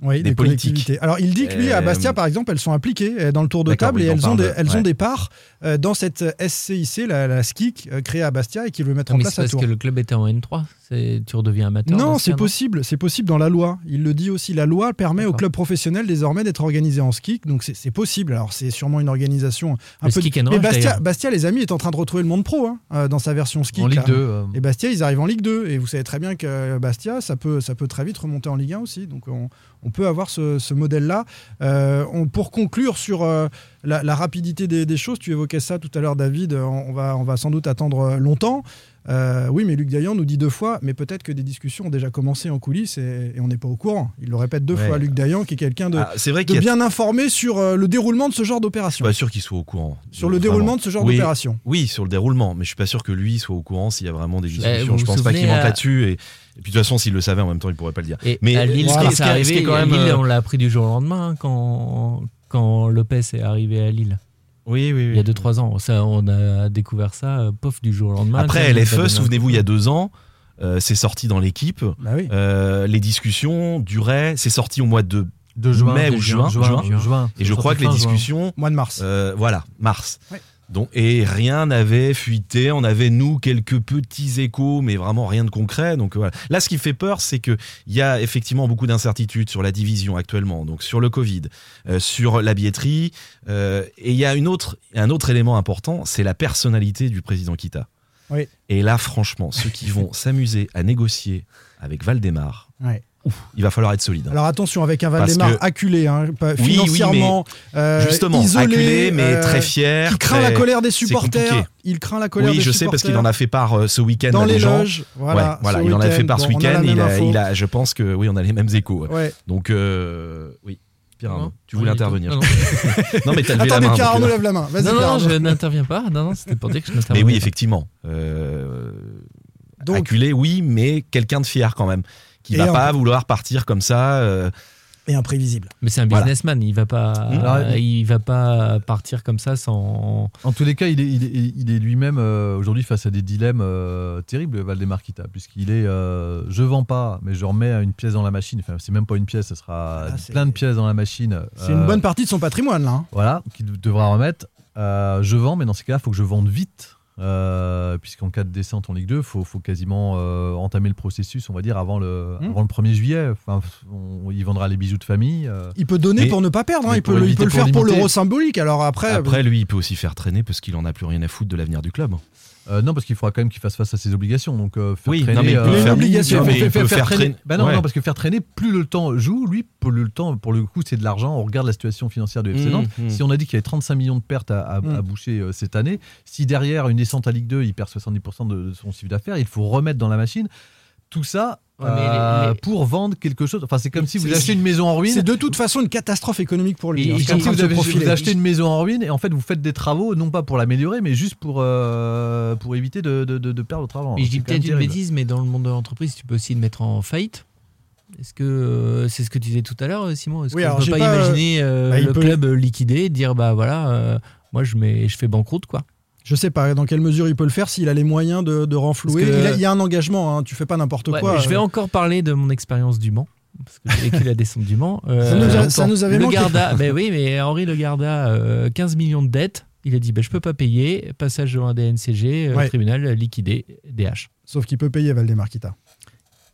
[0.03, 0.93] Oui, des des politiques.
[1.01, 3.49] Alors, il dit que lui, à Euh, Bastia, par exemple, elles sont impliquées dans le
[3.49, 4.77] tour de D'accord, table et elles, ont des, de- elles ouais.
[4.77, 5.31] ont des parts
[5.79, 9.19] dans cette SCIC, la, la SKIC, créée à Bastia et qu'il veut mettre Non, en
[9.19, 9.63] mais place c'est à parce Tours.
[9.63, 10.65] que le club était en N3.
[10.91, 11.99] Tu redeviens amateur.
[11.99, 13.79] Non, c'est possible, c'est possible dans la loi.
[13.87, 14.55] Il le dit aussi.
[14.55, 18.33] La loi permet aux clubs professionnels désormais d'être organisés en ski, donc c'est possible.
[18.35, 20.21] Alors c'est sûrement une organisation un Le peu.
[20.21, 23.09] ski rush, Bastia, les amis, est en train de retrouver le monde pro hein, euh,
[23.09, 23.83] dans sa version ski.
[23.83, 24.05] en Ligue là.
[24.05, 24.15] 2.
[24.15, 25.67] euh, Et Bastia, ils arrivent en Ligue 2.
[25.69, 28.57] Et vous savez très bien que Bastia, ça peut, ça peut très vite remonter en
[28.57, 29.07] Ligue 1 aussi.
[29.07, 29.49] Donc on,
[29.83, 31.25] on peut avoir ce, ce modèle-là.
[31.63, 33.49] Euh, pour conclure sur euh,
[33.85, 36.55] la, la rapidité des, des choses, tu évoquais ça tout à l'heure, David.
[36.55, 38.63] On, on va, on va sans doute attendre euh, longtemps.
[39.09, 41.91] Euh, oui, mais Luc Dayan nous dit deux fois, mais peut-être que des discussions ont
[41.91, 44.11] déjà commencé en coulisses et, et on n'est pas au courant.
[44.21, 44.89] Il le répète deux Ouais.
[44.89, 46.61] fois, Luc Dayan, qui est quelqu'un de, Ah, c'est vrai de a.
[46.61, 49.05] bien informé sur euh, le déroulement de ce genre Je suis d'opération.
[49.05, 49.97] pas sûr qu'il soit au courant.
[50.11, 50.53] Sur le Vraiment.
[50.53, 51.15] déroulement de ce genre Oui.
[51.15, 51.59] d'opération.
[51.65, 54.07] Oui, sur le déroulement, mais je suis pas sûr que lui soit au courant s'il
[54.07, 54.93] y a vraiment des Bah, discussions.
[54.93, 56.05] vous je vous pense pas qu'il mente à- là-dessus.
[56.07, 56.17] Et, et
[56.63, 58.19] puis de toute façon, s'il le savait en même temps, il pourrait pas le dire.
[58.25, 60.25] Et Mais à Lille, ce ce qui est- arrivé, quand à même, Lille, euh, on
[60.25, 64.19] l'a appris du jour au lendemain hein, quand, quand Lopez est arrivé à Lille.
[64.67, 65.79] Oui, oui, Il y a 2-3 ans.
[65.79, 68.41] Ça, on a découvert ça, euh, pof, du jour au lendemain.
[68.41, 70.11] Après, LFE, David souvenez-vous, il y a deux ans,
[70.63, 71.85] euh, c'est sorti dans l'équipe.
[71.99, 72.29] Bah oui.
[72.33, 74.35] Euh, les discussions duraient.
[74.37, 75.27] C'est sorti au mois de.
[75.57, 76.99] de juin, mai ou juin, juin, juin.
[76.99, 77.31] juin.
[77.39, 78.53] Et je crois que les discussions.
[78.57, 79.01] Mois de mars.
[79.03, 80.19] Euh, voilà, mars.
[80.31, 80.41] Ouais.
[80.69, 82.73] Donc, et rien n'avait fuité.
[82.73, 85.97] On avait, nous, quelques petits échos, mais vraiment rien de concret.
[85.97, 86.33] Donc, voilà.
[86.51, 87.57] Là, ce qui fait peur, c'est qu'il
[87.87, 91.43] y a effectivement beaucoup d'incertitudes sur la division actuellement, donc sur le Covid,
[91.89, 93.13] euh, sur la billetterie.
[93.49, 97.23] euh, et il y a une autre, un autre élément important, c'est la personnalité du
[97.23, 97.89] président Kita.
[98.31, 98.49] Oui.
[98.69, 101.45] Et là, franchement, ceux qui vont s'amuser à négocier
[101.81, 103.03] avec Valdemar, Ouais.
[103.27, 104.27] Ouf, il va falloir être solide.
[104.29, 104.33] hein.
[104.33, 109.11] Alors attention avec un Valdemar que- acculé, hein, Oui, oui, financièrement, euh, Justement, isolé, acculé,
[109.11, 110.13] mais euh, très fier.
[110.13, 111.65] qui craint très- la colère des supporters.
[111.85, 112.87] Il craint la colère Oui, des je supporters.
[112.87, 114.79] sais parce qu'il en a fait part euh, ce week-end dans à les gens.
[114.79, 115.05] loges.
[115.17, 116.81] Voilà, Ouais, voilà, ce il en a fait part ce Bon, week-end.
[116.85, 117.27] Il, a, info.
[117.29, 119.07] il a- je pense que oui, on a les mêmes échos.
[119.07, 119.09] ouais.
[119.15, 119.35] Ouais.
[119.47, 120.79] Donc, euh, oui.
[121.19, 122.31] Pierre Arnaud, Non, tu voulais intervenir.
[122.33, 122.41] Non,
[123.27, 123.95] non, mais t'as levé Attendez, la main.
[123.95, 124.69] Pierre donc, Arnaud lève la main.
[124.85, 126.05] Non, non, je n'interviens pas.
[126.13, 127.37] Non, non, c'était pour dire que je Mais n'interviens oui, pas.
[127.39, 127.89] effectivement.
[128.05, 128.91] Euh,
[129.85, 132.03] Donc- acculé, oui, mais quelqu'un de fier quand même.
[132.47, 134.15] Qui Et va pas peu- vouloir partir comme ça.
[134.21, 134.51] euh,
[135.09, 135.69] Et imprévisible.
[135.83, 136.25] Mais c'est un Voilà.
[136.25, 140.31] businessman, il va pas, Alors, il va pas partir comme ça sans.
[140.43, 143.11] En tous les cas, il est, il est, il est lui-même euh, aujourd'hui face à
[143.11, 147.71] des dilemmes euh, terribles, Valdemar Kita, puisqu'il est euh, je vends pas, mais je remets
[147.85, 148.59] une pièce dans la machine.
[148.59, 151.41] Enfin, c'est même pas une pièce, ce sera Ah, plein de pièces dans la machine.
[151.55, 152.91] C'est Euh, une bonne partie de son patrimoine là.
[152.91, 153.05] hein.
[153.13, 154.47] Voilà, qu'il devra remettre.
[154.77, 158.31] Euh, je vends, mais dans ces cas-là, il faut que je vende vite Euh, Puisqu'en
[158.31, 161.55] cas de descente en Ligue 2, il faut, faut quasiment euh, entamer le processus, on
[161.55, 162.51] va dire, avant le, Hmm.
[162.51, 163.29] avant le 1er juillet.
[163.31, 163.61] Enfin,
[163.91, 165.49] on- il vendra les bijoux de famille.
[165.49, 165.71] euh.
[165.77, 166.97] Il peut donner Mais- pour ne pas perdre, hein.
[166.97, 168.59] il, peut, le- il peut le pour faire pour l'euro symbolique.
[168.59, 171.23] Alors après, Après, lui, il peut aussi faire traîner parce qu'il en a plus rien
[171.23, 172.15] à foutre de l'avenir du club.
[172.69, 174.57] Euh, non, parce qu'il faudra quand même qu'il fasse face à ses obligations.
[174.57, 176.71] Donc, euh, faire Oui, traîner, non, mais il peut euh, faire- obligation, faire- mais il
[176.71, 177.75] faire- peut faire faire traîner- traîner- Bah non, ouais.
[177.75, 180.65] non, parce que faire traîner, plus le temps joue, lui, pour le temps, pour le
[180.65, 181.37] coup, c'est de l'argent.
[181.37, 182.89] On regarde la situation financière de FC Mmh, Nantes.
[182.99, 183.11] mmh.
[183.11, 184.95] Si on a dit qu'il y avait 35 millions de pertes à, à- Mmh.
[184.97, 188.71] à boucher cette année, si derrière une descente à Ligue 2, il perd 70% de,
[188.71, 190.49] de son chiffre d'affaires, il faut remettre dans la machine.
[191.09, 193.63] Tout ça Ouais, euh, les- les- pour vendre quelque chose.
[193.63, 195.13] Enfin, c'est comme si vous achetez une maison en ruine.
[195.13, 197.09] c'est de toute façon une catastrophe économique pour lui.
[197.11, 199.43] Et- et si vous, avez, vous achetez une maison en ruine et en fait vous
[199.43, 203.37] faites des travaux non pas pour l'améliorer mais juste pour, euh, pour éviter de, de-
[203.37, 204.15] de- de perdre votre argent.
[204.17, 206.55] Mais je dis peut-être une bêtise, mais dans le monde de l'entreprise, tu peux aussi
[206.55, 207.45] te mettre en faillite.
[208.19, 210.45] Est-ce que euh, c'est ce que tu disais tout à l'heure, Simon?
[210.45, 213.35] Est-ce Oui, qu'on alors peut pas, pas, imaginer euh, bah, le peut- club liquidé, dire
[213.35, 214.19] bah voilà, euh,
[214.55, 215.83] moi je mets, je fais banqueroute quoi.
[216.29, 218.65] Je sais pas dans quelle mesure il peut le faire s'il a les moyens de,
[218.65, 219.23] de renflouer.
[219.25, 221.39] Que- Il, a- il y a un engagement, hein, tu fais pas n'importe Ouais, quoi.
[221.39, 221.61] je vais euh.
[221.61, 223.29] encore parler de mon expérience du Mans.
[223.65, 225.01] Parce que j'ai vécu la descente du Mans.
[225.07, 225.89] Euh, Ça nous a- ça longtemps.
[225.95, 226.35] nous avait le manqué.
[226.35, 229.67] Garda, ben oui, mais Henri Le Garda, euh, 15 millions de dettes.
[229.85, 231.13] Il a dit ben, je peux pas payer.
[231.17, 232.67] Passage devant un DNCG, euh, Ouais.
[232.69, 234.29] tribunal liquidé, DH.
[234.45, 235.77] Sauf qu'il peut payer Valdemar Kita.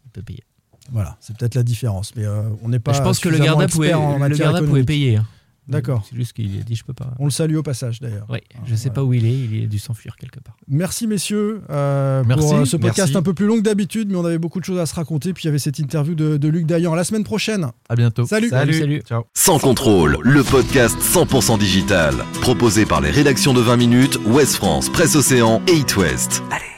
[0.04, 0.44] Il peut payer.
[0.92, 2.14] Voilà, c'est peut-être la différence.
[2.14, 2.92] Mais euh, on n'est pas.
[2.92, 5.16] je pense que le Garda pouvait, le Garda pouvait payer.
[5.16, 5.26] hein.
[5.68, 6.04] D'accord.
[6.08, 7.14] C'est juste qu'il a dit je peux pas.
[7.18, 8.26] On le salue au passage d'ailleurs.
[8.28, 9.32] Oui, je sais pas où il est.
[9.32, 10.56] Il a dû s'enfuir quelque part.
[10.68, 13.16] Merci messieurs euh, Merci, pour euh, ce podcast merci.
[13.16, 15.32] un peu plus long que d'habitude, mais on avait beaucoup de choses à se raconter.
[15.32, 16.94] Puis il y avait cette interview de, de Luc Dayan.
[16.94, 17.68] La semaine prochaine.
[17.88, 18.26] À bientôt.
[18.26, 18.48] Salut.
[18.48, 19.02] Salut, salut.
[19.06, 19.24] Ciao.
[19.34, 22.14] Sans contrôle, le podcast 100% digital.
[22.40, 26.42] Proposé par les rédactions de 20 minutes, Ouest France, Presse Océan et It West.
[26.50, 26.71] Allez.